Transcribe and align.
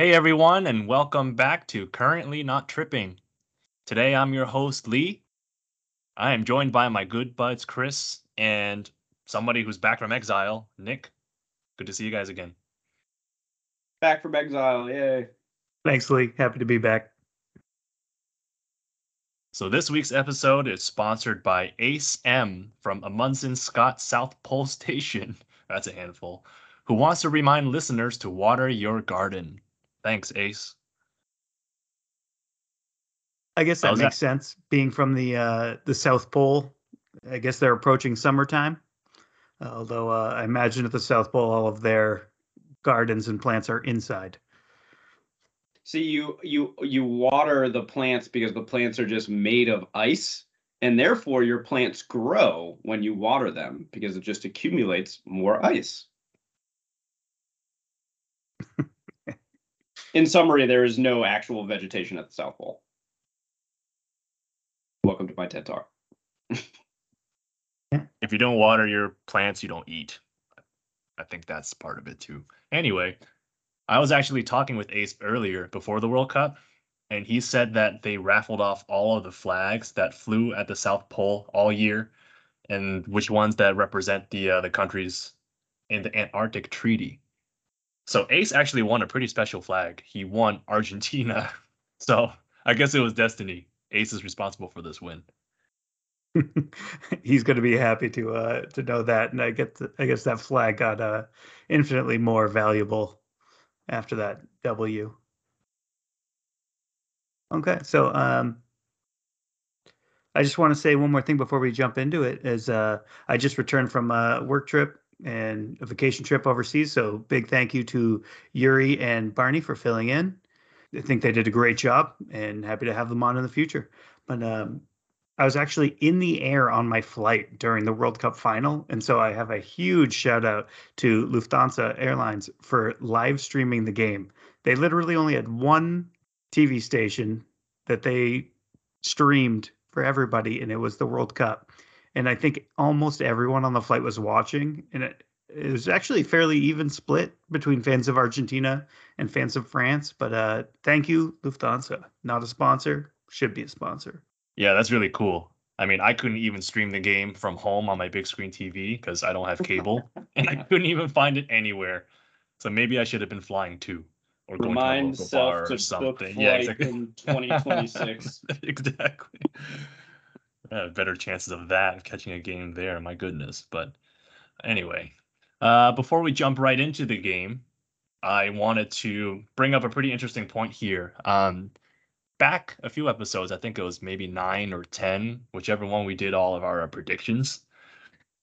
Hey 0.00 0.14
everyone, 0.14 0.66
and 0.66 0.88
welcome 0.88 1.34
back 1.34 1.66
to 1.66 1.86
Currently 1.86 2.42
Not 2.42 2.70
Tripping. 2.70 3.20
Today 3.84 4.14
I'm 4.14 4.32
your 4.32 4.46
host, 4.46 4.88
Lee. 4.88 5.22
I 6.16 6.32
am 6.32 6.46
joined 6.46 6.72
by 6.72 6.88
my 6.88 7.04
good 7.04 7.36
buds, 7.36 7.66
Chris, 7.66 8.20
and 8.38 8.90
somebody 9.26 9.62
who's 9.62 9.76
back 9.76 9.98
from 9.98 10.10
exile, 10.10 10.70
Nick. 10.78 11.10
Good 11.76 11.86
to 11.86 11.92
see 11.92 12.06
you 12.06 12.10
guys 12.10 12.30
again. 12.30 12.54
Back 14.00 14.22
from 14.22 14.34
exile, 14.34 14.88
yay. 14.88 15.26
Thanks, 15.84 16.08
Lee. 16.08 16.32
Happy 16.38 16.60
to 16.60 16.64
be 16.64 16.78
back. 16.78 17.10
So 19.52 19.68
this 19.68 19.90
week's 19.90 20.12
episode 20.12 20.66
is 20.66 20.82
sponsored 20.82 21.42
by 21.42 21.74
Ace 21.78 22.20
M 22.24 22.72
from 22.80 23.04
Amundsen 23.04 23.54
Scott 23.54 24.00
South 24.00 24.42
Pole 24.44 24.64
Station. 24.64 25.36
That's 25.68 25.88
a 25.88 25.92
handful. 25.92 26.46
Who 26.84 26.94
wants 26.94 27.20
to 27.20 27.28
remind 27.28 27.68
listeners 27.68 28.16
to 28.16 28.30
water 28.30 28.66
your 28.66 29.02
garden? 29.02 29.60
Thanks, 30.02 30.32
Ace. 30.34 30.74
I 33.56 33.64
guess 33.64 33.80
that 33.82 33.88
How's 33.88 33.98
makes 33.98 34.16
sense. 34.16 34.56
Being 34.70 34.90
from 34.90 35.14
the 35.14 35.36
uh, 35.36 35.76
the 35.84 35.94
South 35.94 36.30
Pole, 36.30 36.72
I 37.30 37.38
guess 37.38 37.58
they're 37.58 37.74
approaching 37.74 38.16
summertime. 38.16 38.80
although 39.60 40.08
uh, 40.08 40.32
I 40.34 40.44
imagine 40.44 40.86
at 40.86 40.92
the 40.92 41.00
South 41.00 41.32
Pole, 41.32 41.50
all 41.50 41.66
of 41.66 41.80
their 41.80 42.28
gardens 42.82 43.28
and 43.28 43.40
plants 43.40 43.68
are 43.68 43.80
inside. 43.80 44.38
See, 45.84 46.02
you 46.02 46.38
you 46.42 46.74
you 46.82 47.04
water 47.04 47.68
the 47.68 47.82
plants 47.82 48.28
because 48.28 48.52
the 48.52 48.62
plants 48.62 48.98
are 48.98 49.06
just 49.06 49.28
made 49.28 49.68
of 49.68 49.86
ice, 49.94 50.44
and 50.82 50.98
therefore 50.98 51.42
your 51.42 51.58
plants 51.58 52.02
grow 52.02 52.78
when 52.82 53.02
you 53.02 53.12
water 53.12 53.50
them 53.50 53.88
because 53.90 54.16
it 54.16 54.20
just 54.20 54.44
accumulates 54.44 55.20
more 55.24 55.64
ice. 55.64 56.06
In 60.12 60.26
summary, 60.26 60.66
there 60.66 60.84
is 60.84 60.98
no 60.98 61.24
actual 61.24 61.64
vegetation 61.64 62.18
at 62.18 62.26
the 62.26 62.32
South 62.32 62.58
Pole. 62.58 62.82
Welcome 65.04 65.28
to 65.28 65.34
my 65.36 65.46
TED 65.46 65.66
Talk. 65.66 65.88
If 68.22 68.32
you 68.32 68.38
don't 68.38 68.58
water 68.58 68.86
your 68.86 69.16
plants, 69.26 69.62
you 69.62 69.68
don't 69.68 69.88
eat. 69.88 70.18
I 71.18 71.24
think 71.24 71.46
that's 71.46 71.74
part 71.74 71.98
of 71.98 72.08
it 72.08 72.18
too. 72.20 72.44
Anyway, 72.72 73.18
I 73.88 73.98
was 73.98 74.12
actually 74.12 74.42
talking 74.42 74.76
with 74.76 74.92
Ace 74.92 75.16
earlier 75.20 75.68
before 75.68 76.00
the 76.00 76.08
World 76.08 76.30
Cup, 76.30 76.56
and 77.10 77.24
he 77.24 77.40
said 77.40 77.74
that 77.74 78.02
they 78.02 78.16
raffled 78.16 78.60
off 78.60 78.84
all 78.88 79.16
of 79.16 79.24
the 79.24 79.32
flags 79.32 79.92
that 79.92 80.14
flew 80.14 80.54
at 80.54 80.68
the 80.68 80.76
South 80.76 81.08
Pole 81.08 81.48
all 81.54 81.72
year, 81.72 82.10
and 82.68 83.06
which 83.06 83.30
ones 83.30 83.56
that 83.56 83.76
represent 83.76 84.28
the 84.30 84.50
uh, 84.50 84.60
the 84.60 84.70
countries 84.70 85.32
in 85.88 86.02
the 86.02 86.16
Antarctic 86.16 86.70
Treaty. 86.70 87.20
So 88.10 88.26
Ace 88.28 88.50
actually 88.50 88.82
won 88.82 89.02
a 89.02 89.06
pretty 89.06 89.28
special 89.28 89.62
flag. 89.62 90.02
He 90.04 90.24
won 90.24 90.60
Argentina. 90.68 91.48
So 92.02 92.32
I 92.64 92.72
guess 92.72 92.94
it 92.94 93.00
was 93.00 93.12
destiny. 93.12 93.68
Ace 93.90 94.14
is 94.14 94.24
responsible 94.24 94.68
for 94.68 94.80
this 94.80 95.02
win. 95.02 95.22
He's 97.22 97.42
going 97.42 97.56
to 97.56 97.62
be 97.62 97.76
happy 97.76 98.08
to 98.08 98.34
uh, 98.34 98.60
to 98.70 98.82
know 98.82 99.02
that, 99.02 99.32
and 99.32 99.42
I 99.42 99.50
get 99.50 99.74
the, 99.74 99.92
I 99.98 100.06
guess 100.06 100.24
that 100.24 100.40
flag 100.40 100.78
got 100.78 100.98
uh, 100.98 101.24
infinitely 101.68 102.16
more 102.16 102.48
valuable 102.48 103.20
after 103.90 104.16
that 104.16 104.40
W. 104.62 105.14
Okay, 107.52 107.80
so 107.82 108.14
um, 108.14 108.62
I 110.34 110.42
just 110.42 110.56
want 110.56 110.72
to 110.74 110.80
say 110.80 110.96
one 110.96 111.12
more 111.12 111.20
thing 111.20 111.36
before 111.36 111.58
we 111.58 111.70
jump 111.70 111.98
into 111.98 112.22
it. 112.22 112.46
Is 112.46 112.70
uh, 112.70 113.00
I 113.28 113.36
just 113.36 113.58
returned 113.58 113.92
from 113.92 114.10
a 114.10 114.42
work 114.42 114.66
trip 114.66 115.00
and 115.24 115.78
a 115.80 115.86
vacation 115.86 116.24
trip 116.24 116.46
overseas, 116.46 116.92
so 116.92 117.18
big 117.18 117.48
thank 117.48 117.74
you 117.74 117.84
to 117.84 118.24
Yuri 118.52 118.98
and 119.00 119.34
Barney 119.34 119.60
for 119.60 119.74
filling 119.74 120.08
in. 120.08 120.36
I 120.96 121.00
think 121.00 121.22
they 121.22 121.32
did 121.32 121.46
a 121.46 121.50
great 121.50 121.76
job, 121.76 122.14
and 122.30 122.64
happy 122.64 122.86
to 122.86 122.94
have 122.94 123.08
them 123.08 123.22
on 123.22 123.36
in 123.36 123.42
the 123.42 123.48
future. 123.48 123.90
But 124.26 124.42
um, 124.42 124.82
I 125.40 125.44
was 125.46 125.56
actually 125.56 125.96
in 126.00 126.18
the 126.18 126.42
air 126.42 126.70
on 126.70 126.86
my 126.86 127.00
flight 127.00 127.58
during 127.58 127.86
the 127.86 127.94
World 127.94 128.18
Cup 128.18 128.36
final. 128.36 128.84
And 128.90 129.02
so 129.02 129.18
I 129.18 129.32
have 129.32 129.50
a 129.50 129.58
huge 129.58 130.12
shout 130.12 130.44
out 130.44 130.68
to 130.96 131.26
Lufthansa 131.28 131.94
Airlines 131.96 132.50
for 132.60 132.94
live 133.00 133.40
streaming 133.40 133.86
the 133.86 133.90
game. 133.90 134.30
They 134.64 134.74
literally 134.74 135.16
only 135.16 135.34
had 135.34 135.48
one 135.48 136.10
TV 136.52 136.82
station 136.82 137.42
that 137.86 138.02
they 138.02 138.48
streamed 139.00 139.70
for 139.92 140.04
everybody, 140.04 140.60
and 140.60 140.70
it 140.70 140.76
was 140.76 140.98
the 140.98 141.06
World 141.06 141.34
Cup. 141.34 141.72
And 142.14 142.28
I 142.28 142.34
think 142.34 142.66
almost 142.76 143.22
everyone 143.22 143.64
on 143.64 143.72
the 143.72 143.80
flight 143.80 144.02
was 144.02 144.18
watching. 144.18 144.84
And 144.92 145.02
it, 145.04 145.24
it 145.48 145.70
was 145.70 145.88
actually 145.88 146.22
fairly 146.22 146.58
even 146.58 146.88
split 146.88 147.36
between 147.50 147.82
fans 147.82 148.08
of 148.08 148.16
Argentina 148.16 148.86
and 149.18 149.30
fans 149.30 149.56
of 149.56 149.68
France. 149.68 150.12
But 150.12 150.32
uh, 150.32 150.62
thank 150.82 151.08
you, 151.08 151.36
Lufthansa. 151.42 152.04
Not 152.24 152.42
a 152.42 152.46
sponsor, 152.46 153.12
should 153.30 153.54
be 153.54 153.62
a 153.62 153.68
sponsor. 153.68 154.22
Yeah, 154.56 154.74
that's 154.74 154.90
really 154.90 155.08
cool. 155.08 155.52
I 155.78 155.86
mean, 155.86 156.00
I 156.00 156.12
couldn't 156.12 156.36
even 156.36 156.60
stream 156.60 156.90
the 156.90 157.00
game 157.00 157.32
from 157.32 157.56
home 157.56 157.88
on 157.88 157.96
my 157.96 158.08
big 158.08 158.26
screen 158.26 158.50
TV 158.50 159.00
because 159.00 159.22
I 159.22 159.32
don't 159.32 159.48
have 159.48 159.62
cable, 159.62 160.10
and 160.36 160.46
I 160.48 160.56
couldn't 160.56 160.86
even 160.86 161.08
find 161.08 161.38
it 161.38 161.46
anywhere. 161.48 162.04
So 162.58 162.68
maybe 162.68 162.98
I 162.98 163.04
should 163.04 163.22
have 163.22 163.30
been 163.30 163.40
flying 163.40 163.78
too, 163.78 164.04
or 164.46 164.58
going 164.58 164.72
Remind 164.72 165.14
to 165.16 165.22
a 165.22 165.24
local 165.24 165.38
bar 165.38 165.62
or 165.62 165.66
to 165.68 165.72
book 165.72 165.80
something. 165.80 166.34
flight 166.34 166.36
Yeah, 166.36 166.54
exactly. 166.56 166.88
in 166.88 167.12
2026. 167.16 168.42
exactly. 168.62 169.40
Uh, 170.70 170.88
better 170.88 171.16
chances 171.16 171.52
of 171.52 171.68
that 171.68 172.04
catching 172.04 172.32
a 172.32 172.38
game 172.38 172.72
there. 172.72 173.00
My 173.00 173.14
goodness. 173.14 173.66
But 173.70 173.92
anyway, 174.62 175.12
uh, 175.60 175.92
before 175.92 176.22
we 176.22 176.32
jump 176.32 176.58
right 176.58 176.78
into 176.78 177.06
the 177.06 177.18
game, 177.18 177.62
I 178.22 178.50
wanted 178.50 178.90
to 178.92 179.42
bring 179.56 179.74
up 179.74 179.84
a 179.84 179.88
pretty 179.88 180.12
interesting 180.12 180.46
point 180.46 180.72
here. 180.72 181.14
Um, 181.24 181.70
back 182.38 182.76
a 182.82 182.88
few 182.88 183.08
episodes, 183.08 183.50
I 183.50 183.56
think 183.56 183.78
it 183.78 183.82
was 183.82 184.00
maybe 184.02 184.26
nine 184.26 184.72
or 184.72 184.84
ten, 184.84 185.40
whichever 185.52 185.86
one 185.86 186.04
we 186.04 186.14
did 186.14 186.34
all 186.34 186.54
of 186.54 186.64
our 186.64 186.82
uh, 186.82 186.86
predictions. 186.86 187.62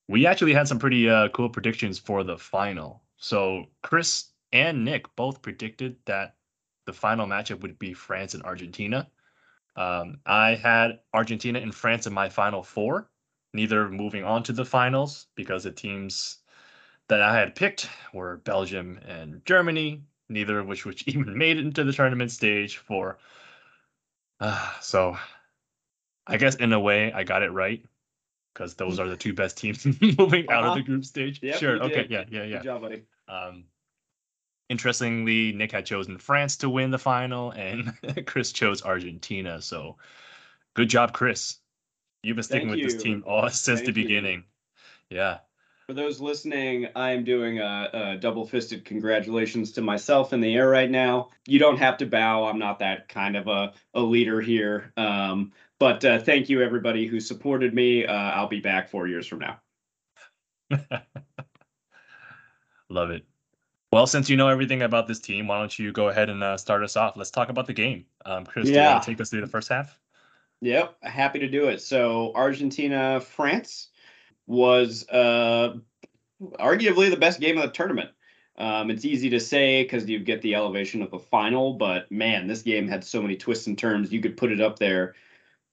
We 0.07 0.25
actually 0.25 0.53
had 0.53 0.67
some 0.67 0.79
pretty 0.79 1.09
uh, 1.09 1.29
cool 1.29 1.49
predictions 1.49 1.99
for 1.99 2.23
the 2.23 2.37
final. 2.37 3.01
So 3.17 3.65
Chris 3.83 4.31
and 4.53 4.85
Nick 4.85 5.13
both 5.15 5.41
predicted 5.41 5.97
that 6.05 6.35
the 6.85 6.93
final 6.93 7.27
matchup 7.27 7.61
would 7.61 7.77
be 7.79 7.93
France 7.93 8.33
and 8.33 8.43
Argentina. 8.43 9.07
Um, 9.77 10.19
I 10.25 10.55
had 10.55 10.99
Argentina 11.13 11.59
and 11.59 11.73
France 11.73 12.07
in 12.07 12.13
my 12.13 12.29
final 12.29 12.63
four, 12.63 13.09
neither 13.53 13.89
moving 13.89 14.23
on 14.23 14.43
to 14.43 14.53
the 14.53 14.65
finals 14.65 15.27
because 15.35 15.63
the 15.63 15.71
teams 15.71 16.39
that 17.07 17.21
I 17.21 17.37
had 17.39 17.55
picked 17.55 17.89
were 18.13 18.37
Belgium 18.37 18.99
and 19.05 19.45
Germany, 19.45 20.03
neither 20.29 20.59
of 20.59 20.67
which 20.67 20.85
which 20.85 21.07
even 21.07 21.37
made 21.37 21.57
it 21.57 21.65
into 21.65 21.83
the 21.83 21.93
tournament 21.93 22.31
stage 22.31 22.77
for. 22.77 23.19
Uh, 24.39 24.71
so, 24.81 25.17
I 26.25 26.37
guess 26.37 26.55
in 26.55 26.73
a 26.73 26.79
way 26.79 27.13
I 27.13 27.23
got 27.23 27.43
it 27.43 27.51
right 27.51 27.83
because 28.53 28.73
those 28.75 28.99
are 28.99 29.07
the 29.07 29.15
two 29.17 29.33
best 29.33 29.57
teams 29.57 29.85
moving 30.17 30.49
out 30.49 30.65
of 30.65 30.73
the 30.73 30.79
Uh-huh. 30.79 30.81
group 30.81 31.05
stage. 31.05 31.39
Yep, 31.43 31.59
sure. 31.59 31.81
Okay. 31.83 32.07
did. 32.07 32.11
Yeah. 32.11 32.23
Yeah. 32.29 32.43
Yeah. 32.43 32.57
Good 32.57 32.63
job, 32.63 32.81
buddy. 32.81 33.03
Um, 33.27 33.65
interestingly, 34.69 35.53
Nick 35.53 35.71
had 35.71 35.85
chosen 35.85 36.17
France 36.17 36.57
to 36.57 36.69
win 36.69 36.91
the 36.91 36.97
final, 36.97 37.51
and 37.51 37.93
Chris 38.25 38.51
chose 38.51 38.83
Argentina. 38.83 39.61
So, 39.61 39.97
good 40.73 40.89
job, 40.89 41.13
Chris. 41.13 41.57
You've 42.23 42.35
been 42.35 42.43
sticking 42.43 42.69
Thank 42.69 42.83
with 42.83 42.93
this 42.93 43.01
team 43.01 43.23
all 43.25 43.49
since 43.49 43.79
the 43.79 43.85
Thank 43.87 43.97
you. 43.97 44.03
beginning. 44.03 44.43
Yeah. 45.09 45.39
For 45.87 45.93
those 45.93 46.19
listening, 46.19 46.87
I 46.97 47.11
am 47.11 47.23
doing 47.23 47.59
a, 47.59 47.89
a 47.93 48.17
double 48.17 48.45
fisted 48.45 48.83
congratulations 48.83 49.71
to 49.73 49.81
myself 49.81 50.33
in 50.33 50.41
the 50.41 50.53
air 50.53 50.67
right 50.67 50.91
now. 50.91 51.29
You 51.45 51.59
don't 51.59 51.77
have 51.77 51.97
to 51.99 52.05
bow. 52.05 52.45
I'm 52.45 52.59
not 52.59 52.79
that 52.79 53.07
kind 53.07 53.37
of 53.37 53.47
a, 53.47 53.71
a 53.93 54.01
leader 54.01 54.41
here. 54.41 54.91
Um, 54.97 55.53
but 55.79 56.03
uh, 56.03 56.19
thank 56.19 56.49
you, 56.49 56.61
everybody 56.61 57.07
who 57.07 57.21
supported 57.21 57.73
me. 57.73 58.05
Uh, 58.05 58.13
I'll 58.13 58.49
be 58.49 58.59
back 58.59 58.89
four 58.89 59.07
years 59.07 59.27
from 59.27 59.39
now. 59.39 59.61
Love 62.89 63.11
it. 63.11 63.25
Well, 63.91 64.05
since 64.07 64.29
you 64.29 64.35
know 64.35 64.49
everything 64.49 64.81
about 64.81 65.07
this 65.07 65.19
team, 65.19 65.47
why 65.47 65.59
don't 65.59 65.77
you 65.79 65.91
go 65.93 66.09
ahead 66.09 66.29
and 66.29 66.43
uh, 66.43 66.57
start 66.57 66.83
us 66.83 66.97
off? 66.97 67.15
Let's 67.15 67.31
talk 67.31 67.49
about 67.49 67.67
the 67.67 67.73
game. 67.73 68.05
Um, 68.25 68.45
Chris, 68.45 68.71
do 68.71 68.79
you 68.79 68.83
Yeah. 68.83 68.89
want 68.89 69.01
to 69.01 69.05
take 69.11 69.21
us 69.21 69.29
through 69.29 69.41
the 69.41 69.47
first 69.47 69.69
half? 69.69 69.97
Yep, 70.61 71.03
happy 71.03 71.39
to 71.39 71.47
do 71.47 71.67
it. 71.69 71.81
So 71.81 72.31
Argentina, 72.35 73.21
France 73.21 73.89
was 74.47 75.07
uh, 75.09 75.77
arguably 76.41 77.09
the 77.09 77.17
best 77.17 77.39
game 77.39 77.57
of 77.57 77.63
the 77.63 77.71
tournament. 77.71 78.11
Um, 78.57 78.89
it's 78.91 79.05
easy 79.05 79.29
to 79.31 79.39
say 79.39 79.83
because 79.83 80.09
you 80.09 80.19
get 80.19 80.41
the 80.41 80.55
elevation 80.55 81.01
of 81.03 81.11
the 81.11 81.19
final, 81.19 81.73
but 81.73 82.11
man, 82.11 82.47
this 82.47 82.63
game 82.63 82.87
had 82.87 83.03
so 83.03 83.21
many 83.21 83.37
twists 83.37 83.67
and 83.67 83.77
turns. 83.77 84.11
You 84.11 84.21
could 84.21 84.37
put 84.37 84.51
it 84.51 84.61
up 84.61 84.79
there, 84.79 85.15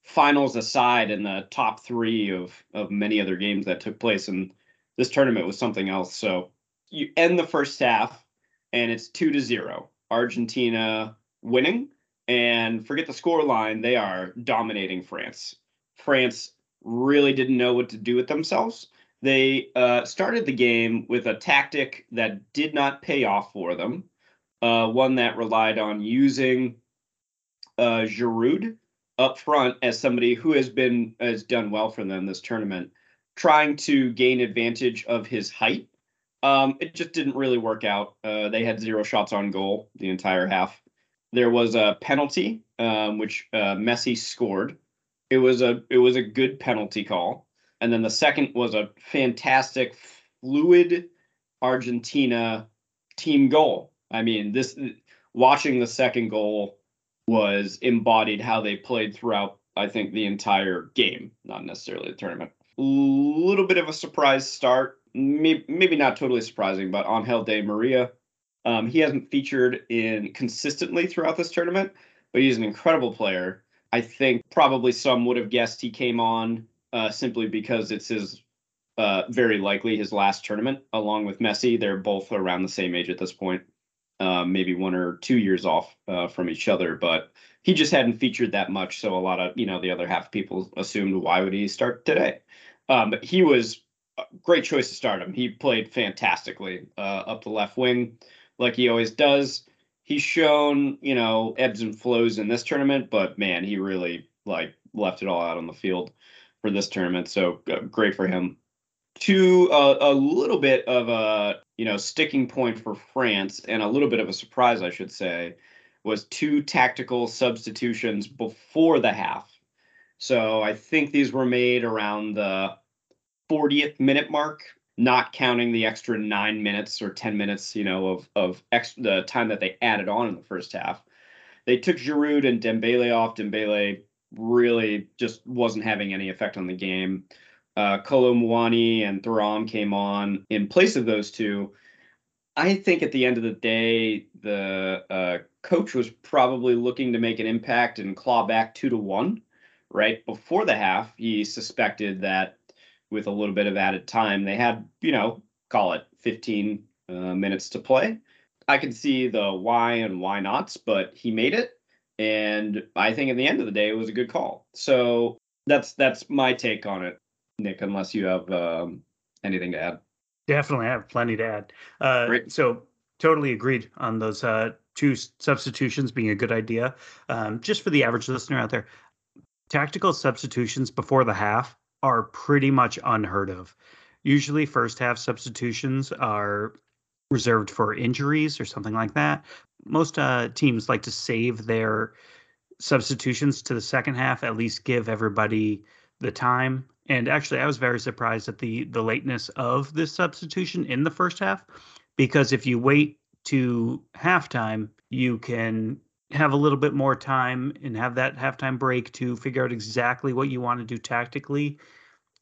finals 0.03 0.55
aside, 0.55 1.11
in 1.11 1.23
the 1.23 1.47
top 1.51 1.81
three 1.81 2.31
of 2.31 2.63
of 2.73 2.91
many 2.91 3.21
other 3.21 3.37
games 3.37 3.65
that 3.65 3.81
took 3.81 3.99
place. 3.99 4.27
And 4.27 4.53
this 4.97 5.09
tournament 5.09 5.47
was 5.47 5.57
something 5.59 5.89
else. 5.89 6.15
So 6.15 6.51
you 6.95 7.11
end 7.15 7.37
the 7.37 7.47
first 7.47 7.79
half, 7.79 8.25
and 8.73 8.91
it's 8.91 9.09
two 9.09 9.31
to 9.31 9.39
zero. 9.39 9.89
Argentina 10.09 11.15
winning 11.41 11.89
and 12.27 12.85
forget 12.87 13.07
the 13.07 13.13
score 13.13 13.43
line, 13.43 13.81
they 13.81 13.95
are 13.95 14.33
dominating 14.43 15.03
France. 15.03 15.55
France 15.95 16.53
really 16.83 17.33
didn't 17.33 17.57
know 17.57 17.73
what 17.73 17.89
to 17.89 17.97
do 17.97 18.15
with 18.15 18.27
themselves. 18.27 18.87
They 19.21 19.69
uh, 19.75 20.05
started 20.05 20.45
the 20.45 20.53
game 20.53 21.05
with 21.09 21.27
a 21.27 21.35
tactic 21.35 22.05
that 22.11 22.53
did 22.53 22.73
not 22.73 23.01
pay 23.01 23.23
off 23.23 23.51
for 23.53 23.75
them. 23.75 24.03
uh, 24.61 24.87
one 24.87 25.15
that 25.15 25.37
relied 25.37 25.77
on 25.77 26.01
using 26.01 26.75
uh, 27.77 28.01
Giroud 28.07 28.75
up 29.17 29.37
front 29.37 29.77
as 29.81 29.99
somebody 29.99 30.33
who 30.33 30.53
has 30.53 30.69
been 30.69 31.15
has 31.19 31.43
done 31.43 31.71
well 31.71 31.89
for 31.89 32.03
them 32.03 32.25
this 32.25 32.41
tournament, 32.41 32.91
trying 33.35 33.75
to 33.77 34.11
gain 34.13 34.39
advantage 34.41 35.05
of 35.05 35.27
his 35.27 35.51
height. 35.51 35.87
Um, 36.45 36.77
it 36.79 36.93
just 36.93 37.11
didn't 37.11 37.35
really 37.35 37.57
work 37.57 37.83
out. 37.83 38.17
Uh, 38.23 38.49
they 38.49 38.63
had 38.63 38.79
zero 38.79 39.01
shots 39.01 39.33
on 39.33 39.49
goal 39.49 39.89
the 39.95 40.09
entire 40.09 40.45
half. 40.45 40.79
There 41.33 41.49
was 41.49 41.73
a 41.73 41.97
penalty, 42.01 42.61
um, 42.77 43.17
which 43.17 43.47
uh, 43.51 43.73
Messi 43.75 44.15
scored. 44.15 44.77
It 45.31 45.39
was 45.39 45.63
a 45.63 45.81
it 45.89 45.97
was 45.97 46.15
a 46.15 46.21
good 46.21 46.59
penalty 46.59 47.03
call, 47.03 47.47
and 47.81 47.91
then 47.91 48.03
the 48.03 48.11
second 48.11 48.51
was 48.53 48.75
a 48.75 48.91
fantastic, 48.99 49.95
fluid 50.41 51.09
Argentina 51.63 52.67
team 53.17 53.49
goal. 53.49 53.91
I 54.11 54.21
mean, 54.21 54.51
this 54.51 54.77
watching 55.33 55.79
the 55.79 55.87
second 55.87 56.29
goal 56.29 56.77
was 57.27 57.79
embodied 57.81 58.39
how 58.39 58.61
they 58.61 58.75
played 58.75 59.15
throughout. 59.15 59.57
I 59.75 59.87
think 59.87 60.13
the 60.13 60.27
entire 60.27 60.91
game, 60.93 61.31
not 61.43 61.65
necessarily 61.65 62.11
the 62.11 62.17
tournament. 62.17 62.51
A 62.77 62.81
little 62.83 63.65
bit 63.65 63.79
of 63.79 63.89
a 63.89 63.93
surprise 63.93 64.47
start, 64.47 64.99
maybe, 65.15 65.95
not 65.95 66.17
totally 66.17 66.41
surprising, 66.41 66.91
but 66.91 67.07
Angel 67.07 67.43
Di 67.43 67.61
Maria 67.61 68.11
um, 68.65 68.87
he 68.87 68.99
hasn't 68.99 69.29
featured 69.29 69.83
in 69.89 70.33
consistently 70.33 71.05
throughout 71.05 71.37
this 71.37 71.51
tournament, 71.51 71.93
but 72.33 72.41
he's 72.41 72.57
an 72.57 72.63
incredible 72.63 73.13
player. 73.13 73.63
I 73.93 74.01
think 74.01 74.43
probably 74.51 74.91
some 74.91 75.25
would 75.25 75.37
have 75.37 75.49
guessed 75.49 75.79
he 75.79 75.91
came 75.91 76.19
on 76.19 76.67
uh, 76.91 77.11
simply 77.11 77.47
because 77.47 77.91
it's 77.91 78.07
his 78.07 78.41
uh, 78.97 79.23
very 79.29 79.59
likely 79.59 79.97
his 79.97 80.11
last 80.11 80.43
tournament, 80.43 80.79
along 80.93 81.25
with 81.25 81.39
Messi. 81.39 81.79
They're 81.79 81.97
both 81.97 82.31
around 82.31 82.63
the 82.63 82.69
same 82.69 82.95
age 82.95 83.09
at 83.09 83.17
this 83.17 83.33
point, 83.33 83.61
uh, 84.19 84.45
maybe 84.45 84.73
one 84.73 84.95
or 84.95 85.17
two 85.17 85.37
years 85.37 85.65
off 85.65 85.95
uh, 86.07 86.27
from 86.27 86.49
each 86.49 86.67
other. 86.67 86.95
But 86.95 87.31
he 87.61 87.73
just 87.73 87.91
hadn't 87.91 88.19
featured 88.19 88.53
that 88.53 88.71
much, 88.71 88.99
so 88.99 89.15
a 89.15 89.19
lot 89.19 89.39
of 89.39 89.55
you 89.55 89.67
know 89.67 89.79
the 89.79 89.91
other 89.91 90.07
half 90.07 90.31
people 90.31 90.71
assumed 90.75 91.13
why 91.15 91.41
would 91.41 91.53
he 91.53 91.67
start 91.67 92.05
today? 92.05 92.39
Um, 92.89 93.11
but 93.11 93.23
he 93.23 93.43
was 93.43 93.81
great 94.43 94.63
choice 94.63 94.89
to 94.89 94.95
start 94.95 95.21
him. 95.21 95.33
He 95.33 95.49
played 95.49 95.91
fantastically 95.91 96.87
uh, 96.97 97.23
up 97.27 97.43
the 97.43 97.49
left 97.49 97.77
wing 97.77 98.17
like 98.57 98.75
he 98.75 98.89
always 98.89 99.11
does. 99.11 99.63
He's 100.03 100.21
shown, 100.21 100.97
you 101.01 101.15
know, 101.15 101.55
ebbs 101.57 101.81
and 101.81 101.99
flows 101.99 102.37
in 102.37 102.47
this 102.47 102.63
tournament, 102.63 103.09
but 103.09 103.37
man, 103.37 103.63
he 103.63 103.77
really 103.77 104.29
like 104.45 104.75
left 104.93 105.21
it 105.21 105.27
all 105.27 105.41
out 105.41 105.57
on 105.57 105.67
the 105.67 105.73
field 105.73 106.11
for 106.61 106.69
this 106.69 106.87
tournament. 106.87 107.27
So 107.27 107.61
uh, 107.71 107.79
great 107.81 108.15
for 108.15 108.27
him. 108.27 108.57
To 109.21 109.71
uh, 109.71 109.97
a 110.01 110.13
little 110.13 110.59
bit 110.59 110.85
of 110.87 111.07
a 111.07 111.61
you 111.77 111.85
know 111.85 111.97
sticking 111.97 112.47
point 112.47 112.79
for 112.79 112.95
France, 112.95 113.61
and 113.67 113.81
a 113.81 113.87
little 113.87 114.09
bit 114.09 114.19
of 114.19 114.27
a 114.27 114.33
surprise, 114.33 114.81
I 114.81 114.89
should 114.89 115.11
say, 115.11 115.55
was 116.03 116.25
two 116.25 116.61
tactical 116.61 117.27
substitutions 117.27 118.27
before 118.27 118.99
the 118.99 119.13
half. 119.13 119.49
So 120.17 120.61
I 120.61 120.73
think 120.73 121.11
these 121.11 121.31
were 121.31 121.45
made 121.45 121.83
around 121.85 122.35
the 122.35 122.75
40th 123.49 123.99
minute 123.99 124.29
mark 124.29 124.63
not 124.97 125.33
counting 125.33 125.71
the 125.71 125.85
extra 125.85 126.17
nine 126.17 126.63
minutes 126.63 127.01
or 127.01 127.09
10 127.09 127.37
minutes, 127.37 127.75
you 127.75 127.83
know, 127.83 128.07
of, 128.07 128.29
of 128.35 128.63
ex- 128.71 128.93
the 128.93 129.23
time 129.23 129.49
that 129.49 129.59
they 129.59 129.77
added 129.81 130.07
on 130.07 130.27
in 130.27 130.35
the 130.35 130.41
first 130.41 130.71
half. 130.73 131.03
They 131.65 131.77
took 131.77 131.97
Giroud 131.97 132.47
and 132.47 132.61
Dembele 132.61 133.13
off. 133.15 133.35
Dembele 133.35 134.01
really 134.37 135.07
just 135.17 135.45
wasn't 135.45 135.83
having 135.83 136.13
any 136.13 136.29
effect 136.29 136.57
on 136.57 136.67
the 136.67 136.75
game. 136.75 137.25
Uh, 137.75 137.97
Kolo 137.99 138.33
Muani 138.33 139.01
and 139.01 139.21
Thuram 139.21 139.67
came 139.67 139.93
on 139.93 140.45
in 140.49 140.67
place 140.67 140.95
of 140.95 141.05
those 141.05 141.31
two. 141.31 141.73
I 142.55 142.75
think 142.75 143.03
at 143.03 143.11
the 143.11 143.25
end 143.25 143.35
of 143.35 143.43
the 143.43 143.51
day, 143.51 144.27
the 144.41 145.03
uh, 145.09 145.37
coach 145.61 145.93
was 145.93 146.09
probably 146.09 146.73
looking 146.73 147.11
to 147.11 147.19
make 147.19 147.39
an 147.39 147.47
impact 147.47 147.99
and 147.99 148.15
claw 148.15 148.45
back 148.45 148.73
two 148.75 148.89
to 148.89 148.97
one. 148.97 149.41
Right 149.91 150.25
before 150.25 150.65
the 150.65 150.75
half, 150.75 151.13
he 151.17 151.43
suspected 151.43 152.21
that 152.21 152.57
with 153.15 153.25
a 153.25 153.31
little 153.31 153.55
bit 153.55 153.65
of 153.65 153.77
added 153.77 154.07
time. 154.07 154.43
They 154.43 154.57
had, 154.57 154.87
you 155.01 155.11
know, 155.11 155.41
call 155.69 155.93
it 155.93 156.03
15 156.19 156.83
uh, 157.09 157.13
minutes 157.13 157.69
to 157.69 157.79
play. 157.79 158.19
I 158.67 158.77
can 158.77 158.91
see 158.91 159.27
the 159.27 159.51
why 159.53 159.93
and 159.93 160.19
why 160.19 160.39
nots, 160.41 160.77
but 160.77 161.13
he 161.15 161.31
made 161.31 161.53
it, 161.53 161.71
and 162.19 162.83
I 162.95 163.13
think 163.13 163.31
at 163.31 163.37
the 163.37 163.47
end 163.47 163.59
of 163.59 163.65
the 163.65 163.71
day, 163.71 163.89
it 163.89 163.97
was 163.97 164.09
a 164.09 164.13
good 164.13 164.31
call. 164.31 164.67
So 164.73 165.37
that's 165.67 165.93
that's 165.93 166.29
my 166.29 166.53
take 166.53 166.85
on 166.85 167.05
it, 167.05 167.19
Nick. 167.59 167.81
Unless 167.81 168.15
you 168.15 168.25
have 168.25 168.51
um, 168.51 169.01
anything 169.43 169.71
to 169.73 169.79
add. 169.79 169.99
Definitely, 170.47 170.87
I 170.87 170.91
have 170.91 171.09
plenty 171.09 171.37
to 171.37 171.45
add. 171.45 171.73
Uh. 172.01 172.39
So 172.47 172.83
totally 173.19 173.51
agreed 173.51 173.91
on 173.97 174.17
those 174.17 174.43
uh, 174.43 174.71
two 174.95 175.15
substitutions 175.15 176.11
being 176.11 176.31
a 176.31 176.35
good 176.35 176.51
idea. 176.51 176.95
Um, 177.29 177.61
just 177.61 177.83
for 177.83 177.91
the 177.91 178.03
average 178.03 178.27
listener 178.27 178.57
out 178.57 178.71
there, 178.71 178.87
tactical 179.69 180.11
substitutions 180.11 180.89
before 180.89 181.23
the 181.23 181.33
half 181.33 181.77
are 182.05 182.23
pretty 182.23 182.69
much 182.69 182.99
unheard 183.03 183.49
of. 183.49 183.75
Usually, 184.23 184.65
first 184.65 184.99
half 184.99 185.17
substitutions 185.17 186.11
are 186.11 186.73
reserved 187.31 187.71
for 187.71 187.95
injuries 187.95 188.59
or 188.59 188.65
something 188.65 188.93
like 188.93 189.15
that. 189.15 189.43
Most 189.85 190.19
uh, 190.19 190.49
teams 190.53 190.87
like 190.87 191.01
to 191.01 191.11
save 191.11 191.65
their 191.65 192.13
substitutions 192.79 193.63
to 193.63 193.73
the 193.73 193.81
second 193.81 194.15
half, 194.15 194.43
at 194.43 194.55
least 194.55 194.83
give 194.83 195.09
everybody 195.09 195.83
the 196.19 196.31
time. 196.31 196.85
And 197.09 197.27
actually, 197.27 197.59
I 197.59 197.65
was 197.65 197.77
very 197.77 197.99
surprised 197.99 198.47
at 198.49 198.59
the 198.59 198.83
the 198.85 199.03
lateness 199.03 199.49
of 199.49 199.93
this 199.93 200.11
substitution 200.11 200.85
in 200.85 201.03
the 201.03 201.11
first 201.11 201.39
half, 201.39 201.65
because 202.17 202.53
if 202.53 202.65
you 202.65 202.77
wait 202.77 203.17
to 203.45 204.01
halftime, 204.15 204.89
you 205.09 205.39
can 205.39 205.99
have 206.31 206.53
a 206.53 206.57
little 206.57 206.77
bit 206.77 206.93
more 206.93 207.15
time 207.15 207.73
and 207.83 207.95
have 207.95 208.15
that 208.15 208.37
halftime 208.37 208.79
break 208.79 209.11
to 209.13 209.35
figure 209.35 209.63
out 209.63 209.71
exactly 209.71 210.33
what 210.33 210.49
you 210.49 210.59
want 210.59 210.79
to 210.79 210.85
do 210.85 210.97
tactically 210.97 211.77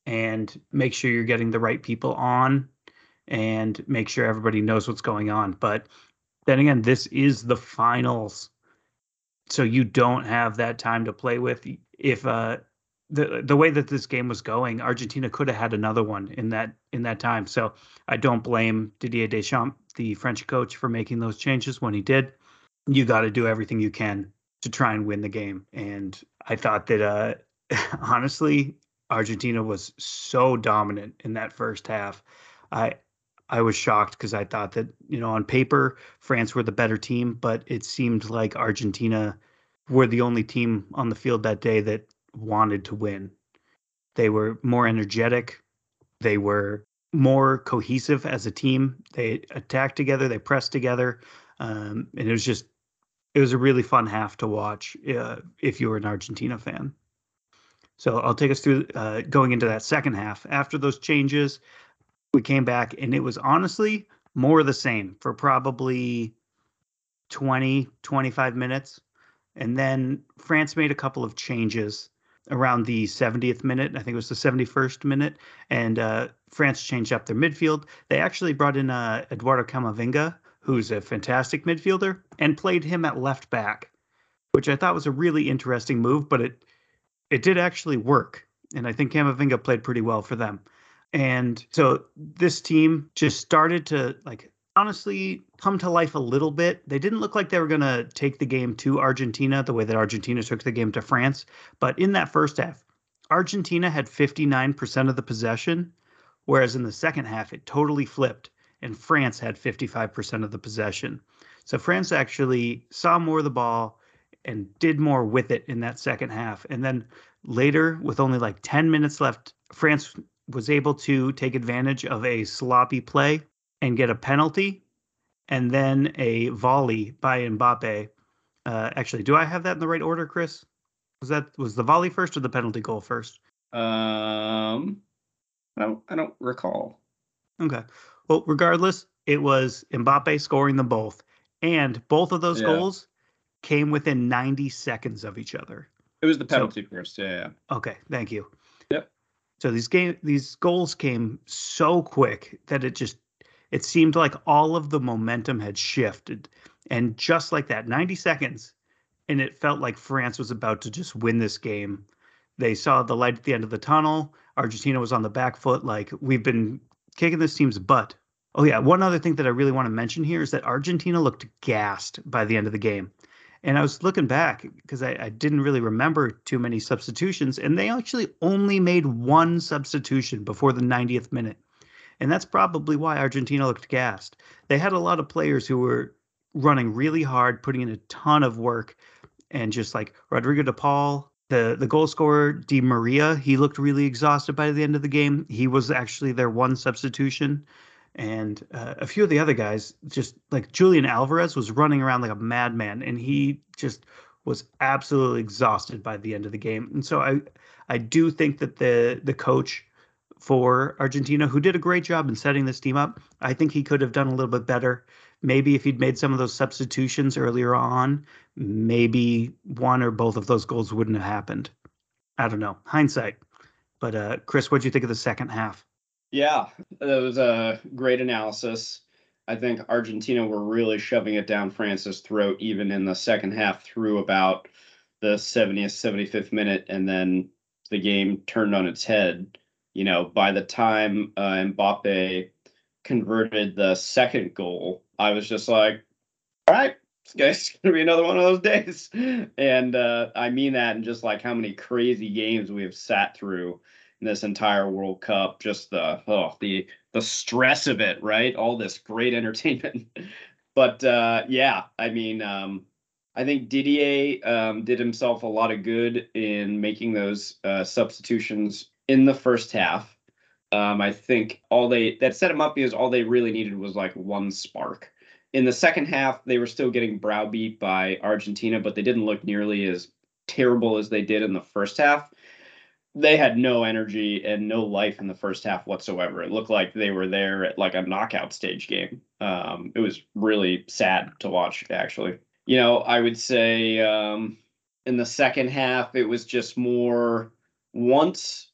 and 0.05 0.59
make 0.71 0.93
sure 0.93 1.11
you're 1.11 1.23
getting 1.23 1.51
the 1.51 1.59
right 1.59 1.81
people 1.81 2.13
on 2.13 2.69
and 3.27 3.83
make 3.87 4.09
sure 4.09 4.25
everybody 4.25 4.61
knows 4.61 4.87
what's 4.87 5.01
going 5.01 5.29
on. 5.29 5.53
But 5.53 5.87
then 6.45 6.59
again, 6.59 6.81
this 6.81 7.07
is 7.07 7.43
the 7.43 7.57
finals. 7.57 8.49
So 9.49 9.63
you 9.63 9.83
don't 9.83 10.25
have 10.25 10.57
that 10.57 10.79
time 10.79 11.05
to 11.05 11.13
play 11.13 11.39
with. 11.39 11.65
If 11.99 12.25
uh 12.25 12.57
the 13.09 13.41
the 13.43 13.55
way 13.55 13.69
that 13.69 13.87
this 13.87 14.07
game 14.07 14.27
was 14.27 14.41
going, 14.41 14.81
Argentina 14.81 15.29
could 15.29 15.47
have 15.47 15.57
had 15.57 15.73
another 15.73 16.03
one 16.03 16.29
in 16.37 16.49
that 16.49 16.73
in 16.91 17.03
that 17.03 17.19
time. 17.19 17.45
So 17.45 17.73
I 18.07 18.17
don't 18.17 18.43
blame 18.43 18.91
Didier 18.99 19.27
Deschamps, 19.27 19.93
the 19.95 20.15
French 20.15 20.47
coach, 20.47 20.75
for 20.77 20.89
making 20.89 21.19
those 21.19 21.37
changes 21.37 21.81
when 21.81 21.93
he 21.93 22.01
did. 22.01 22.33
You 22.87 23.05
got 23.05 23.21
to 23.21 23.31
do 23.31 23.47
everything 23.47 23.79
you 23.79 23.91
can 23.91 24.31
to 24.61 24.69
try 24.69 24.93
and 24.93 25.05
win 25.05 25.21
the 25.21 25.29
game. 25.29 25.65
And 25.73 26.19
I 26.47 26.55
thought 26.55 26.87
that 26.87 27.01
uh 27.01 27.35
honestly, 28.01 28.75
Argentina 29.09 29.61
was 29.61 29.93
so 29.97 30.57
dominant 30.57 31.13
in 31.23 31.33
that 31.33 31.53
first 31.53 31.87
half. 31.87 32.23
I 32.71 32.95
I 33.49 33.61
was 33.61 33.75
shocked 33.75 34.17
because 34.17 34.33
I 34.33 34.45
thought 34.45 34.71
that, 34.71 34.87
you 35.07 35.19
know, 35.19 35.29
on 35.29 35.43
paper, 35.43 35.97
France 36.19 36.55
were 36.55 36.63
the 36.63 36.71
better 36.71 36.97
team, 36.97 37.35
but 37.35 37.63
it 37.67 37.83
seemed 37.83 38.29
like 38.29 38.55
Argentina 38.55 39.37
were 39.89 40.07
the 40.07 40.21
only 40.21 40.43
team 40.43 40.85
on 40.93 41.09
the 41.09 41.15
field 41.15 41.43
that 41.43 41.61
day 41.61 41.81
that 41.81 42.07
wanted 42.35 42.85
to 42.85 42.95
win. 42.95 43.29
They 44.15 44.29
were 44.29 44.59
more 44.63 44.87
energetic. 44.87 45.61
They 46.21 46.37
were 46.37 46.85
more 47.11 47.59
cohesive 47.59 48.25
as 48.25 48.45
a 48.45 48.51
team. 48.51 49.03
They 49.13 49.43
attacked 49.51 49.97
together, 49.97 50.27
they 50.27 50.39
pressed 50.39 50.71
together. 50.71 51.19
Um, 51.59 52.07
and 52.17 52.27
it 52.27 52.31
was 52.31 52.45
just, 52.45 52.65
it 53.33 53.39
was 53.39 53.53
a 53.53 53.57
really 53.57 53.83
fun 53.83 54.05
half 54.05 54.37
to 54.37 54.47
watch 54.47 54.95
uh, 55.07 55.37
if 55.59 55.81
you 55.81 55.89
were 55.89 55.97
an 55.97 56.05
Argentina 56.05 56.57
fan. 56.57 56.93
So 57.97 58.19
I'll 58.19 58.35
take 58.35 58.51
us 58.51 58.59
through 58.59 58.87
uh, 58.95 59.21
going 59.21 59.51
into 59.51 59.65
that 59.67 59.83
second 59.83 60.13
half. 60.13 60.45
After 60.49 60.77
those 60.77 60.99
changes, 60.99 61.59
we 62.33 62.41
came 62.41 62.65
back 62.65 62.95
and 62.99 63.13
it 63.13 63.21
was 63.21 63.37
honestly 63.37 64.07
more 64.35 64.63
the 64.63 64.73
same 64.73 65.15
for 65.19 65.33
probably 65.33 66.33
20, 67.29 67.87
25 68.01 68.55
minutes. 68.55 68.99
And 69.55 69.77
then 69.77 70.23
France 70.37 70.75
made 70.75 70.91
a 70.91 70.95
couple 70.95 71.23
of 71.23 71.35
changes 71.35 72.09
around 72.51 72.85
the 72.85 73.05
70th 73.05 73.63
minute. 73.63 73.93
I 73.95 73.99
think 73.99 74.13
it 74.13 74.15
was 74.15 74.29
the 74.29 74.35
71st 74.35 75.05
minute. 75.05 75.37
And 75.69 75.99
uh, 75.99 76.27
France 76.49 76.83
changed 76.83 77.13
up 77.13 77.25
their 77.25 77.35
midfield. 77.35 77.85
They 78.09 78.19
actually 78.19 78.53
brought 78.53 78.75
in 78.75 78.89
uh, 78.89 79.25
Eduardo 79.31 79.63
Camavinga, 79.63 80.35
who's 80.63 80.91
a 80.91 81.01
fantastic 81.01 81.65
midfielder, 81.65 82.21
and 82.39 82.57
played 82.57 82.83
him 82.83 83.03
at 83.05 83.19
left 83.19 83.49
back, 83.49 83.91
which 84.53 84.69
I 84.69 84.75
thought 84.75 84.95
was 84.95 85.05
a 85.05 85.11
really 85.11 85.49
interesting 85.49 85.99
move, 85.99 86.29
but 86.29 86.41
it 86.41 86.63
it 87.29 87.41
did 87.41 87.57
actually 87.57 87.97
work. 87.97 88.47
And 88.75 88.87
I 88.87 88.93
think 88.93 89.11
Camavinga 89.11 89.63
played 89.63 89.83
pretty 89.83 90.01
well 90.01 90.21
for 90.21 90.35
them. 90.35 90.61
And 91.11 91.63
so 91.71 92.05
this 92.15 92.61
team 92.61 93.09
just 93.15 93.39
started 93.39 93.85
to 93.87 94.15
like 94.25 94.51
honestly 94.75 95.41
come 95.57 95.77
to 95.79 95.89
life 95.89 96.15
a 96.15 96.19
little 96.19 96.51
bit. 96.51 96.87
They 96.87 96.99
didn't 96.99 97.19
look 97.19 97.35
like 97.35 97.49
they 97.49 97.59
were 97.59 97.67
going 97.67 97.81
to 97.81 98.07
take 98.13 98.39
the 98.39 98.45
game 98.45 98.75
to 98.77 98.99
Argentina 98.99 99.63
the 99.63 99.73
way 99.73 99.83
that 99.83 99.95
Argentina 99.95 100.41
took 100.41 100.63
the 100.63 100.71
game 100.71 100.91
to 100.93 101.01
France. 101.01 101.45
But 101.79 101.99
in 101.99 102.13
that 102.13 102.29
first 102.29 102.57
half, 102.57 102.83
Argentina 103.29 103.89
had 103.89 104.07
59% 104.07 105.09
of 105.09 105.15
the 105.15 105.21
possession, 105.21 105.91
whereas 106.45 106.75
in 106.75 106.83
the 106.83 106.91
second 106.91 107.25
half, 107.25 107.53
it 107.53 107.65
totally 107.65 108.05
flipped 108.05 108.49
and 108.83 108.97
France 108.97 109.39
had 109.39 109.55
55% 109.55 110.43
of 110.43 110.51
the 110.51 110.59
possession. 110.59 111.21
So 111.65 111.77
France 111.77 112.11
actually 112.11 112.85
saw 112.91 113.17
more 113.17 113.39
of 113.39 113.43
the 113.43 113.49
ball 113.49 113.99
and 114.45 114.67
did 114.79 114.99
more 114.99 115.23
with 115.25 115.51
it 115.51 115.63
in 115.67 115.79
that 115.79 115.99
second 115.99 116.29
half. 116.29 116.65
And 116.69 116.83
then 116.83 117.07
later, 117.45 117.99
with 118.01 118.19
only 118.19 118.37
like 118.39 118.57
10 118.61 118.91
minutes 118.91 119.21
left, 119.21 119.53
France 119.71 120.13
was 120.49 120.69
able 120.69 120.93
to 120.93 121.31
take 121.31 121.55
advantage 121.55 122.05
of 122.05 122.25
a 122.25 122.43
sloppy 122.43 122.99
play 122.99 123.41
and 123.81 123.97
get 123.97 124.09
a 124.09 124.15
penalty 124.15 124.83
and 125.47 125.71
then 125.71 126.13
a 126.15 126.49
volley 126.49 127.11
by 127.21 127.41
Mbappe. 127.41 128.09
Uh, 128.65 128.89
actually, 128.95 129.23
do 129.23 129.35
I 129.35 129.45
have 129.45 129.63
that 129.63 129.73
in 129.73 129.79
the 129.79 129.87
right 129.87 130.01
order, 130.01 130.25
Chris? 130.25 130.65
Was 131.21 131.29
that 131.29 131.57
was 131.57 131.75
the 131.75 131.83
volley 131.83 132.09
first 132.09 132.35
or 132.35 132.41
the 132.41 132.49
penalty 132.49 132.81
goal 132.81 132.99
first? 132.99 133.39
Um, 133.71 135.01
I 135.77 135.81
don't, 135.81 136.03
I 136.09 136.15
don't 136.15 136.33
recall. 136.39 136.99
Okay. 137.61 137.83
Well, 138.27 138.43
regardless, 138.47 139.05
it 139.25 139.41
was 139.41 139.83
Mbappe 139.93 140.39
scoring 140.41 140.75
them 140.75 140.87
both, 140.87 141.23
and 141.61 142.05
both 142.07 142.31
of 142.31 142.41
those 142.41 142.61
Yeah. 142.61 142.67
goals 142.67 143.07
came 143.61 143.91
within 143.91 144.27
90 144.27 144.69
seconds 144.69 145.23
of 145.23 145.37
each 145.37 145.55
other. 145.55 145.87
It 146.21 146.25
was 146.25 146.37
the 146.37 146.45
So- 146.45 146.55
penalty 146.55 146.81
first. 146.83 147.17
Yeah, 147.17 147.29
yeah. 147.69 147.75
Okay, 147.75 147.97
thank 148.09 148.31
you. 148.31 148.49
Yep. 148.91 149.09
So 149.59 149.71
these 149.71 149.87
game 149.87 150.17
these 150.23 150.55
goals 150.55 150.95
came 150.95 151.39
so 151.45 152.01
quick 152.01 152.59
that 152.67 152.83
it 152.83 152.95
just 152.95 153.17
it 153.71 153.83
seemed 153.83 154.15
like 154.15 154.35
all 154.45 154.75
of 154.75 154.89
the 154.91 154.99
momentum 154.99 155.59
had 155.59 155.77
shifted. 155.77 156.47
And 156.91 157.17
just 157.17 157.51
like 157.51 157.67
that, 157.69 157.87
90 157.87 158.13
seconds, 158.13 158.73
and 159.29 159.41
it 159.41 159.57
felt 159.57 159.79
like 159.79 159.97
France 159.97 160.37
was 160.37 160.51
about 160.51 160.81
to 160.81 160.91
just 160.91 161.15
win 161.15 161.39
this 161.39 161.57
game. 161.57 162.05
They 162.59 162.75
saw 162.75 163.01
the 163.01 163.15
light 163.15 163.35
at 163.37 163.43
the 163.43 163.53
end 163.53 163.63
of 163.63 163.69
the 163.71 163.77
tunnel. 163.79 164.35
Argentina 164.57 164.99
was 164.99 165.11
on 165.13 165.23
the 165.23 165.29
back 165.29 165.55
foot. 165.57 165.83
Like 165.83 166.11
we've 166.21 166.43
been 166.43 166.79
kicking 167.13 167.39
this 167.39 167.55
team's 167.55 167.79
butt. 167.79 168.15
Oh 168.55 168.63
yeah, 168.63 168.79
one 168.79 169.01
other 169.01 169.19
thing 169.19 169.35
that 169.35 169.47
I 169.47 169.49
really 169.49 169.71
want 169.71 169.87
to 169.87 169.91
mention 169.91 170.23
here 170.23 170.41
is 170.41 170.51
that 170.51 170.63
Argentina 170.63 171.19
looked 171.19 171.47
gassed 171.61 172.19
by 172.29 172.45
the 172.45 172.55
end 172.55 172.67
of 172.67 172.73
the 172.73 172.79
game. 172.79 173.11
And 173.63 173.77
I 173.77 173.81
was 173.81 174.03
looking 174.03 174.27
back 174.27 174.65
because 174.75 175.01
I, 175.01 175.15
I 175.19 175.29
didn't 175.29 175.61
really 175.61 175.79
remember 175.79 176.29
too 176.29 176.59
many 176.59 176.79
substitutions, 176.79 177.57
and 177.57 177.79
they 177.79 177.89
actually 177.89 178.27
only 178.41 178.79
made 178.79 179.05
one 179.05 179.59
substitution 179.59 180.43
before 180.43 180.73
the 180.73 180.81
90th 180.81 181.31
minute. 181.31 181.57
And 182.19 182.31
that's 182.31 182.45
probably 182.45 182.95
why 182.95 183.17
Argentina 183.17 183.65
looked 183.65 183.87
gassed. 183.87 184.37
They 184.67 184.77
had 184.77 184.93
a 184.93 184.99
lot 184.99 185.19
of 185.19 185.29
players 185.29 185.65
who 185.65 185.77
were 185.77 186.13
running 186.53 186.93
really 186.93 187.23
hard, 187.23 187.63
putting 187.63 187.81
in 187.81 187.89
a 187.89 187.97
ton 187.97 188.43
of 188.43 188.57
work, 188.57 188.95
and 189.49 189.71
just 189.71 189.95
like 189.95 190.13
Rodrigo 190.29 190.63
de 190.63 190.73
Paul, 190.73 191.31
the, 191.49 191.75
the 191.77 191.87
goal 191.87 192.07
scorer, 192.07 192.53
Di 192.53 192.81
Maria, 192.81 193.35
he 193.35 193.57
looked 193.57 193.77
really 193.77 194.05
exhausted 194.05 194.53
by 194.53 194.71
the 194.71 194.83
end 194.83 194.95
of 194.95 195.01
the 195.01 195.07
game. 195.07 195.45
He 195.49 195.67
was 195.67 195.91
actually 195.91 196.31
their 196.31 196.49
one 196.49 196.75
substitution 196.75 197.65
and 198.15 198.65
uh, 198.73 198.95
a 198.99 199.07
few 199.07 199.23
of 199.23 199.29
the 199.29 199.39
other 199.39 199.53
guys 199.53 199.93
just 200.07 200.35
like 200.51 200.71
Julian 200.71 201.05
Alvarez 201.05 201.55
was 201.55 201.71
running 201.71 202.01
around 202.01 202.21
like 202.21 202.31
a 202.31 202.35
madman 202.35 203.01
and 203.01 203.19
he 203.19 203.61
just 203.75 204.05
was 204.45 204.65
absolutely 204.81 205.39
exhausted 205.39 206.03
by 206.03 206.17
the 206.17 206.35
end 206.35 206.45
of 206.45 206.51
the 206.51 206.57
game. 206.57 206.89
And 206.93 207.05
so 207.05 207.21
I 207.21 207.41
I 207.89 207.97
do 207.97 208.29
think 208.29 208.59
that 208.59 208.75
the 208.75 209.19
the 209.23 209.33
coach 209.33 209.85
for 210.39 210.95
Argentina 210.99 211.47
who 211.47 211.59
did 211.59 211.75
a 211.75 211.79
great 211.79 212.03
job 212.03 212.27
in 212.29 212.35
setting 212.35 212.65
this 212.65 212.79
team 212.79 212.97
up, 212.97 213.19
I 213.41 213.53
think 213.53 213.71
he 213.71 213.83
could 213.83 214.01
have 214.01 214.11
done 214.11 214.27
a 214.27 214.35
little 214.35 214.51
bit 214.51 214.67
better. 214.67 215.05
Maybe 215.43 215.75
if 215.75 215.83
he'd 215.83 215.99
made 215.99 216.17
some 216.17 216.33
of 216.33 216.39
those 216.39 216.53
substitutions 216.53 217.37
earlier 217.37 217.75
on, 217.75 218.25
maybe 218.55 219.51
one 219.63 220.01
or 220.01 220.09
both 220.09 220.37
of 220.37 220.47
those 220.47 220.65
goals 220.65 220.93
wouldn't 220.93 221.17
have 221.17 221.25
happened. 221.25 221.69
I 222.37 222.47
don't 222.47 222.59
know. 222.59 222.77
Hindsight. 222.85 223.35
But 223.99 224.15
uh 224.15 224.37
Chris, 224.45 224.71
what 224.71 224.81
do 224.81 224.87
you 224.87 224.91
think 224.91 225.03
of 225.03 225.09
the 225.09 225.15
second 225.15 225.49
half? 225.49 225.85
Yeah, 226.31 226.69
that 226.99 227.21
was 227.21 227.37
a 227.37 227.79
great 227.95 228.19
analysis. 228.19 229.01
I 229.47 229.55
think 229.55 229.81
Argentina 229.89 230.47
were 230.47 230.63
really 230.63 230.97
shoving 230.97 231.35
it 231.35 231.47
down 231.47 231.69
France's 231.69 232.21
throat, 232.21 232.57
even 232.59 232.91
in 232.91 233.05
the 233.05 233.13
second 233.13 233.51
half, 233.51 233.83
through 233.83 234.19
about 234.19 234.67
the 235.21 235.35
70th, 235.35 236.31
75th 236.31 236.51
minute, 236.51 236.85
and 236.89 237.07
then 237.07 237.49
the 237.91 237.99
game 237.99 238.41
turned 238.47 238.73
on 238.73 238.87
its 238.87 239.03
head. 239.03 239.57
You 239.93 240.05
know, 240.05 240.25
by 240.25 240.51
the 240.53 240.63
time 240.63 241.33
uh, 241.37 241.65
Mbappe 241.67 242.49
converted 243.03 243.75
the 243.75 243.95
second 243.95 244.53
goal, 244.53 245.02
I 245.19 245.31
was 245.31 245.47
just 245.47 245.67
like, 245.67 246.03
all 246.67 246.75
right, 246.75 246.95
going 247.37 247.53
to 247.53 247.91
be 247.91 248.01
another 248.01 248.23
one 248.23 248.37
of 248.37 248.43
those 248.43 248.59
days. 248.59 249.09
And 249.57 249.95
uh, 249.95 250.29
I 250.35 250.49
mean 250.49 250.73
that 250.73 250.95
in 250.95 251.03
just 251.03 251.23
like 251.23 251.41
how 251.41 251.53
many 251.53 251.73
crazy 251.73 252.29
games 252.29 252.71
we 252.71 252.83
have 252.83 252.95
sat 252.95 253.35
through 253.35 253.79
in 254.21 254.27
this 254.27 254.43
entire 254.43 254.89
World 254.89 255.21
Cup. 255.21 255.61
Just 255.61 255.89
the 255.89 256.21
oh 256.27 256.55
the 256.59 256.87
the 257.13 257.21
stress 257.21 257.87
of 257.87 258.01
it, 258.01 258.21
right? 258.23 258.55
All 258.55 258.77
this 258.77 258.97
great 258.97 259.33
entertainment. 259.33 260.07
but 260.75 261.03
uh, 261.03 261.43
yeah, 261.47 261.83
I 261.97 262.09
mean, 262.09 262.41
um, 262.41 262.85
I 263.35 263.45
think 263.45 263.69
Didier 263.69 264.39
um, 264.47 264.83
did 264.83 264.99
himself 264.99 265.43
a 265.43 265.47
lot 265.47 265.71
of 265.71 265.83
good 265.83 266.27
in 266.33 266.79
making 266.81 267.13
those 267.13 267.55
uh, 267.63 267.83
substitutions 267.83 268.89
in 269.07 269.25
the 269.25 269.33
first 269.33 269.71
half. 269.71 270.17
Um, 270.73 271.01
I 271.01 271.11
think 271.11 271.61
all 271.69 271.87
they 271.87 272.17
that 272.17 272.35
set 272.35 272.51
him 272.51 272.61
up 272.61 272.75
because 272.75 272.93
all 272.93 273.09
they 273.09 273.23
really 273.23 273.51
needed 273.51 273.77
was 273.77 273.95
like 273.95 274.13
one 274.13 274.51
spark. 274.51 275.11
In 275.53 275.65
the 275.65 275.71
second 275.71 276.07
half, 276.07 276.43
they 276.45 276.57
were 276.57 276.67
still 276.67 276.89
getting 276.89 277.19
browbeat 277.19 277.79
by 277.79 278.17
Argentina, 278.23 278.79
but 278.79 278.95
they 278.95 279.03
didn't 279.03 279.25
look 279.25 279.43
nearly 279.43 279.87
as 279.87 280.09
terrible 280.47 280.97
as 280.97 281.09
they 281.09 281.21
did 281.21 281.43
in 281.43 281.53
the 281.53 281.61
first 281.61 281.97
half 281.97 282.33
they 283.15 283.37
had 283.37 283.57
no 283.57 283.83
energy 283.83 284.43
and 284.43 284.67
no 284.67 284.83
life 284.83 285.19
in 285.19 285.27
the 285.27 285.35
first 285.35 285.63
half 285.63 285.85
whatsoever. 285.85 286.41
It 286.41 286.51
looked 286.51 286.69
like 286.69 286.93
they 286.93 287.11
were 287.11 287.27
there 287.27 287.63
at 287.65 287.77
like 287.77 287.93
a 287.93 288.01
knockout 288.01 288.53
stage 288.53 288.87
game. 288.87 289.21
Um, 289.39 289.91
it 289.95 289.99
was 289.99 290.21
really 290.33 290.85
sad 290.87 291.31
to 291.39 291.49
watch, 291.49 291.85
actually. 291.91 292.39
You 292.65 292.77
know, 292.77 292.99
I 292.99 293.19
would 293.19 293.37
say 293.37 293.99
um, 293.99 294.57
in 295.05 295.17
the 295.17 295.25
second 295.25 295.69
half, 295.69 296.15
it 296.15 296.23
was 296.23 296.45
just 296.45 296.75
more 296.75 297.51
once 297.93 298.71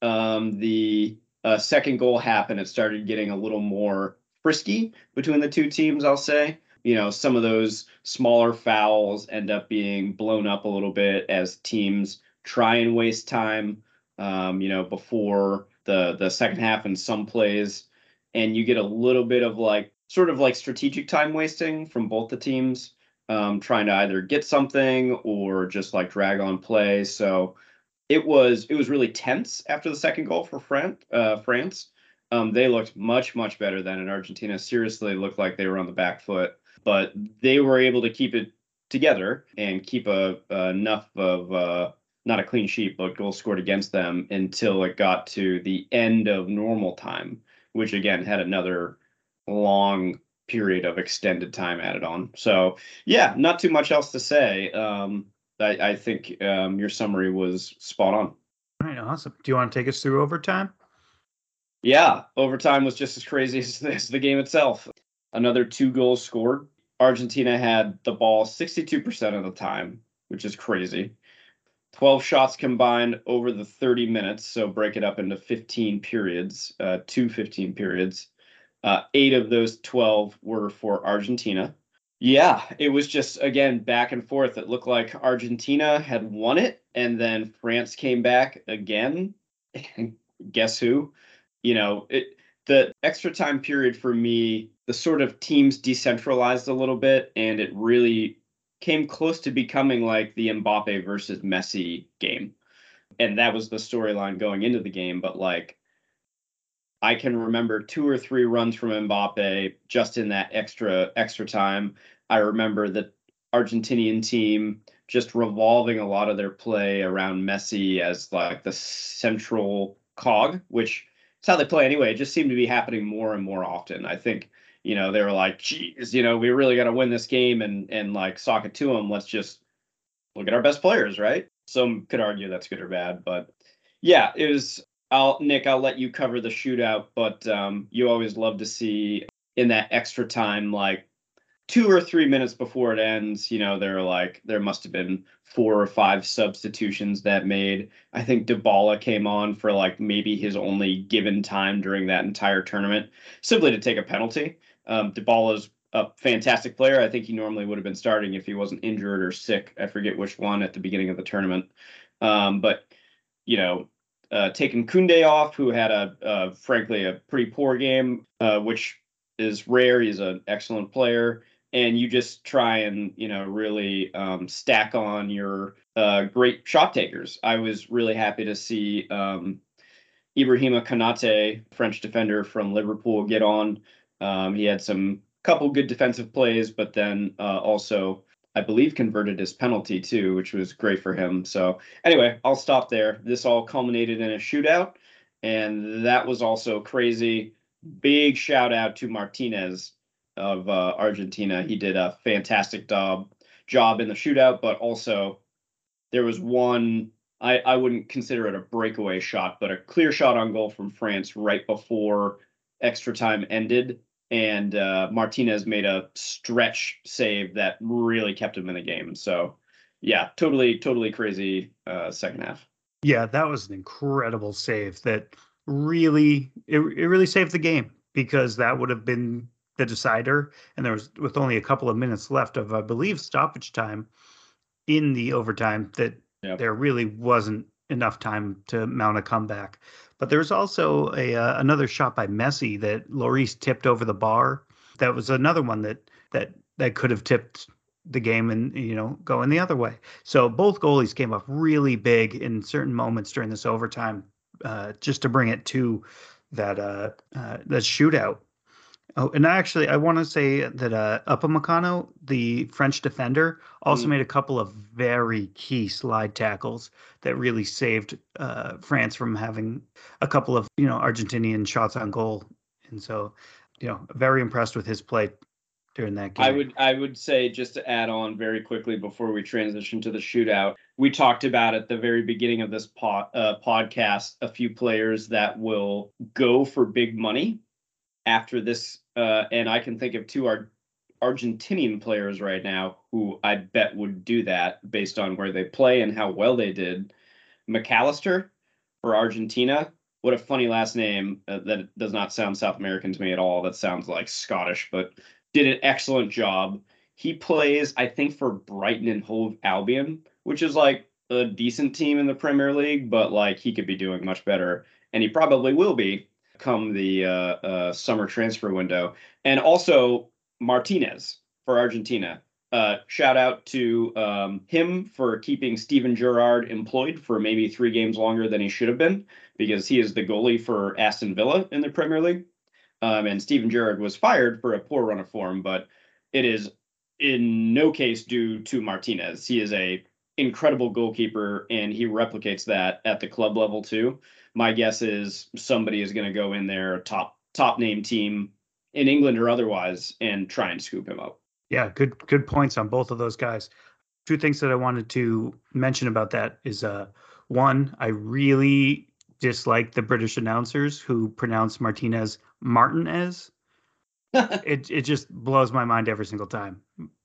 um, 0.00 0.58
the 0.58 1.18
uh, 1.44 1.58
second 1.58 1.98
goal 1.98 2.18
happened, 2.18 2.60
it 2.60 2.68
started 2.68 3.06
getting 3.06 3.30
a 3.30 3.36
little 3.36 3.60
more 3.60 4.16
frisky 4.42 4.92
between 5.14 5.40
the 5.40 5.48
two 5.48 5.68
teams, 5.70 6.04
I'll 6.04 6.16
say. 6.16 6.58
You 6.84 6.96
know, 6.96 7.10
some 7.10 7.36
of 7.36 7.42
those 7.42 7.86
smaller 8.02 8.52
fouls 8.52 9.28
end 9.28 9.50
up 9.50 9.68
being 9.68 10.12
blown 10.12 10.46
up 10.46 10.64
a 10.64 10.68
little 10.68 10.92
bit 10.92 11.26
as 11.28 11.56
teams 11.56 12.20
try 12.44 12.76
and 12.76 12.96
waste 12.96 13.28
time 13.28 13.82
um, 14.18 14.60
you 14.60 14.68
know 14.68 14.84
before 14.84 15.66
the 15.84 16.16
the 16.18 16.30
second 16.30 16.58
half 16.58 16.86
in 16.86 16.94
some 16.96 17.26
plays 17.26 17.84
and 18.34 18.56
you 18.56 18.64
get 18.64 18.76
a 18.76 18.82
little 18.82 19.24
bit 19.24 19.42
of 19.42 19.58
like 19.58 19.92
sort 20.08 20.30
of 20.30 20.38
like 20.38 20.54
strategic 20.54 21.08
time 21.08 21.32
wasting 21.32 21.86
from 21.86 22.08
both 22.08 22.28
the 22.28 22.36
teams 22.36 22.92
um, 23.28 23.60
trying 23.60 23.86
to 23.86 23.92
either 23.92 24.20
get 24.20 24.44
something 24.44 25.12
or 25.24 25.66
just 25.66 25.94
like 25.94 26.10
drag 26.10 26.40
on 26.40 26.58
play 26.58 27.04
so 27.04 27.56
it 28.12 28.26
was 28.26 28.66
it 28.66 28.74
was 28.74 28.88
really 28.88 29.08
tense 29.08 29.62
after 29.68 29.88
the 29.88 29.96
second 29.96 30.24
goal 30.24 30.44
for 30.44 30.60
uh, 31.12 31.36
France 31.38 31.88
um, 32.30 32.52
they 32.52 32.68
looked 32.68 32.96
much 32.96 33.34
much 33.34 33.58
better 33.58 33.82
than 33.82 33.98
in 34.00 34.08
Argentina 34.08 34.58
seriously 34.58 35.14
looked 35.14 35.38
like 35.38 35.56
they 35.56 35.66
were 35.66 35.78
on 35.78 35.86
the 35.86 35.92
back 35.92 36.20
foot 36.20 36.52
but 36.84 37.12
they 37.40 37.60
were 37.60 37.78
able 37.78 38.02
to 38.02 38.10
keep 38.10 38.34
it 38.34 38.52
together 38.90 39.46
and 39.56 39.86
keep 39.86 40.06
a 40.06 40.36
enough 40.50 41.08
of 41.16 41.52
uh, 41.52 41.92
not 42.24 42.38
a 42.38 42.44
clean 42.44 42.68
sheet, 42.68 42.96
but 42.96 43.16
goals 43.16 43.38
scored 43.38 43.58
against 43.58 43.90
them 43.90 44.28
until 44.30 44.84
it 44.84 44.96
got 44.96 45.26
to 45.28 45.60
the 45.60 45.88
end 45.90 46.28
of 46.28 46.48
normal 46.48 46.94
time, 46.94 47.40
which 47.72 47.92
again 47.92 48.24
had 48.24 48.40
another 48.40 48.98
long 49.48 50.20
period 50.46 50.84
of 50.84 50.98
extended 50.98 51.52
time 51.52 51.80
added 51.80 52.04
on. 52.04 52.30
So 52.36 52.76
yeah, 53.04 53.34
not 53.36 53.58
too 53.58 53.70
much 53.70 53.90
else 53.90 54.12
to 54.12 54.20
say. 54.20 54.70
Um, 54.72 55.26
I, 55.62 55.90
I 55.90 55.96
think 55.96 56.40
um, 56.42 56.78
your 56.78 56.88
summary 56.88 57.30
was 57.30 57.74
spot 57.78 58.14
on. 58.14 58.34
All 58.82 58.88
right, 58.88 58.98
awesome. 58.98 59.34
Do 59.42 59.50
you 59.50 59.56
want 59.56 59.72
to 59.72 59.78
take 59.78 59.88
us 59.88 60.02
through 60.02 60.22
overtime? 60.22 60.72
Yeah, 61.82 62.22
overtime 62.36 62.84
was 62.84 62.94
just 62.94 63.16
as 63.16 63.24
crazy 63.24 63.58
as, 63.60 63.82
as 63.82 64.08
the 64.08 64.18
game 64.18 64.38
itself. 64.38 64.88
Another 65.32 65.64
two 65.64 65.90
goals 65.90 66.22
scored. 66.22 66.68
Argentina 67.00 67.58
had 67.58 67.98
the 68.04 68.12
ball 68.12 68.44
62% 68.44 69.36
of 69.36 69.44
the 69.44 69.50
time, 69.50 70.00
which 70.28 70.44
is 70.44 70.54
crazy. 70.54 71.12
12 71.94 72.24
shots 72.24 72.56
combined 72.56 73.20
over 73.26 73.52
the 73.52 73.64
30 73.64 74.06
minutes. 74.06 74.46
So 74.46 74.68
break 74.68 74.96
it 74.96 75.04
up 75.04 75.18
into 75.18 75.36
15 75.36 76.00
periods, 76.00 76.72
uh, 76.80 76.98
two 77.06 77.28
15 77.28 77.74
periods. 77.74 78.28
Uh, 78.82 79.02
eight 79.14 79.32
of 79.32 79.50
those 79.50 79.80
12 79.80 80.38
were 80.42 80.70
for 80.70 81.06
Argentina. 81.06 81.74
Yeah, 82.24 82.62
it 82.78 82.90
was 82.90 83.08
just, 83.08 83.42
again, 83.42 83.80
back 83.80 84.12
and 84.12 84.24
forth. 84.24 84.56
It 84.56 84.68
looked 84.68 84.86
like 84.86 85.12
Argentina 85.16 85.98
had 85.98 86.30
won 86.30 86.56
it, 86.56 86.80
and 86.94 87.20
then 87.20 87.46
France 87.46 87.96
came 87.96 88.22
back 88.22 88.62
again. 88.68 89.34
Guess 90.52 90.78
who? 90.78 91.12
You 91.64 91.74
know, 91.74 92.06
it 92.10 92.36
the 92.66 92.94
extra 93.02 93.32
time 93.32 93.60
period 93.60 93.96
for 93.96 94.14
me, 94.14 94.70
the 94.86 94.94
sort 94.94 95.20
of 95.20 95.40
teams 95.40 95.78
decentralized 95.78 96.68
a 96.68 96.72
little 96.72 96.96
bit, 96.96 97.32
and 97.34 97.58
it 97.58 97.74
really 97.74 98.38
came 98.80 99.08
close 99.08 99.40
to 99.40 99.50
becoming 99.50 100.06
like 100.06 100.32
the 100.36 100.46
Mbappe 100.46 101.04
versus 101.04 101.40
Messi 101.40 102.06
game. 102.20 102.54
And 103.18 103.36
that 103.40 103.52
was 103.52 103.68
the 103.68 103.76
storyline 103.78 104.38
going 104.38 104.62
into 104.62 104.78
the 104.78 104.90
game. 104.90 105.20
But 105.20 105.40
like, 105.40 105.76
I 107.02 107.16
can 107.16 107.36
remember 107.36 107.82
two 107.82 108.06
or 108.06 108.16
three 108.16 108.44
runs 108.44 108.76
from 108.76 108.90
Mbappe 108.90 109.74
just 109.88 110.18
in 110.18 110.28
that 110.28 110.50
extra 110.52 111.10
extra 111.16 111.44
time. 111.44 111.96
I 112.32 112.38
remember 112.38 112.88
the 112.88 113.12
Argentinian 113.52 114.26
team 114.26 114.80
just 115.06 115.34
revolving 115.34 115.98
a 115.98 116.08
lot 116.08 116.30
of 116.30 116.38
their 116.38 116.48
play 116.48 117.02
around 117.02 117.42
Messi 117.42 118.00
as 118.00 118.32
like 118.32 118.62
the 118.62 118.72
central 118.72 119.98
cog, 120.16 120.62
which 120.68 121.06
is 121.42 121.46
how 121.46 121.56
they 121.56 121.66
play 121.66 121.84
anyway. 121.84 122.12
It 122.12 122.16
just 122.16 122.32
seemed 122.32 122.48
to 122.48 122.56
be 122.56 122.64
happening 122.64 123.04
more 123.04 123.34
and 123.34 123.44
more 123.44 123.62
often. 123.62 124.06
I 124.06 124.16
think 124.16 124.48
you 124.82 124.94
know 124.94 125.12
they 125.12 125.20
were 125.20 125.30
like, 125.30 125.58
"Geez, 125.58 126.14
you 126.14 126.22
know, 126.22 126.38
we 126.38 126.48
really 126.48 126.74
got 126.74 126.84
to 126.84 126.92
win 126.92 127.10
this 127.10 127.26
game 127.26 127.60
and 127.60 127.90
and 127.90 128.14
like 128.14 128.38
sock 128.38 128.64
it 128.64 128.72
to 128.76 128.86
them. 128.94 129.10
Let's 129.10 129.26
just 129.26 129.60
look 130.34 130.48
at 130.48 130.54
our 130.54 130.62
best 130.62 130.80
players, 130.80 131.18
right?" 131.18 131.46
Some 131.66 132.06
could 132.06 132.20
argue 132.20 132.48
that's 132.48 132.68
good 132.68 132.80
or 132.80 132.88
bad, 132.88 133.24
but 133.24 133.52
yeah, 134.00 134.32
it 134.36 134.46
was. 134.46 134.82
I'll 135.10 135.36
Nick, 135.42 135.66
I'll 135.66 135.80
let 135.80 135.98
you 135.98 136.10
cover 136.10 136.40
the 136.40 136.48
shootout, 136.48 137.08
but 137.14 137.46
um, 137.46 137.88
you 137.90 138.08
always 138.08 138.38
love 138.38 138.56
to 138.56 138.66
see 138.66 139.26
in 139.56 139.68
that 139.68 139.88
extra 139.90 140.26
time, 140.26 140.72
like 140.72 141.06
two 141.72 141.90
or 141.90 142.02
three 142.02 142.26
minutes 142.26 142.52
before 142.52 142.92
it 142.92 142.98
ends, 142.98 143.50
you 143.50 143.58
know, 143.58 143.78
there 143.78 143.96
are 143.96 144.02
like 144.02 144.42
there 144.44 144.60
must 144.60 144.82
have 144.82 144.92
been 144.92 145.24
four 145.42 145.80
or 145.80 145.86
five 145.86 146.26
substitutions 146.26 147.22
that 147.22 147.46
made. 147.46 147.88
I 148.12 148.22
think 148.22 148.46
Dybala 148.46 149.00
came 149.00 149.26
on 149.26 149.54
for 149.54 149.72
like 149.72 149.98
maybe 149.98 150.36
his 150.36 150.54
only 150.54 150.98
given 151.04 151.42
time 151.42 151.80
during 151.80 152.06
that 152.08 152.26
entire 152.26 152.60
tournament, 152.60 153.08
simply 153.40 153.70
to 153.70 153.78
take 153.78 153.96
a 153.96 154.02
penalty. 154.02 154.58
Um, 154.86 155.14
Dybala's 155.14 155.70
a 155.94 156.10
fantastic 156.18 156.76
player. 156.76 157.00
I 157.00 157.08
think 157.08 157.24
he 157.24 157.32
normally 157.32 157.64
would 157.64 157.78
have 157.78 157.84
been 157.84 157.94
starting 157.94 158.34
if 158.34 158.44
he 158.44 158.52
wasn't 158.52 158.84
injured 158.84 159.22
or 159.22 159.32
sick. 159.32 159.74
I 159.80 159.86
forget 159.86 160.18
which 160.18 160.38
one 160.38 160.62
at 160.62 160.74
the 160.74 160.80
beginning 160.80 161.08
of 161.08 161.16
the 161.16 161.22
tournament. 161.22 161.70
Um, 162.20 162.60
but 162.60 162.84
you 163.46 163.56
know, 163.56 163.88
uh, 164.30 164.50
taking 164.50 164.86
Koundé 164.86 165.26
off, 165.26 165.54
who 165.54 165.70
had 165.70 165.90
a 165.90 166.54
frankly 166.54 167.06
a 167.06 167.14
pretty 167.28 167.50
poor 167.50 167.78
game, 167.78 168.26
uh, 168.40 168.58
which 168.60 168.98
is 169.38 169.66
rare. 169.66 170.02
He's 170.02 170.18
an 170.18 170.42
excellent 170.46 170.92
player 170.92 171.44
and 171.72 171.98
you 171.98 172.08
just 172.08 172.44
try 172.44 172.78
and 172.78 173.12
you 173.16 173.28
know 173.28 173.44
really 173.44 174.12
um, 174.14 174.48
stack 174.48 174.94
on 174.94 175.30
your 175.30 175.76
uh, 175.96 176.24
great 176.24 176.62
shot 176.64 176.94
takers. 176.94 177.38
I 177.42 177.56
was 177.56 177.90
really 177.90 178.14
happy 178.14 178.44
to 178.44 178.54
see 178.54 179.08
um, 179.08 179.60
Ibrahima 180.36 180.84
Konate, 180.86 181.62
French 181.72 182.00
defender 182.00 182.44
from 182.44 182.72
Liverpool, 182.72 183.24
get 183.24 183.42
on. 183.42 183.80
Um, 184.20 184.54
he 184.54 184.64
had 184.64 184.80
some 184.80 185.20
couple 185.42 185.70
good 185.70 185.88
defensive 185.88 186.32
plays, 186.32 186.70
but 186.70 186.92
then 186.92 187.34
uh, 187.38 187.58
also 187.58 188.22
I 188.54 188.60
believe 188.60 188.94
converted 188.94 189.38
his 189.38 189.52
penalty 189.52 190.00
too, 190.00 190.34
which 190.34 190.52
was 190.52 190.72
great 190.72 191.02
for 191.02 191.14
him. 191.14 191.44
So 191.44 191.78
anyway, 192.04 192.38
I'll 192.44 192.54
stop 192.54 192.90
there. 192.90 193.20
This 193.24 193.44
all 193.44 193.64
culminated 193.64 194.20
in 194.20 194.32
a 194.32 194.36
shootout, 194.36 194.94
and 195.42 196.04
that 196.04 196.26
was 196.26 196.42
also 196.42 196.80
crazy. 196.80 197.54
Big 198.00 198.36
shout 198.36 198.72
out 198.72 198.96
to 198.96 199.08
Martinez 199.08 199.92
of 200.36 200.68
uh, 200.68 200.94
Argentina. 200.98 201.62
He 201.62 201.76
did 201.76 201.96
a 201.96 202.16
fantastic 202.24 202.88
job 202.88 203.32
job 203.66 204.00
in 204.00 204.08
the 204.08 204.14
shootout, 204.14 204.60
but 204.60 204.78
also 204.78 205.38
there 206.10 206.24
was 206.24 206.40
one 206.40 207.10
I, 207.42 207.58
I 207.58 207.76
wouldn't 207.76 208.08
consider 208.08 208.46
it 208.46 208.54
a 208.54 208.60
breakaway 208.60 209.18
shot, 209.18 209.58
but 209.60 209.72
a 209.72 209.76
clear 209.76 210.12
shot 210.12 210.36
on 210.36 210.52
goal 210.52 210.70
from 210.70 210.90
France 210.90 211.34
right 211.34 211.66
before 211.66 212.38
extra 212.80 213.12
time 213.12 213.44
ended. 213.50 213.98
And 214.30 214.76
uh, 214.76 215.08
Martinez 215.10 215.66
made 215.66 215.84
a 215.84 216.08
stretch 216.14 217.00
save 217.04 217.54
that 217.54 217.76
really 217.80 218.32
kept 218.32 218.56
him 218.56 218.68
in 218.68 218.76
the 218.76 218.82
game. 218.82 219.14
So, 219.14 219.56
yeah, 220.00 220.30
totally, 220.36 220.78
totally 220.78 221.10
crazy 221.10 221.72
uh, 221.86 222.12
second 222.12 222.44
half. 222.44 222.66
Yeah, 223.02 223.26
that 223.26 223.48
was 223.48 223.68
an 223.68 223.74
incredible 223.74 224.52
save 224.52 225.02
that 225.02 225.34
really 225.66 226.52
it, 226.66 226.78
it 226.78 227.06
really 227.06 227.26
saved 227.26 227.52
the 227.52 227.58
game 227.58 227.90
because 228.14 228.56
that 228.56 228.78
would 228.78 228.90
have 228.90 229.04
been 229.04 229.48
the 229.76 229.86
decider, 229.86 230.52
and 230.76 230.84
there 230.84 230.92
was 230.92 231.10
with 231.18 231.36
only 231.36 231.56
a 231.56 231.62
couple 231.62 231.88
of 231.88 231.96
minutes 231.96 232.30
left 232.30 232.56
of, 232.56 232.74
I 232.74 232.82
believe, 232.82 233.20
stoppage 233.20 233.72
time 233.72 234.06
in 234.86 235.12
the 235.12 235.32
overtime 235.32 235.90
that 235.96 236.14
yep. 236.42 236.58
there 236.58 236.74
really 236.74 237.06
wasn't 237.06 237.66
enough 237.90 238.18
time 238.18 238.62
to 238.66 238.86
mount 238.86 239.18
a 239.18 239.22
comeback. 239.22 239.78
But 240.18 240.30
there 240.30 240.38
was 240.38 240.52
also 240.52 241.12
a 241.14 241.34
uh, 241.34 241.60
another 241.60 241.86
shot 241.86 242.16
by 242.16 242.26
Messi 242.26 242.80
that 242.80 243.10
Lloris 243.10 243.58
tipped 243.58 243.86
over 243.86 244.04
the 244.04 244.14
bar. 244.14 244.62
That 244.98 245.14
was 245.14 245.30
another 245.30 245.62
one 245.62 245.82
that 245.82 246.10
that 246.32 246.52
that 246.78 246.94
could 246.94 247.10
have 247.10 247.24
tipped 247.24 247.68
the 248.06 248.20
game 248.20 248.50
and 248.50 248.76
you 248.76 248.94
know 248.94 249.18
going 249.24 249.50
the 249.50 249.58
other 249.58 249.76
way. 249.76 249.98
So 250.24 250.48
both 250.48 250.80
goalies 250.80 251.14
came 251.14 251.32
up 251.32 251.44
really 251.46 251.96
big 251.96 252.34
in 252.34 252.62
certain 252.62 252.94
moments 252.94 253.32
during 253.32 253.50
this 253.50 253.66
overtime, 253.66 254.24
uh, 254.64 254.92
just 255.00 255.22
to 255.22 255.28
bring 255.28 255.48
it 255.48 255.64
to 255.66 256.04
that 256.52 256.78
uh, 256.78 257.10
uh 257.34 257.58
that 257.66 257.82
shootout. 257.82 258.38
Oh, 259.16 259.30
and 259.34 259.44
actually, 259.44 259.88
I 259.88 259.96
want 259.96 260.18
to 260.18 260.24
say 260.24 260.60
that 260.60 260.92
uh, 260.92 261.20
Upamecano, 261.26 262.08
the 262.22 262.64
French 262.66 263.02
defender, 263.02 263.60
also 263.82 264.06
mm. 264.06 264.10
made 264.10 264.20
a 264.20 264.26
couple 264.26 264.58
of 264.58 264.72
very 264.72 265.48
key 265.48 265.88
slide 265.88 266.34
tackles 266.34 266.90
that 267.20 267.36
really 267.36 267.64
saved 267.64 268.16
uh, 268.36 268.78
France 268.78 269.14
from 269.14 269.36
having 269.36 269.82
a 270.22 270.26
couple 270.26 270.56
of 270.56 270.66
you 270.76 270.86
know 270.86 270.98
Argentinian 270.98 271.66
shots 271.66 271.96
on 271.96 272.10
goal. 272.10 272.44
And 272.90 273.02
so, 273.02 273.32
you 273.80 273.88
know, 273.88 274.00
very 274.14 274.40
impressed 274.40 274.76
with 274.76 274.86
his 274.86 275.02
play 275.02 275.30
during 275.94 276.14
that 276.14 276.34
game. 276.34 276.46
I 276.46 276.50
would 276.50 276.72
I 276.78 276.94
would 276.94 277.18
say 277.18 277.48
just 277.50 277.74
to 277.74 277.88
add 277.88 278.08
on 278.08 278.38
very 278.38 278.62
quickly 278.62 278.96
before 278.96 279.32
we 279.32 279.42
transition 279.42 280.00
to 280.02 280.10
the 280.10 280.18
shootout, 280.18 280.74
we 280.96 281.10
talked 281.10 281.44
about 281.44 281.74
at 281.74 281.88
the 281.88 281.98
very 281.98 282.22
beginning 282.22 282.62
of 282.62 282.70
this 282.70 282.86
pod, 282.86 283.26
uh, 283.34 283.56
podcast 283.64 284.36
a 284.40 284.48
few 284.48 284.74
players 284.74 285.28
that 285.28 285.58
will 285.58 286.12
go 286.34 286.64
for 286.64 286.86
big 286.86 287.18
money 287.18 287.60
after 288.26 288.60
this, 288.60 288.98
uh, 289.16 289.44
and 289.52 289.68
I 289.68 289.78
can 289.78 289.98
think 289.98 290.14
of 290.14 290.26
two 290.26 290.46
Ar- 290.46 290.70
Argentinian 291.22 292.00
players 292.00 292.40
right 292.40 292.62
now 292.62 292.98
who 293.10 293.38
I 293.44 293.56
bet 293.56 293.94
would 293.96 294.24
do 294.24 294.42
that 294.44 294.90
based 294.90 295.18
on 295.18 295.36
where 295.36 295.52
they 295.52 295.64
play 295.64 296.02
and 296.02 296.16
how 296.16 296.30
well 296.30 296.56
they 296.56 296.72
did. 296.72 297.12
Mac 297.68 297.90
Allister 297.90 298.52
for 299.00 299.14
Argentina. 299.14 299.92
What 300.22 300.34
a 300.34 300.38
funny 300.38 300.68
last 300.68 300.96
name. 300.96 301.40
Uh, 301.48 301.60
that 301.66 301.88
does 301.98 302.12
not 302.12 302.32
sound 302.32 302.56
South 302.56 302.78
American 302.78 303.12
to 303.12 303.20
me 303.20 303.32
at 303.32 303.38
all. 303.38 303.62
That 303.62 303.76
sounds 303.76 304.08
like 304.08 304.28
Scottish, 304.28 304.88
but 304.90 305.12
did 305.52 305.66
an 305.66 305.78
excellent 305.82 306.30
job. 306.30 306.80
He 307.14 307.34
plays, 307.34 307.92
I 307.96 308.06
think, 308.06 308.36
for 308.36 308.50
Brighton 308.52 309.08
and 309.08 309.22
Hove 309.22 309.56
Albion, 309.62 310.20
which 310.44 310.62
is 310.62 310.74
like 310.74 311.06
a 311.30 311.44
decent 311.44 311.94
team 311.94 312.18
in 312.18 312.26
the 312.26 312.34
Premier 312.34 312.72
League, 312.72 313.10
but 313.10 313.32
like 313.32 313.58
he 313.58 313.72
could 313.72 313.86
be 313.86 313.96
doing 313.96 314.24
much 314.24 314.44
better, 314.44 314.86
and 315.12 315.22
he 315.22 315.28
probably 315.28 315.72
will 315.72 315.94
be 315.94 316.28
come 316.62 316.92
the 316.92 317.26
uh, 317.26 317.28
uh, 317.28 317.92
summer 317.92 318.26
transfer 318.26 318.72
window. 318.72 319.14
And 319.44 319.60
also 319.60 320.30
Martinez 320.60 321.38
for 321.64 321.78
Argentina. 321.78 322.42
Uh, 322.70 322.96
shout 323.06 323.36
out 323.36 323.66
to 323.66 324.16
um, 324.16 324.62
him 324.66 325.04
for 325.04 325.38
keeping 325.40 325.76
Steven 325.76 326.16
Gerrard 326.16 326.70
employed 326.70 327.18
for 327.18 327.38
maybe 327.38 327.68
three 327.68 327.90
games 327.90 328.16
longer 328.16 328.48
than 328.48 328.62
he 328.62 328.70
should 328.70 328.88
have 328.88 328.96
been, 328.96 329.26
because 329.58 329.86
he 329.86 330.00
is 330.00 330.14
the 330.14 330.26
goalie 330.26 330.60
for 330.60 330.98
Aston 330.98 331.34
Villa 331.34 331.68
in 331.70 331.82
the 331.82 331.90
Premier 331.90 332.22
League. 332.22 332.44
Um, 333.02 333.26
and 333.26 333.42
Steven 333.42 333.68
Gerrard 333.68 334.00
was 334.00 334.16
fired 334.16 334.60
for 334.60 334.72
a 334.72 334.80
poor 334.80 335.04
run 335.04 335.20
of 335.20 335.28
form, 335.28 335.60
but 335.60 335.88
it 336.32 336.46
is 336.46 336.70
in 337.18 337.74
no 337.74 337.92
case 337.92 338.24
due 338.24 338.60
to 338.60 338.80
Martinez. 338.80 339.46
He 339.46 339.60
is 339.60 339.72
a 339.72 340.02
incredible 340.38 340.88
goalkeeper, 340.88 341.66
and 341.68 341.92
he 341.92 342.06
replicates 342.06 342.64
that 342.64 343.02
at 343.04 343.20
the 343.20 343.28
club 343.28 343.56
level 343.56 343.82
too 343.82 344.18
my 344.54 344.72
guess 344.72 345.02
is 345.02 345.48
somebody 345.56 346.02
is 346.02 346.12
going 346.12 346.26
to 346.26 346.32
go 346.32 346.52
in 346.52 346.66
there, 346.66 346.98
top 347.00 347.38
top 347.54 347.78
name 347.78 348.02
team 348.02 348.50
in 348.94 349.08
England 349.08 349.38
or 349.38 349.48
otherwise, 349.48 350.14
and 350.20 350.48
try 350.48 350.70
and 350.70 350.82
scoop 350.82 351.08
him 351.08 351.20
up. 351.20 351.40
Yeah, 351.70 351.90
good 351.94 352.18
good 352.26 352.46
points 352.46 352.76
on 352.76 352.88
both 352.88 353.10
of 353.10 353.18
those 353.18 353.36
guys. 353.36 353.70
Two 354.26 354.36
things 354.36 354.60
that 354.60 354.70
I 354.70 354.76
wanted 354.76 355.08
to 355.10 355.54
mention 355.72 356.08
about 356.08 356.30
that 356.30 356.58
is 356.64 356.84
uh 356.84 357.06
one, 357.48 357.94
I 357.98 358.06
really 358.06 359.08
dislike 359.40 359.92
the 359.92 360.02
British 360.02 360.36
announcers 360.36 361.00
who 361.00 361.28
pronounce 361.30 361.80
Martinez 361.80 362.38
Martinez. 362.60 363.50
it 364.34 364.90
it 364.90 365.02
just 365.02 365.30
blows 365.30 365.72
my 365.72 365.84
mind 365.84 366.08
every 366.08 366.26
single 366.26 366.46
time. 366.46 366.80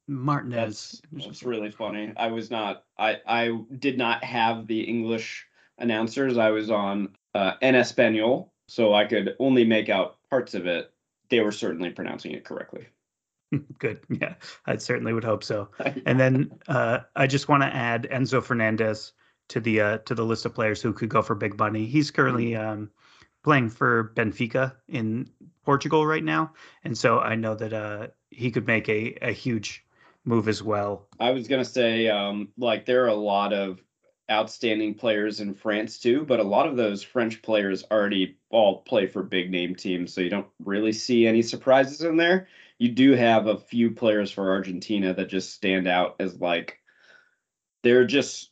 Martinez. 0.08 1.02
That's, 1.12 1.26
that's 1.28 1.44
really 1.44 1.72
funny. 1.72 2.14
I 2.16 2.28
was 2.28 2.50
not 2.50 2.84
I 2.98 3.18
I 3.28 3.60
did 3.78 3.98
not 3.98 4.24
have 4.24 4.68
the 4.68 4.82
English 4.82 5.46
announcers. 5.78 6.38
I 6.38 6.52
was 6.52 6.72
on 6.72 7.10
uh, 7.36 7.54
En 7.62 7.76
Espanol, 7.76 8.54
so 8.68 8.94
I 8.94 9.06
could 9.06 9.36
only 9.40 9.64
make 9.66 9.90
out 9.90 10.18
parts 10.30 10.54
of 10.54 10.66
it. 10.66 10.92
They 11.30 11.42
were 11.42 11.52
certainly 11.52 11.90
pronouncing 11.90 12.32
it 12.32 12.46
correctly. 12.46 12.88
Good. 13.80 14.00
Yeah, 14.10 14.36
I 14.66 14.78
certainly 14.78 15.14
would 15.14 15.24
hope 15.24 15.44
so. 15.44 15.70
and 16.06 16.20
then 16.20 16.52
uh, 16.68 17.00
I 17.16 17.28
just 17.28 17.48
want 17.48 17.64
to 17.64 17.76
add 17.76 18.08
Enzo 18.12 18.44
Fernandez 18.44 19.14
to 19.50 19.60
the 19.60 19.82
uh, 19.82 19.98
to 20.00 20.16
the 20.16 20.26
list 20.26 20.46
of 20.46 20.54
players 20.54 20.82
who 20.82 20.94
could 20.94 21.10
go 21.10 21.22
for 21.22 21.36
big 21.36 21.58
money. 21.58 21.86
He's 21.86 22.12
currently 22.12 22.52
mm-hmm. 22.52 22.70
um, 22.70 22.92
playing 23.44 23.70
for 23.70 24.12
Benfica 24.16 24.74
in 24.90 25.30
Portugal 25.64 26.06
right 26.06 26.24
now, 26.24 26.54
and 26.84 26.98
so 26.98 27.20
I 27.20 27.36
know 27.36 27.56
that 27.56 27.74
uh, 27.74 28.08
he 28.30 28.52
could 28.52 28.68
make 28.68 28.90
a, 28.90 29.18
a 29.22 29.32
huge 29.32 29.86
move 30.26 30.50
as 30.50 30.62
well. 30.62 31.08
I 31.20 31.32
was 31.32 31.48
gonna 31.48 31.66
say, 31.66 32.10
um, 32.10 32.50
like 32.58 32.86
there 32.86 33.06
are 33.06 33.10
a 33.10 33.16
lot 33.16 33.54
of 33.54 33.82
outstanding 34.30 34.94
players 34.94 35.40
in 35.40 35.54
France 35.54 36.00
too, 36.00 36.26
but 36.26 36.40
a 36.40 36.44
lot 36.44 36.68
of 36.68 36.76
those 36.76 37.04
French 37.04 37.42
players 37.42 37.84
already 37.92 38.38
all 38.50 38.82
play 38.82 39.08
for 39.08 39.24
big 39.24 39.52
name 39.52 39.76
teams, 39.76 40.14
so 40.14 40.22
you 40.22 40.30
don't 40.30 40.48
really 40.64 40.92
see 40.94 41.26
any 41.28 41.42
surprises 41.42 42.02
in 42.02 42.18
there. 42.18 42.48
you 42.80 42.90
do 42.90 43.14
have 43.14 43.48
a 43.48 43.58
few 43.58 43.92
players 43.92 44.32
for 44.32 44.52
Argentina 44.52 45.14
that 45.14 45.30
just 45.30 45.54
stand 45.54 45.88
out 45.88 46.16
as 46.20 46.40
like 46.40 46.80
they're 47.84 48.06
just 48.06 48.52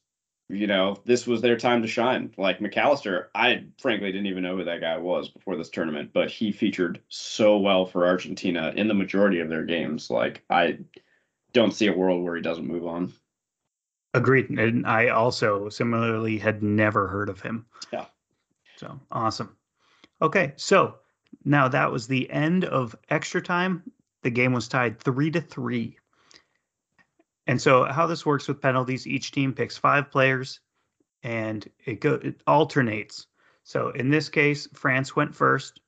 you 0.50 0.68
know 0.68 0.96
this 1.06 1.26
was 1.28 1.42
their 1.42 1.58
time 1.58 1.82
to 1.82 1.88
shine. 1.88 2.34
Like 2.38 2.62
Mac 2.62 2.78
Allister, 2.78 3.30
I 3.36 3.66
frankly 3.80 4.12
didn't 4.12 4.28
even 4.28 4.44
know 4.44 4.58
who 4.58 4.64
that 4.66 4.82
guy 4.82 4.98
was 4.98 5.30
before 5.30 5.58
this 5.58 5.70
tournament, 5.70 6.12
but 6.14 6.30
he 6.32 6.52
featured 6.52 7.02
so 7.10 7.58
well 7.58 7.86
for 7.86 8.06
Argentina 8.08 8.72
in 8.76 8.88
the 8.88 8.94
majority 8.94 9.40
of 9.40 9.50
their 9.50 9.66
games. 9.66 10.10
Like 10.10 10.44
I 10.50 10.80
don't 11.54 11.74
see 11.74 11.88
a 11.88 11.94
world 11.94 12.24
where 12.24 12.36
he 12.36 12.42
doesn't 12.42 12.68
move 12.68 12.86
on. 12.86 13.14
Agreed. 14.16 14.50
And 14.50 14.86
I 14.88 15.10
also 15.10 15.70
similarly 15.70 16.38
had 16.38 16.64
never 16.64 17.08
heard 17.08 17.30
of 17.30 17.42
him. 17.42 17.66
Yeah. 17.92 18.06
So 18.78 19.00
awesome. 19.12 19.56
Okay. 20.22 20.54
So 20.56 20.96
now 21.44 21.68
that 21.68 21.92
was 21.92 22.08
the 22.08 22.30
end 22.32 22.66
of 22.66 22.96
extra 23.10 23.42
time. 23.42 23.84
The 24.24 24.30
game 24.30 24.54
was 24.54 24.68
tied 24.68 25.00
three 25.00 25.30
to 25.32 25.42
three. 25.42 25.98
And 27.48 27.62
so 27.62 27.84
how 27.84 28.08
this 28.08 28.26
works 28.26 28.48
with 28.48 28.62
penalties, 28.62 29.06
each 29.06 29.32
team 29.32 29.54
picks 29.54 29.78
five 29.78 30.10
players 30.10 30.62
and 31.22 31.70
it 31.86 32.00
go 32.00 32.14
it 32.16 32.42
alternates. 32.48 33.28
So 33.64 33.90
in 33.90 34.10
this 34.10 34.30
case, 34.30 34.68
France 34.74 35.16
went 35.16 35.36
first 35.36 35.82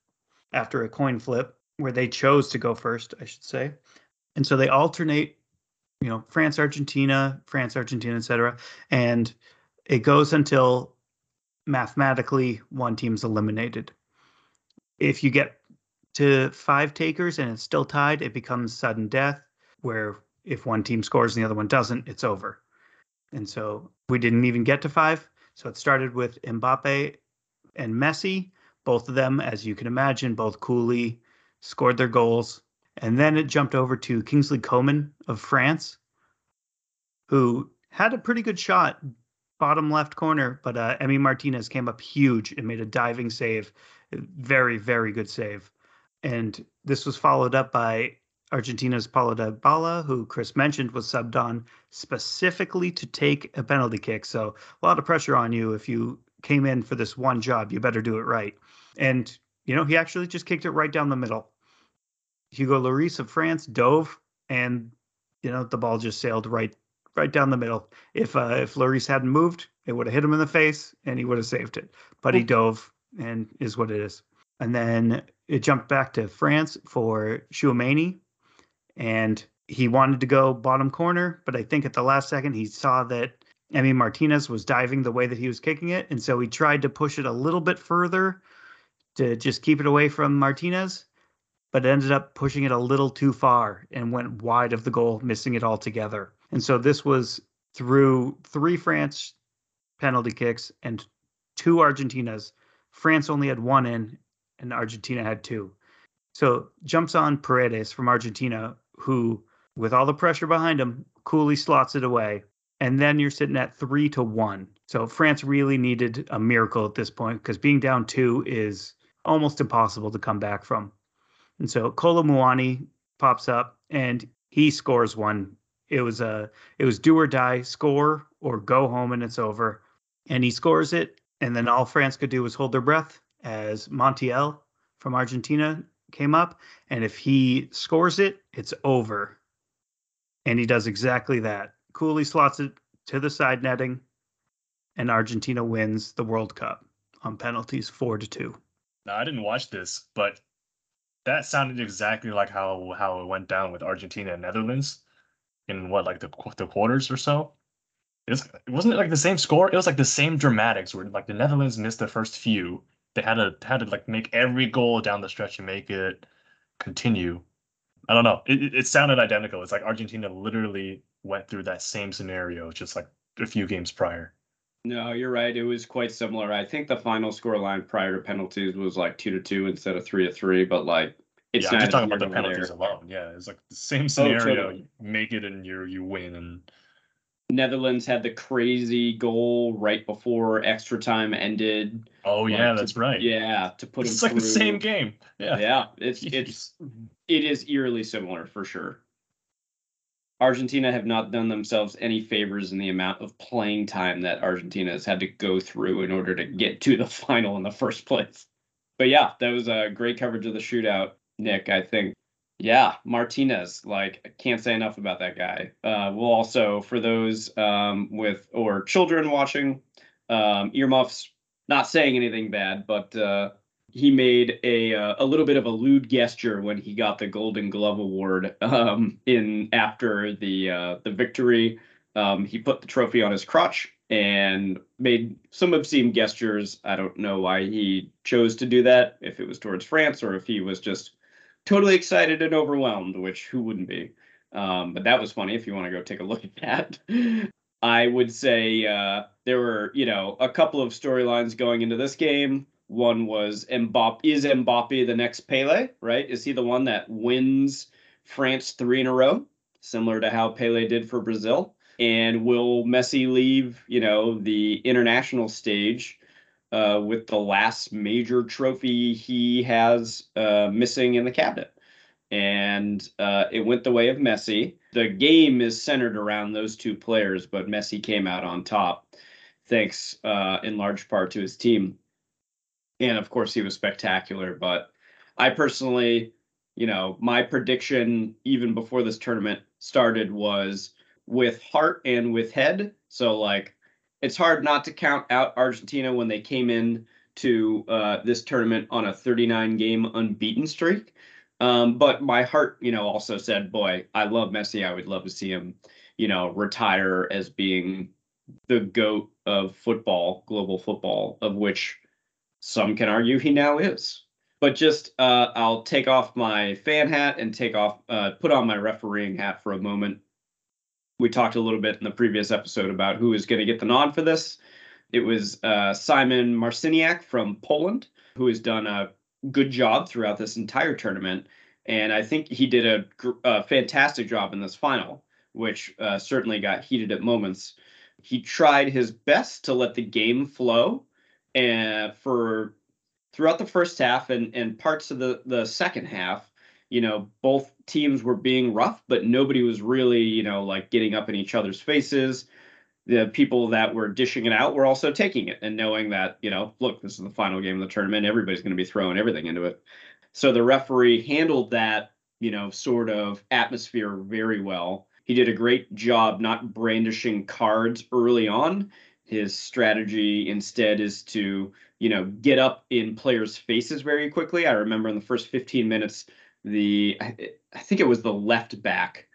after 0.54 0.84
a 0.84 0.90
coin 0.90 1.20
flip 1.20 1.56
where 1.78 1.92
they 1.92 2.08
chose 2.08 2.50
to 2.50 2.58
go 2.58 2.76
first, 2.76 3.14
I 3.22 3.26
should 3.26 3.44
say. 3.44 3.72
And 4.36 4.46
so 4.46 4.58
they 4.58 4.68
alternate 4.68 5.37
you 6.08 6.14
know 6.14 6.24
France 6.30 6.58
Argentina 6.58 7.42
France 7.46 7.76
Argentina 7.76 8.16
etc 8.16 8.56
and 8.92 9.34
it 9.86 10.00
goes 10.00 10.32
until 10.32 10.96
mathematically 11.66 12.62
one 12.70 12.96
team's 12.96 13.26
eliminated. 13.26 13.92
If 15.00 15.22
you 15.22 15.30
get 15.30 15.60
to 16.14 16.50
five 16.52 16.94
takers 16.94 17.40
and 17.40 17.52
it's 17.52 17.62
still 17.62 17.84
tied 17.84 18.22
it 18.22 18.34
becomes 18.34 18.74
sudden 18.74 19.10
death 19.10 19.42
where 19.82 20.20
if 20.46 20.66
one 20.66 20.82
team 20.82 21.04
scores 21.04 21.36
and 21.36 21.44
the 21.44 21.46
other 21.46 21.56
one 21.56 21.68
doesn't 21.68 22.08
it's 22.08 22.24
over. 22.24 22.62
And 23.34 23.48
so 23.48 23.92
we 24.08 24.18
didn't 24.18 24.46
even 24.46 24.64
get 24.64 24.82
to 24.84 24.90
five. 24.90 25.28
So 25.56 25.68
it 25.68 25.76
started 25.76 26.16
with 26.16 26.42
Mbappe 26.44 27.18
and 27.76 27.94
Messi. 27.94 28.52
Both 28.86 29.10
of 29.10 29.16
them 29.16 29.42
as 29.42 29.66
you 29.66 29.76
can 29.76 29.88
imagine 29.88 30.36
both 30.36 30.62
coolly 30.62 31.20
scored 31.60 31.98
their 31.98 32.08
goals 32.08 32.62
and 32.98 33.18
then 33.18 33.38
it 33.38 33.48
jumped 33.48 33.76
over 33.76 33.96
to 33.96 34.24
Kingsley 34.24 34.60
Coman 34.60 35.14
of 35.28 35.40
France, 35.40 35.98
who 37.30 37.72
had 37.90 38.14
a 38.14 38.18
pretty 38.18 38.42
good 38.42 38.60
shot, 38.60 39.00
bottom 39.60 39.90
left 39.90 40.16
corner, 40.16 40.60
but 40.64 40.78
uh, 40.78 40.98
Emi 41.00 41.20
Martinez 41.20 41.70
came 41.70 41.88
up 41.88 42.00
huge 42.00 42.52
and 42.52 42.68
made 42.68 42.80
a 42.80 42.86
diving 42.86 43.30
save. 43.30 43.72
Very, 44.12 44.78
very 44.78 45.12
good 45.12 45.30
save. 45.30 45.72
And 46.24 46.64
this 46.86 47.06
was 47.06 47.18
followed 47.18 47.56
up 47.56 47.72
by 47.72 48.18
Argentina's 48.52 49.08
Paulo 49.08 49.36
Dybala, 49.36 50.06
who 50.06 50.26
Chris 50.26 50.56
mentioned 50.56 50.92
was 50.92 51.08
subbed 51.08 51.36
on 51.36 51.66
specifically 51.90 52.92
to 52.92 53.06
take 53.06 53.56
a 53.58 53.64
penalty 53.64 53.98
kick. 53.98 54.26
So 54.26 54.56
a 54.82 54.86
lot 54.86 55.00
of 55.00 55.06
pressure 55.06 55.36
on 55.36 55.52
you 55.52 55.74
if 55.74 55.90
you 55.90 56.20
came 56.44 56.66
in 56.66 56.84
for 56.84 56.96
this 56.96 57.18
one 57.18 57.42
job. 57.42 57.72
You 57.72 57.80
better 57.80 58.02
do 58.02 58.18
it 58.18 58.24
right. 58.24 58.56
And, 58.98 59.38
you 59.66 59.76
know, 59.76 59.84
he 59.84 59.98
actually 59.98 60.28
just 60.28 60.46
kicked 60.46 60.66
it 60.66 60.72
right 60.72 60.92
down 60.92 61.10
the 61.10 61.16
middle. 61.16 61.50
Hugo 62.52 62.80
Lloris 62.80 63.20
of 63.20 63.30
France 63.30 63.66
dove, 63.66 64.20
and 64.50 64.92
you 65.44 65.52
know 65.52 65.64
the 65.64 65.78
ball 65.78 65.98
just 65.98 66.22
sailed 66.22 66.46
right 66.46 66.76
right 67.16 67.32
down 67.32 67.50
the 67.50 67.58
middle. 67.58 67.90
If 68.14 68.36
uh, 68.36 68.58
if 68.62 68.76
Lloris 68.76 69.08
hadn't 69.08 69.30
moved, 69.30 69.68
it 69.86 69.94
would 69.94 70.08
have 70.08 70.14
hit 70.14 70.24
him 70.24 70.34
in 70.34 70.40
the 70.40 70.48
face, 70.48 70.96
and 71.06 71.20
he 71.20 71.26
would 71.26 71.38
have 71.38 71.46
saved 71.46 71.78
it. 71.78 71.94
But 72.22 72.36
he 72.36 72.44
dove, 72.44 72.92
and 73.20 73.50
is 73.60 73.78
what 73.78 73.92
it 73.92 74.00
is. 74.00 74.22
And 74.60 74.74
then 74.74 75.24
it 75.48 75.60
jumped 75.60 75.88
back 75.88 76.14
to 76.14 76.28
France 76.28 76.78
for 76.88 77.44
Tchouameni, 77.54 78.20
and 78.96 79.44
he 79.68 79.88
wanted 79.88 80.22
to 80.22 80.26
go 80.26 80.54
bottom 80.54 80.90
corner, 80.90 81.42
but 81.46 81.56
I 81.56 81.64
think 81.64 81.86
at 81.86 81.94
the 81.94 82.04
last 82.04 82.30
second 82.30 82.54
he 82.54 82.66
saw 82.66 83.04
that 83.06 83.34
Emi 83.74 83.94
Martinez 83.94 84.50
was 84.50 84.64
diving 84.64 85.04
the 85.04 85.12
way 85.12 85.28
that 85.28 85.38
he 85.38 85.48
was 85.48 85.60
kicking 85.60 85.90
it, 85.90 86.08
and 86.10 86.22
so 86.22 86.40
he 86.40 86.48
tried 86.48 86.84
to 86.84 86.90
push 86.90 87.20
it 87.20 87.26
a 87.26 87.32
little 87.32 87.60
bit 87.60 87.78
further 87.78 88.42
to 89.16 89.36
just 89.36 89.62
keep 89.62 89.80
it 89.80 89.86
away 89.86 90.08
from 90.10 90.40
Martinez 90.40 91.06
but 91.72 91.86
it 91.86 91.90
ended 91.90 92.12
up 92.12 92.36
pushing 92.36 92.64
it 92.64 92.72
a 92.72 92.78
little 92.78 93.10
too 93.10 93.34
far 93.34 93.86
and 93.92 94.12
went 94.12 94.42
wide 94.42 94.74
of 94.74 94.84
the 94.84 94.92
goal, 94.92 95.20
missing 95.24 95.56
it 95.56 95.64
altogether. 95.64 96.34
And 96.52 96.64
so 96.64 96.78
this 96.78 97.04
was 97.04 97.42
through 97.74 98.38
three 98.44 98.78
France 98.78 99.34
penalty 100.00 100.32
kicks 100.32 100.72
and 100.84 101.06
two 101.56 101.78
Argentinas. 101.78 102.52
France 102.92 103.30
only 103.30 103.48
had 103.48 103.60
one 103.60 103.86
in, 103.86 104.18
and 104.60 104.74
Argentina 104.74 105.24
had 105.24 105.44
two. 105.44 105.72
So 106.34 106.70
jumps 106.84 107.16
on 107.16 107.38
Paredes 107.38 107.92
from 107.92 108.08
Argentina, 108.08 108.76
who, 108.96 109.44
with 109.76 109.94
all 109.94 110.06
the 110.06 110.14
pressure 110.14 110.48
behind 110.48 110.80
him, 110.80 111.06
coolly 111.24 111.56
slots 111.56 111.96
it 111.96 112.04
away. 112.04 112.44
And 112.80 113.00
then 113.00 113.20
you're 113.20 113.32
sitting 113.32 113.58
at 113.58 113.76
three 113.76 114.08
to 114.10 114.22
one. 114.22 114.68
So 114.86 115.08
France 115.08 115.44
really 115.44 115.78
needed 115.78 116.28
a 116.32 116.40
miracle 116.40 116.86
at 116.86 116.94
this 116.94 117.10
point 117.10 117.42
because 117.42 117.58
being 117.58 117.80
down 117.80 118.06
two 118.06 118.44
is 118.46 118.94
almost 119.26 119.60
impossible 119.60 120.12
to 120.12 120.20
come 120.20 120.40
back 120.40 120.64
from. 120.64 120.92
And 121.60 121.70
so 121.70 121.92
Kolo 121.92 122.24
Muani 122.24 122.86
pops 123.18 123.50
up 123.50 123.80
and 123.90 124.28
he 124.50 124.72
scores 124.72 125.16
one. 125.18 125.56
It 125.90 126.02
was 126.02 126.22
a 126.22 126.50
it 126.78 126.86
was 126.86 127.00
do 127.00 127.18
or 127.18 127.28
die, 127.28 127.62
score 127.62 128.28
or 128.42 128.60
go 128.60 128.88
home 128.88 129.12
and 129.12 129.24
it's 129.24 129.40
over. 129.40 129.82
And 130.30 130.44
he 130.44 130.52
scores 130.52 130.94
it, 130.94 131.22
and 131.40 131.56
then 131.56 131.68
all 131.68 131.86
France 131.86 132.18
could 132.18 132.30
do 132.30 132.44
was 132.44 132.54
hold 132.54 132.74
their 132.74 132.82
breath 132.82 133.22
as 133.44 133.88
Montiel 133.88 134.60
from 135.00 135.16
Argentina 135.16 135.84
came 136.12 136.36
up. 136.36 136.60
And 136.90 137.04
if 137.04 137.18
he 137.18 137.70
scores 137.72 138.20
it, 138.20 138.42
it's 138.54 138.74
over. 138.84 139.38
And 140.46 140.60
he 140.60 140.66
does 140.66 140.88
exactly 140.88 141.40
that. 141.42 141.74
Coolly 141.94 142.24
slots 142.24 142.60
it 142.60 142.74
to 143.08 143.20
the 143.20 143.30
side 143.30 143.64
netting, 143.64 144.02
and 144.98 145.10
Argentina 145.10 145.64
wins 145.64 146.14
the 146.14 146.24
World 146.24 146.56
Cup 146.56 146.86
on 147.24 147.38
penalties 147.38 147.90
four 147.90 148.18
to 148.18 148.28
two. 148.28 148.56
Now 149.06 149.16
I 149.16 149.24
didn't 149.24 149.44
watch 149.44 149.70
this, 149.70 150.06
but 150.14 150.40
that 151.28 151.46
sounded 151.46 151.80
exactly 151.80 152.32
like 152.32 152.50
how 152.50 152.96
how 152.98 153.22
it 153.22 153.28
went 153.28 153.48
down 153.50 153.72
with 153.74 153.84
Argentina 153.84 154.34
and 154.34 154.42
Netherlands 154.42 155.04
in 155.70 155.90
what 155.90 156.06
like 156.06 156.20
the 156.22 156.30
the 156.58 156.68
quarters 156.68 157.12
or 157.12 157.18
so. 157.18 157.54
It 158.28 158.32
was 158.32 158.50
wasn't 158.70 158.96
it 158.96 158.98
like 158.98 159.12
the 159.12 159.18
same 159.18 159.38
score? 159.40 159.72
It 159.72 159.76
was 159.76 159.88
like 159.88 159.98
the 159.98 160.06
same 160.06 160.38
dramatics 160.38 160.96
where 160.96 161.10
like 161.10 161.28
the 161.28 161.34
Netherlands 161.36 161.78
missed 161.80 162.00
the 162.00 162.08
first 162.08 162.38
few. 162.40 162.84
They 163.16 163.24
had 163.24 163.36
to 163.36 163.58
had 163.64 163.80
to 163.82 163.88
like 163.88 164.08
make 164.08 164.34
every 164.34 164.68
goal 164.68 165.02
down 165.02 165.22
the 165.22 165.30
stretch 165.30 165.60
and 165.60 165.66
make 165.68 165.90
it 165.92 166.26
continue. 166.80 167.44
I 168.10 168.16
don't 168.16 168.26
know. 168.26 168.44
It 168.48 168.76
it 168.76 168.88
sounded 168.88 169.20
identical. 169.20 169.64
It's 169.64 169.74
like 169.74 169.84
Argentina 169.84 170.30
literally 170.30 171.04
went 171.24 171.50
through 171.50 171.64
that 171.66 171.84
same 171.84 172.14
scenario 172.14 172.72
just 172.72 172.96
like 172.98 173.10
a 173.40 173.48
few 173.48 173.68
games 173.68 173.92
prior. 173.94 174.36
No, 174.86 175.12
you're 175.12 175.32
right. 175.32 175.56
It 175.56 175.64
was 175.64 175.86
quite 175.86 176.12
similar. 176.12 176.52
I 176.54 176.64
think 176.64 176.88
the 176.88 176.98
final 176.98 177.32
score 177.32 177.58
line 177.58 177.84
prior 177.84 178.16
to 178.16 178.22
penalties 178.22 178.76
was 178.76 178.98
like 178.98 179.18
two 179.18 179.32
to 179.32 179.42
two 179.42 179.68
instead 179.68 179.98
of 179.98 180.06
three 180.06 180.26
to 180.26 180.32
three, 180.32 180.64
but 180.64 180.86
like 180.86 181.18
it's 181.54 181.66
yeah, 181.66 181.72
I'm 181.74 181.80
just 181.80 181.92
talking 181.92 182.12
about 182.12 182.20
the 182.20 182.34
penalties 182.34 182.68
there. 182.70 182.78
alone. 182.78 183.08
Yeah, 183.08 183.30
it's 183.30 183.48
like 183.48 183.60
the 183.70 183.76
same 183.76 184.06
oh, 184.06 184.08
scenario. 184.08 184.40
Oh, 184.40 184.56
totally. 184.56 184.86
make 185.02 185.34
it 185.34 185.44
and 185.44 185.66
you 185.66 185.84
you 185.84 186.04
win 186.04 186.36
and 186.36 186.62
Netherlands 187.50 188.06
had 188.06 188.24
the 188.24 188.32
crazy 188.32 189.14
goal 189.14 189.74
right 189.74 190.06
before 190.06 190.64
extra 190.66 191.00
time 191.00 191.34
ended. 191.34 192.10
Oh 192.26 192.44
like 192.44 192.52
yeah, 192.52 192.74
that's 192.74 192.98
right. 192.98 193.22
Yeah, 193.22 193.72
to 193.78 193.88
put 193.88 194.06
it's 194.06 194.22
like 194.22 194.34
through. 194.34 194.42
the 194.42 194.48
same 194.48 194.80
game. 194.80 195.14
Yeah, 195.40 195.58
yeah, 195.58 195.86
it's 195.98 196.24
it's 196.24 196.74
it 197.28 197.46
is 197.46 197.70
eerily 197.70 198.04
similar 198.04 198.46
for 198.46 198.66
sure. 198.66 199.02
Argentina 200.40 200.92
have 200.92 201.06
not 201.06 201.32
done 201.32 201.50
themselves 201.50 201.96
any 202.00 202.22
favors 202.22 202.72
in 202.72 202.78
the 202.78 202.90
amount 202.90 203.22
of 203.22 203.38
playing 203.38 203.88
time 203.88 204.22
that 204.22 204.44
Argentina 204.44 204.92
has 204.92 205.06
had 205.06 205.20
to 205.20 205.28
go 205.28 205.60
through 205.60 206.04
in 206.04 206.12
order 206.12 206.36
to 206.36 206.46
get 206.46 206.82
to 206.82 206.96
the 206.98 207.06
final 207.08 207.58
in 207.58 207.64
the 207.64 207.72
first 207.72 208.06
place. 208.06 208.46
But 208.98 209.10
yeah, 209.10 209.32
that 209.40 209.50
was 209.50 209.68
a 209.68 209.90
great 209.94 210.20
coverage 210.20 210.46
of 210.46 210.54
the 210.54 210.60
shootout, 210.60 211.12
Nick. 211.38 211.70
I 211.70 211.82
think. 211.82 212.14
Yeah, 212.60 212.96
Martinez. 213.06 213.86
Like, 213.86 214.22
I 214.26 214.30
can't 214.30 214.62
say 214.62 214.74
enough 214.74 214.98
about 214.98 215.20
that 215.20 215.38
guy. 215.38 215.72
Uh, 215.84 216.12
we'll 216.14 216.32
also, 216.32 216.82
for 216.82 217.00
those 217.00 217.56
um, 217.56 218.10
with 218.12 218.48
or 218.52 218.82
children 218.84 219.30
watching, 219.30 219.82
um, 220.30 220.72
earmuffs. 220.74 221.32
Not 221.70 221.88
saying 221.88 222.16
anything 222.16 222.50
bad, 222.50 222.88
but 222.88 223.14
uh, 223.16 223.52
he 223.92 224.12
made 224.12 224.60
a 224.64 224.94
uh, 224.94 225.16
a 225.20 225.26
little 225.26 225.46
bit 225.46 225.58
of 225.58 225.66
a 225.66 225.70
lewd 225.70 226.10
gesture 226.10 226.62
when 226.62 226.78
he 226.78 226.94
got 226.94 227.18
the 227.18 227.28
Golden 227.28 227.70
Glove 227.70 228.00
award 228.00 228.56
um, 228.62 229.20
in 229.26 229.70
after 229.74 230.34
the 230.34 230.72
uh, 230.72 230.96
the 231.04 231.12
victory. 231.12 231.80
Um, 232.16 232.46
he 232.46 232.60
put 232.60 232.82
the 232.82 232.88
trophy 232.88 233.22
on 233.22 233.32
his 233.32 233.46
crotch 233.46 233.94
and 234.10 234.80
made 235.00 235.38
some 235.52 235.74
obscene 235.74 236.14
gestures. 236.14 236.80
I 236.84 236.96
don't 236.96 237.18
know 237.18 237.40
why 237.40 237.64
he 237.64 238.12
chose 238.24 238.56
to 238.58 238.66
do 238.66 238.84
that. 238.84 239.18
If 239.22 239.40
it 239.40 239.48
was 239.48 239.60
towards 239.60 239.86
France 239.86 240.24
or 240.24 240.36
if 240.36 240.48
he 240.48 240.62
was 240.62 240.80
just 240.80 241.12
totally 241.66 241.96
excited 241.96 242.42
and 242.42 242.54
overwhelmed, 242.54 243.18
which 243.18 243.48
who 243.48 243.62
wouldn't 243.62 243.88
be? 243.88 244.14
Um, 244.54 244.94
but 244.94 245.04
that 245.04 245.20
was 245.20 245.32
funny. 245.32 245.56
If 245.56 245.68
you 245.68 245.76
want 245.76 245.86
to 245.86 245.92
go 245.92 246.02
take 246.02 246.22
a 246.22 246.24
look 246.24 246.44
at 246.44 246.56
that. 246.62 247.00
I 247.82 248.08
would 248.08 248.34
say 248.34 248.88
uh, 248.88 249.24
there 249.46 249.60
were, 249.60 249.92
you 249.94 250.08
know, 250.08 250.36
a 250.40 250.50
couple 250.50 250.82
of 250.82 250.94
storylines 250.94 251.56
going 251.56 251.82
into 251.84 251.96
this 251.96 252.16
game. 252.16 252.66
One 252.88 253.26
was 253.26 253.66
Mbappe. 253.66 254.22
Is 254.24 254.46
Mbappe 254.46 255.06
the 255.06 255.16
next 255.16 255.42
Pele? 255.42 255.90
Right? 256.02 256.30
Is 256.30 256.44
he 256.44 256.54
the 256.54 256.64
one 256.64 256.86
that 256.86 257.10
wins 257.10 257.88
France 258.24 258.72
three 258.72 259.02
in 259.02 259.08
a 259.08 259.14
row, 259.14 259.46
similar 259.82 260.20
to 260.22 260.30
how 260.30 260.50
Pele 260.50 260.88
did 260.88 261.10
for 261.10 261.22
Brazil? 261.22 261.76
And 262.00 262.46
will 262.46 262.84
Messi 262.86 263.32
leave, 263.32 263.84
you 263.88 264.00
know, 264.00 264.38
the 264.40 264.76
international 264.86 265.50
stage 265.50 266.20
uh, 266.72 267.02
with 267.04 267.28
the 267.28 267.40
last 267.40 267.92
major 267.92 268.44
trophy 268.44 269.14
he 269.14 269.64
has 269.64 270.26
uh, 270.36 270.70
missing 270.72 271.16
in 271.16 271.26
the 271.26 271.32
cabinet? 271.32 271.74
And 272.30 273.08
uh, 273.20 273.46
it 273.52 273.62
went 273.62 273.84
the 273.84 273.92
way 273.92 274.10
of 274.10 274.18
Messi. 274.18 274.76
The 274.94 275.08
game 275.08 275.62
is 275.62 275.82
centered 275.82 276.18
around 276.18 276.52
those 276.52 276.76
two 276.76 276.94
players, 276.94 277.46
but 277.46 277.68
Messi 277.68 278.04
came 278.04 278.28
out 278.28 278.44
on 278.44 278.64
top, 278.64 279.08
thanks 279.66 280.18
uh, 280.24 280.58
in 280.64 280.78
large 280.78 281.08
part 281.08 281.32
to 281.32 281.42
his 281.42 281.58
team. 281.58 281.98
And 283.00 283.18
of 283.18 283.30
course, 283.30 283.54
he 283.54 283.62
was 283.62 283.76
spectacular. 283.76 284.56
But 284.56 284.90
I 285.38 285.50
personally, 285.50 286.34
you 286.76 286.88
know, 286.88 287.18
my 287.20 287.44
prediction 287.44 288.36
even 288.44 288.74
before 288.74 289.04
this 289.04 289.18
tournament 289.18 289.62
started 289.80 290.32
was 290.32 290.94
with 291.28 291.62
heart 291.62 292.02
and 292.06 292.34
with 292.34 292.52
head. 292.52 292.94
So 293.10 293.40
like 293.40 293.76
it's 294.22 294.38
hard 294.38 294.64
not 294.64 294.84
to 294.86 294.94
count 294.94 295.26
out 295.30 295.54
Argentina 295.58 296.14
when 296.14 296.28
they 296.28 296.42
came 296.42 296.70
in 296.70 297.06
to 297.36 297.86
uh, 297.88 298.18
this 298.24 298.44
tournament 298.44 298.88
on 298.90 299.06
a 299.06 299.14
39 299.14 299.78
game 299.78 300.06
unbeaten 300.14 300.66
streak. 300.66 301.14
Um, 301.60 301.98
but 301.98 302.22
my 302.22 302.44
heart, 302.44 302.78
you 302.82 302.92
know, 302.92 303.08
also 303.08 303.38
said, 303.38 303.72
boy, 303.72 304.06
I 304.14 304.26
love 304.26 304.52
Messi. 304.52 304.86
I 304.86 304.94
would 304.94 305.08
love 305.08 305.24
to 305.24 305.30
see 305.30 305.50
him, 305.50 305.76
you 306.18 306.28
know, 306.28 306.50
retire 306.50 307.28
as 307.32 307.50
being 307.50 308.10
the 308.68 308.80
goat 308.80 309.30
of 309.46 309.76
football, 309.76 310.44
global 310.48 310.78
football, 310.78 311.38
of 311.42 311.56
which 311.56 311.98
some 312.68 312.96
can 312.96 313.10
argue 313.10 313.40
he 313.40 313.52
now 313.52 313.78
is. 313.78 314.24
But 314.60 314.76
just 314.76 315.12
uh, 315.20 315.52
I'll 315.56 315.84
take 315.84 316.08
off 316.08 316.36
my 316.36 316.76
fan 316.76 317.10
hat 317.10 317.40
and 317.40 317.54
take 317.54 317.76
off, 317.76 318.00
uh, 318.10 318.32
put 318.40 318.52
on 318.52 318.68
my 318.68 318.76
refereeing 318.76 319.38
hat 319.38 319.62
for 319.62 319.74
a 319.74 319.78
moment 319.78 320.20
we 321.20 321.30
talked 321.30 321.56
a 321.56 321.62
little 321.62 321.82
bit 321.82 321.98
in 321.98 322.04
the 322.04 322.12
previous 322.12 322.52
episode 322.52 322.90
about 322.90 323.18
who 323.18 323.34
is 323.34 323.46
going 323.46 323.60
to 323.60 323.66
get 323.66 323.80
the 323.80 323.86
nod 323.86 324.14
for 324.14 324.22
this. 324.22 324.58
It 325.12 325.22
was 325.22 325.62
uh, 325.64 325.94
Simon 325.94 326.56
Marciniak 326.56 327.24
from 327.24 327.58
Poland, 327.64 328.08
who 328.36 328.48
has 328.48 328.60
done 328.60 328.86
a 328.88 329.12
good 329.52 329.72
job 329.72 330.10
throughout 330.10 330.38
this 330.38 330.58
entire 330.58 330.96
tournament. 330.96 331.48
And 331.86 332.12
I 332.12 332.22
think 332.22 332.50
he 332.50 332.68
did 332.68 332.86
a, 332.86 333.06
a 333.44 333.64
fantastic 333.64 334.28
job 334.28 334.54
in 334.54 334.60
this 334.60 334.76
final, 334.76 335.24
which 335.54 335.96
uh, 336.00 336.20
certainly 336.20 336.60
got 336.60 336.84
heated 336.84 337.12
at 337.12 337.22
moments. 337.22 337.76
He 338.22 338.42
tried 338.42 338.90
his 338.90 339.12
best 339.12 339.66
to 339.66 339.74
let 339.74 339.96
the 339.96 340.04
game 340.04 340.46
flow 340.46 341.06
and 341.58 342.14
for 342.16 342.74
throughout 343.34 343.58
the 343.58 343.66
first 343.66 343.98
half 343.98 344.30
and, 344.30 344.56
and 344.56 344.80
parts 344.80 345.12
of 345.12 345.20
the, 345.20 345.42
the 345.46 345.66
second 345.66 346.06
half 346.06 346.50
you 346.90 347.02
know, 347.02 347.30
both 347.42 347.74
teams 347.86 348.24
were 348.24 348.36
being 348.36 348.74
rough, 348.74 349.04
but 349.08 349.26
nobody 349.26 349.64
was 349.64 349.82
really, 349.82 350.22
you 350.22 350.44
know, 350.44 350.64
like 350.64 350.90
getting 350.90 351.14
up 351.14 351.30
in 351.30 351.36
each 351.36 351.56
other's 351.56 351.82
faces. 351.82 352.46
The 353.08 353.28
people 353.28 353.70
that 353.70 353.94
were 353.94 354.10
dishing 354.10 354.46
it 354.46 354.54
out 354.54 354.76
were 354.76 354.86
also 354.86 355.12
taking 355.12 355.48
it 355.48 355.60
and 355.62 355.76
knowing 355.76 356.10
that, 356.10 356.38
you 356.42 356.50
know, 356.50 356.74
look, 356.80 357.02
this 357.02 357.14
is 357.14 357.20
the 357.20 357.30
final 357.30 357.62
game 357.62 357.82
of 357.82 357.88
the 357.88 357.94
tournament. 357.94 358.26
Everybody's 358.26 358.62
going 358.62 358.72
to 358.72 358.82
be 358.82 358.86
throwing 358.86 359.18
everything 359.18 359.48
into 359.48 359.66
it. 359.66 359.82
So 360.32 360.52
the 360.52 360.64
referee 360.64 361.26
handled 361.26 361.72
that, 361.72 362.12
you 362.40 362.52
know, 362.52 362.70
sort 362.70 363.10
of 363.10 363.44
atmosphere 363.50 364.16
very 364.16 364.62
well. 364.62 365.08
He 365.26 365.34
did 365.34 365.50
a 365.50 365.54
great 365.54 365.94
job 365.94 366.40
not 366.40 366.74
brandishing 366.74 367.46
cards 367.46 368.06
early 368.14 368.48
on. 368.48 368.92
His 369.28 369.58
strategy 369.60 370.50
instead 370.50 371.02
is 371.02 371.22
to, 371.24 371.74
you 372.00 372.10
know, 372.10 372.26
get 372.42 372.60
up 372.60 372.86
in 372.90 373.14
players' 373.14 373.58
faces 373.58 374.02
very 374.02 374.32
quickly. 374.32 374.66
I 374.66 374.72
remember 374.72 375.10
in 375.10 375.16
the 375.16 375.22
first 375.22 375.50
15 375.50 375.88
minutes, 375.88 376.26
the 376.64 377.18
I, 377.20 377.36
think 377.80 378.00
it 378.00 378.08
was 378.08 378.22
the 378.22 378.34
left 378.34 378.82
back, 378.82 379.28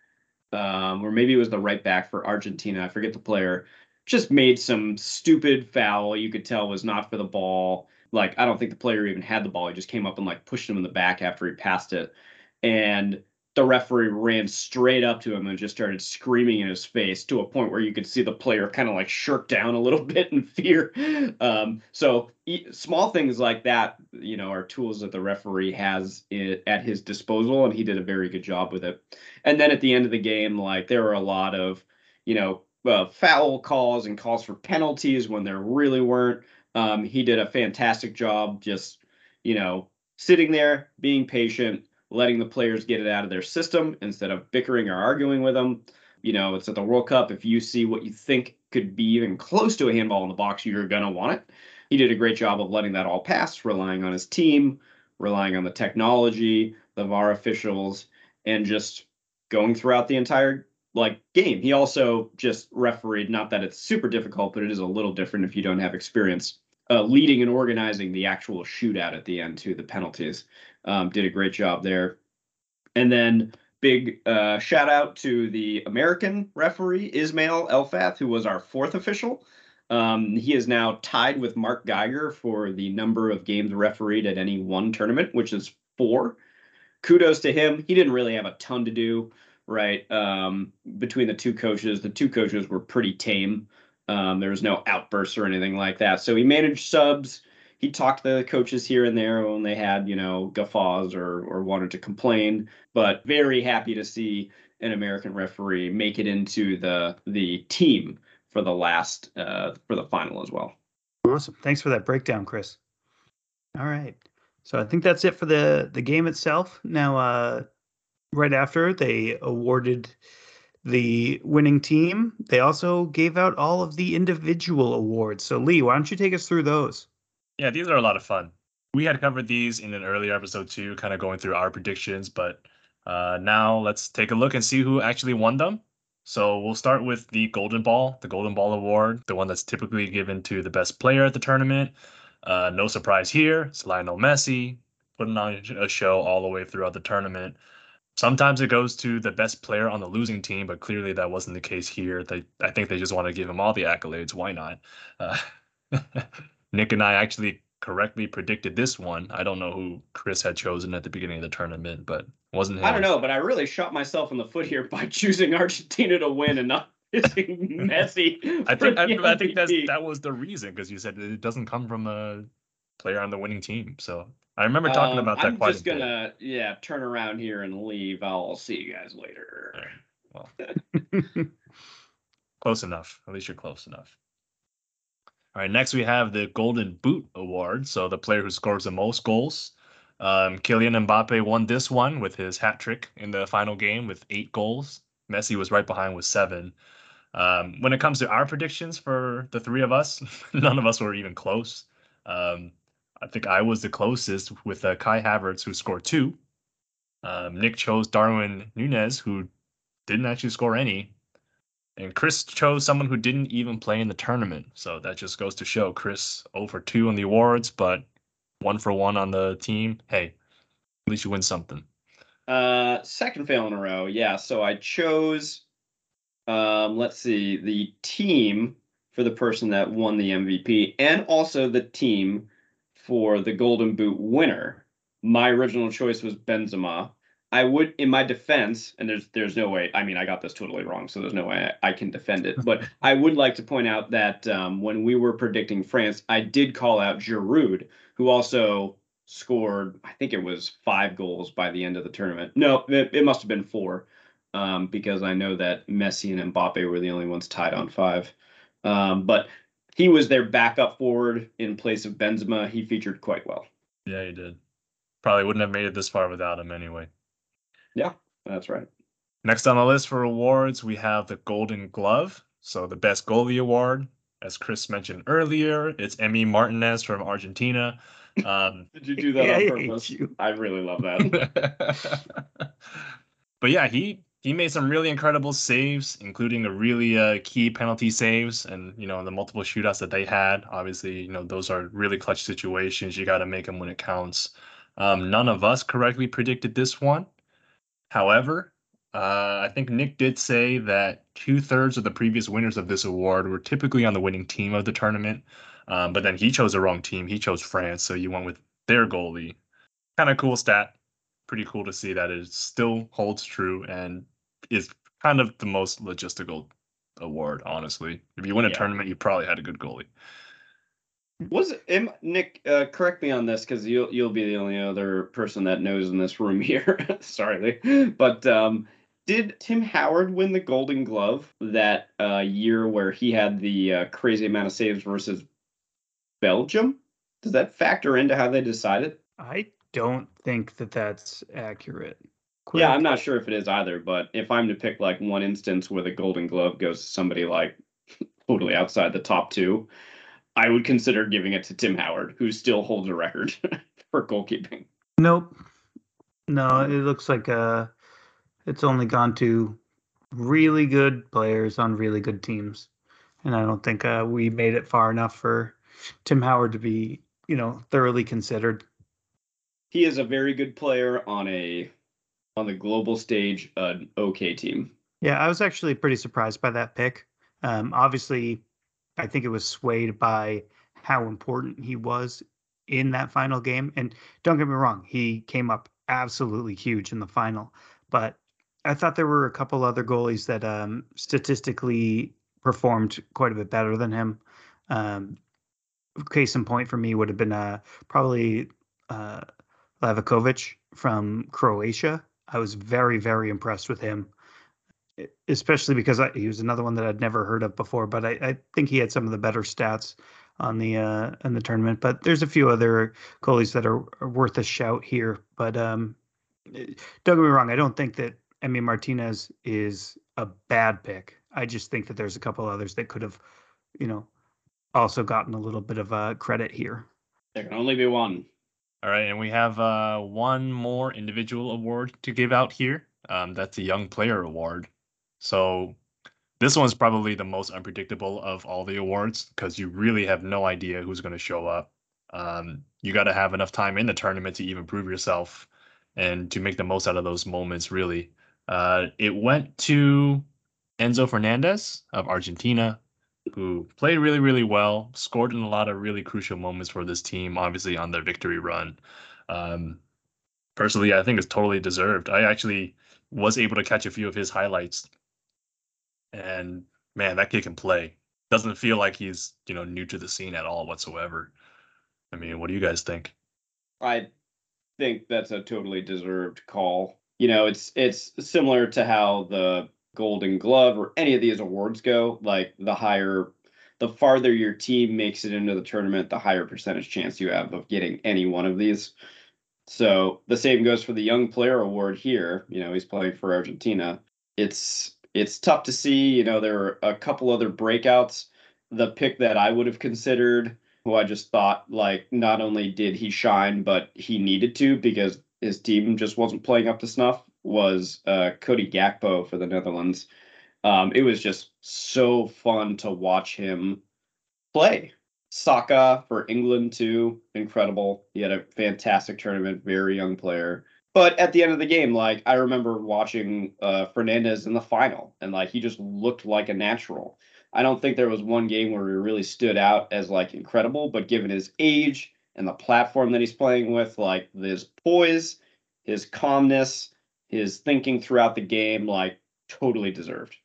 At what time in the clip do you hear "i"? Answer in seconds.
2.82-2.88, 8.38-8.46, 114.78-114.84, 152.60-152.70, 157.02-157.14, 159.30-159.42, 162.84-162.92, 163.30-163.36, 168.68-168.74, 168.98-169.32, 169.32-169.36, 174.56-174.64, 203.22-203.28, 203.46-203.62, 224.62-224.74, 237.50-237.64, 239.94-240.04, 240.16-240.24, 241.82-241.90, 241.90-241.92, 243.02-243.12, 246.28-246.40, 250.04-250.12, 255.22-255.34, 280.38-280.50, 299.62-299.70, 339.38-339.66, 350.56-350.68, 363.54-363.62, 375.38-375.48, 379.16-379.26, 388.84-388.94, 402.52-402.58, 406.20-406.30, 408.24-408.30, 408.42-408.56, 417.70-417.76, 421.54-421.66, 461.12-461.22, 462.28-462.42, 472.32-472.36, 474.00-474.28, 499.56-499.70, 501.14-501.24, 522.46-522.54, 527.74-527.82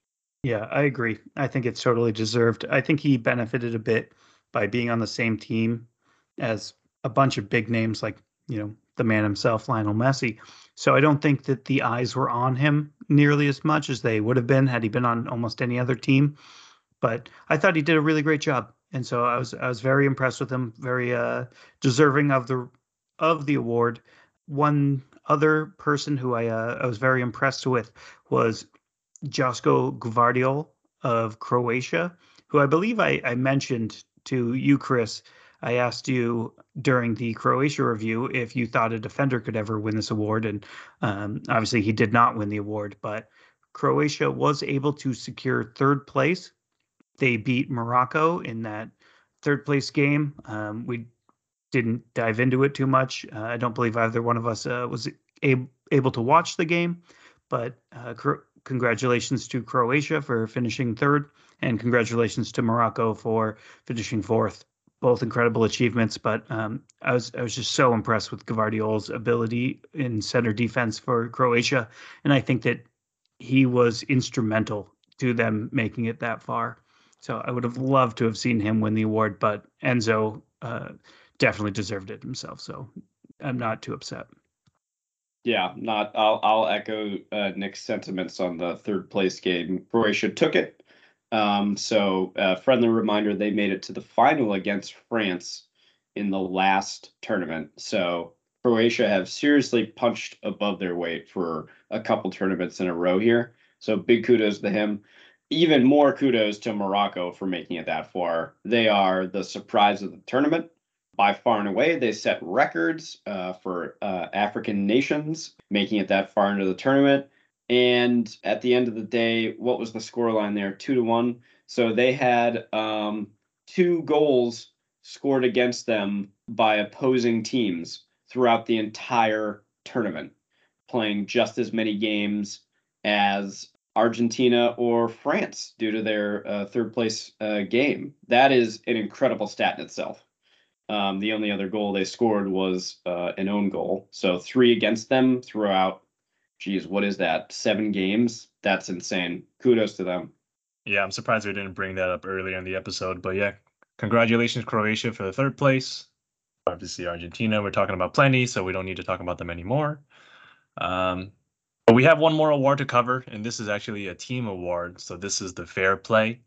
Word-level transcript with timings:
Yeah, 0.41 0.67
I 0.71 0.83
agree. 0.83 1.19
I 1.35 1.47
think 1.47 1.65
it's 1.65 1.83
totally 1.83 2.11
deserved. 2.11 2.65
I 2.69 2.81
think 2.81 2.99
he 2.99 3.17
benefited 3.17 3.75
a 3.75 3.79
bit 3.79 4.13
by 4.53 4.65
being 4.65 4.89
on 4.89 4.99
the 4.99 5.07
same 5.07 5.37
team 5.37 5.87
as 6.39 6.73
a 7.03 7.09
bunch 7.09 7.37
of 7.37 7.49
big 7.49 7.69
names 7.69 8.01
like, 8.01 8.17
you 8.47 8.59
know, 8.59 8.75
the 8.95 9.03
man 9.03 9.23
himself, 9.23 9.67
Lionel 9.67 9.93
Messi. 9.93 10.37
So 10.75 10.95
I 10.95 11.01
don't 11.01 11.21
think 11.21 11.43
that 11.43 11.65
the 11.65 11.83
eyes 11.83 12.15
were 12.15 12.29
on 12.29 12.55
him 12.55 12.93
nearly 13.09 13.47
as 13.47 13.63
much 13.63 13.89
as 13.89 14.01
they 14.01 14.19
would 14.19 14.37
have 14.37 14.47
been 14.47 14.67
had 14.67 14.83
he 14.83 14.89
been 14.89 15.05
on 15.05 15.27
almost 15.27 15.61
any 15.61 15.79
other 15.79 15.95
team. 15.95 16.37
But 17.01 17.29
I 17.49 17.57
thought 17.57 17.75
he 17.75 17.81
did 17.81 17.97
a 17.97 18.01
really 18.01 18.21
great 18.21 18.41
job. 18.41 18.71
And 18.93 19.05
so 19.05 19.25
I 19.25 19.37
was 19.37 19.53
I 19.53 19.67
was 19.67 19.81
very 19.81 20.05
impressed 20.05 20.39
with 20.39 20.49
him, 20.49 20.73
very 20.79 21.13
uh 21.13 21.45
deserving 21.81 22.31
of 22.31 22.47
the 22.47 22.69
of 23.19 23.45
the 23.45 23.55
award. 23.55 23.99
One 24.47 25.03
other 25.27 25.73
person 25.77 26.17
who 26.17 26.33
I 26.33 26.47
uh, 26.47 26.79
I 26.81 26.87
was 26.87 26.97
very 26.97 27.21
impressed 27.21 27.67
with 27.67 27.91
was 28.29 28.65
Josko 29.25 29.97
Gvardiol 29.99 30.67
of 31.03 31.39
Croatia, 31.39 32.15
who 32.47 32.59
I 32.59 32.65
believe 32.65 32.99
I, 32.99 33.21
I 33.23 33.35
mentioned 33.35 34.03
to 34.25 34.53
you, 34.53 34.77
Chris. 34.77 35.23
I 35.61 35.73
asked 35.73 36.07
you 36.07 36.53
during 36.81 37.15
the 37.15 37.33
Croatia 37.33 37.83
review 37.83 38.25
if 38.25 38.55
you 38.55 38.67
thought 38.67 38.93
a 38.93 38.99
defender 38.99 39.39
could 39.39 39.55
ever 39.55 39.79
win 39.79 39.95
this 39.95 40.11
award, 40.11 40.45
and 40.45 40.65
um, 41.01 41.41
obviously 41.49 41.81
he 41.81 41.91
did 41.91 42.13
not 42.13 42.37
win 42.37 42.49
the 42.49 42.57
award. 42.57 42.95
But 43.01 43.29
Croatia 43.73 44.29
was 44.29 44.61
able 44.63 44.93
to 44.93 45.13
secure 45.13 45.73
third 45.75 46.05
place. 46.05 46.51
They 47.17 47.37
beat 47.37 47.71
Morocco 47.71 48.39
in 48.39 48.61
that 48.63 48.89
third 49.41 49.65
place 49.65 49.89
game. 49.89 50.35
Um, 50.45 50.85
we 50.85 51.07
didn't 51.71 52.01
dive 52.13 52.39
into 52.39 52.63
it 52.63 52.73
too 52.73 52.87
much. 52.87 53.25
Uh, 53.33 53.41
I 53.41 53.57
don't 53.57 53.75
believe 53.75 53.97
either 53.97 54.21
one 54.21 54.37
of 54.37 54.47
us 54.47 54.65
uh, 54.65 54.87
was 54.89 55.07
able 55.43 55.69
able 55.91 56.11
to 56.11 56.21
watch 56.21 56.57
the 56.57 56.65
game, 56.65 57.01
but 57.49 57.75
uh, 57.93 58.13
congratulations 58.63 59.47
to 59.47 59.63
Croatia 59.63 60.21
for 60.21 60.47
finishing 60.47 60.95
third, 60.95 61.29
and 61.61 61.79
congratulations 61.79 62.51
to 62.53 62.61
Morocco 62.61 63.13
for 63.13 63.57
finishing 63.85 64.21
fourth. 64.21 64.65
Both 64.99 65.21
incredible 65.21 65.63
achievements, 65.63 66.17
but 66.17 66.49
um, 66.49 66.81
I 67.03 67.13
was 67.13 67.31
I 67.37 67.43
was 67.43 67.55
just 67.55 67.71
so 67.71 67.93
impressed 67.93 68.31
with 68.31 68.45
Gvardiol's 68.47 69.11
ability 69.11 69.81
in 69.93 70.21
center 70.21 70.53
defense 70.53 70.97
for 70.97 71.29
Croatia, 71.29 71.87
and 72.23 72.33
I 72.33 72.41
think 72.41 72.63
that 72.63 72.83
he 73.39 73.67
was 73.67 74.01
instrumental 74.03 74.91
to 75.19 75.33
them 75.33 75.69
making 75.71 76.05
it 76.05 76.19
that 76.19 76.41
far. 76.41 76.79
So 77.19 77.41
I 77.45 77.51
would 77.51 77.63
have 77.63 77.77
loved 77.77 78.17
to 78.17 78.25
have 78.25 78.37
seen 78.37 78.59
him 78.59 78.81
win 78.81 78.95
the 78.95 79.03
award, 79.03 79.37
but 79.39 79.65
Enzo 79.83 80.41
uh, 80.61 80.89
definitely 81.39 81.71
deserved 81.71 82.11
it 82.11 82.23
himself. 82.23 82.61
So 82.61 82.89
I'm 83.41 83.57
not 83.57 83.81
too 83.81 83.93
upset. 83.93 84.27
Yeah, 85.43 85.73
not. 85.77 86.11
I'll 86.15 86.39
I'll 86.43 86.67
echo 86.67 87.17
uh, 87.31 87.51
Nick's 87.55 87.81
sentiments 87.81 88.39
on 88.39 88.57
the 88.57 88.77
third 88.77 89.09
place 89.09 89.39
game. 89.39 89.85
Croatia 89.89 90.29
took 90.29 90.55
it. 90.55 90.83
Um, 91.31 91.77
so 91.77 92.33
uh, 92.37 92.55
friendly 92.55 92.87
reminder, 92.87 93.35
they 93.35 93.51
made 93.51 93.71
it 93.71 93.83
to 93.83 93.93
the 93.93 94.01
final 94.01 94.53
against 94.53 94.95
France 95.09 95.67
in 96.15 96.29
the 96.29 96.39
last 96.39 97.11
tournament. 97.21 97.69
So 97.77 98.33
Croatia 98.63 99.07
have 99.07 99.29
seriously 99.29 99.85
punched 99.85 100.37
above 100.43 100.79
their 100.79 100.95
weight 100.95 101.29
for 101.29 101.67
a 101.91 102.01
couple 102.01 102.31
tournaments 102.31 102.79
in 102.79 102.87
a 102.87 102.93
row 102.93 103.19
here. 103.19 103.55
So 103.79 103.95
big 103.95 104.25
kudos 104.25 104.59
to 104.59 104.69
him. 104.69 105.03
Even 105.49 105.83
more 105.85 106.11
kudos 106.11 106.59
to 106.59 106.73
Morocco 106.73 107.31
for 107.31 107.45
making 107.45 107.77
it 107.77 107.85
that 107.85 108.11
far. 108.11 108.55
They 108.65 108.89
are 108.89 109.27
the 109.27 109.43
surprise 109.43 110.01
of 110.01 110.11
the 110.11 110.19
tournament 110.25 110.69
by 111.17 111.33
far 111.33 111.59
and 111.59 111.67
away. 111.67 111.97
They 111.97 112.13
set 112.13 112.39
records 112.41 113.17
uh, 113.25 113.53
for 113.53 113.97
uh, 114.01 114.27
African 114.31 114.87
nations, 114.87 115.55
making 115.69 115.99
it 115.99 116.07
that 116.07 116.33
far 116.33 116.51
into 116.51 116.65
the 116.65 116.75
tournament. 116.75 117.25
And 117.69 118.33
at 118.43 118.61
the 118.61 118.73
end 118.73 118.87
of 118.87 118.95
the 118.95 119.01
day, 119.01 119.53
what 119.53 119.79
was 119.79 119.91
the 119.91 119.99
scoreline 119.99 120.55
there? 120.55 120.71
Two 120.71 120.95
to 120.95 121.03
one. 121.03 121.39
So 121.65 121.93
they 121.93 122.13
had 122.13 122.67
um, 122.71 123.27
two 123.65 124.03
goals 124.03 124.71
scored 125.01 125.43
against 125.43 125.85
them 125.85 126.29
by 126.47 126.75
opposing 126.75 127.43
teams 127.43 128.03
throughout 128.29 128.65
the 128.65 128.77
entire 128.77 129.63
tournament, 129.83 130.31
playing 130.87 131.25
just 131.25 131.57
as 131.57 131.73
many 131.73 131.97
games 131.97 132.61
as 133.03 133.69
Argentina 133.95 134.75
or 134.77 135.09
France 135.09 135.73
due 135.79 135.91
to 135.91 136.03
their 136.03 136.47
uh, 136.47 136.65
third 136.65 136.93
place 136.93 137.31
uh, 137.41 137.61
game. 137.61 138.13
That 138.27 138.51
is 138.51 138.81
an 138.85 138.95
incredible 138.95 139.47
stat 139.47 139.79
in 139.79 139.85
itself. 139.85 140.23
Um, 140.89 141.19
the 141.19 141.33
only 141.33 141.51
other 141.51 141.67
goal 141.67 141.91
they 141.91 142.05
scored 142.05 142.47
was 142.47 142.97
uh, 143.05 143.33
an 143.37 143.49
own 143.49 143.69
goal. 143.69 144.07
So 144.11 144.39
three 144.39 144.71
against 144.71 145.09
them 145.09 145.41
throughout, 145.41 146.03
geez, 146.59 146.87
what 146.87 147.03
is 147.03 147.17
that? 147.17 147.51
Seven 147.51 147.91
games? 147.91 148.47
That's 148.61 148.89
insane. 148.89 149.43
Kudos 149.61 149.95
to 149.97 150.03
them. 150.03 150.31
Yeah, 150.85 151.03
I'm 151.03 151.11
surprised 151.11 151.45
we 151.45 151.53
didn't 151.53 151.73
bring 151.73 151.95
that 151.95 152.09
up 152.09 152.25
earlier 152.25 152.57
in 152.57 152.63
the 152.63 152.75
episode. 152.75 153.21
But 153.21 153.35
yeah, 153.35 153.53
congratulations, 153.97 154.63
Croatia, 154.63 155.11
for 155.11 155.23
the 155.23 155.33
third 155.33 155.57
place. 155.57 156.07
Obviously, 156.65 157.07
Argentina, 157.07 157.61
we're 157.61 157.71
talking 157.71 157.95
about 157.95 158.13
plenty, 158.13 158.45
so 158.45 158.63
we 158.63 158.71
don't 158.71 158.85
need 158.85 158.97
to 158.97 159.03
talk 159.03 159.19
about 159.19 159.37
them 159.37 159.49
anymore. 159.49 160.01
Um, 160.79 161.31
but 161.85 161.95
we 161.95 162.03
have 162.03 162.19
one 162.19 162.33
more 162.33 162.49
award 162.49 162.77
to 162.79 162.85
cover, 162.85 163.23
and 163.27 163.45
this 163.45 163.59
is 163.59 163.69
actually 163.69 164.07
a 164.07 164.15
team 164.15 164.47
award. 164.47 164.99
So 164.99 165.17
this 165.17 165.41
is 165.41 165.53
the 165.53 165.65
fair 165.65 165.95
play. 165.97 166.41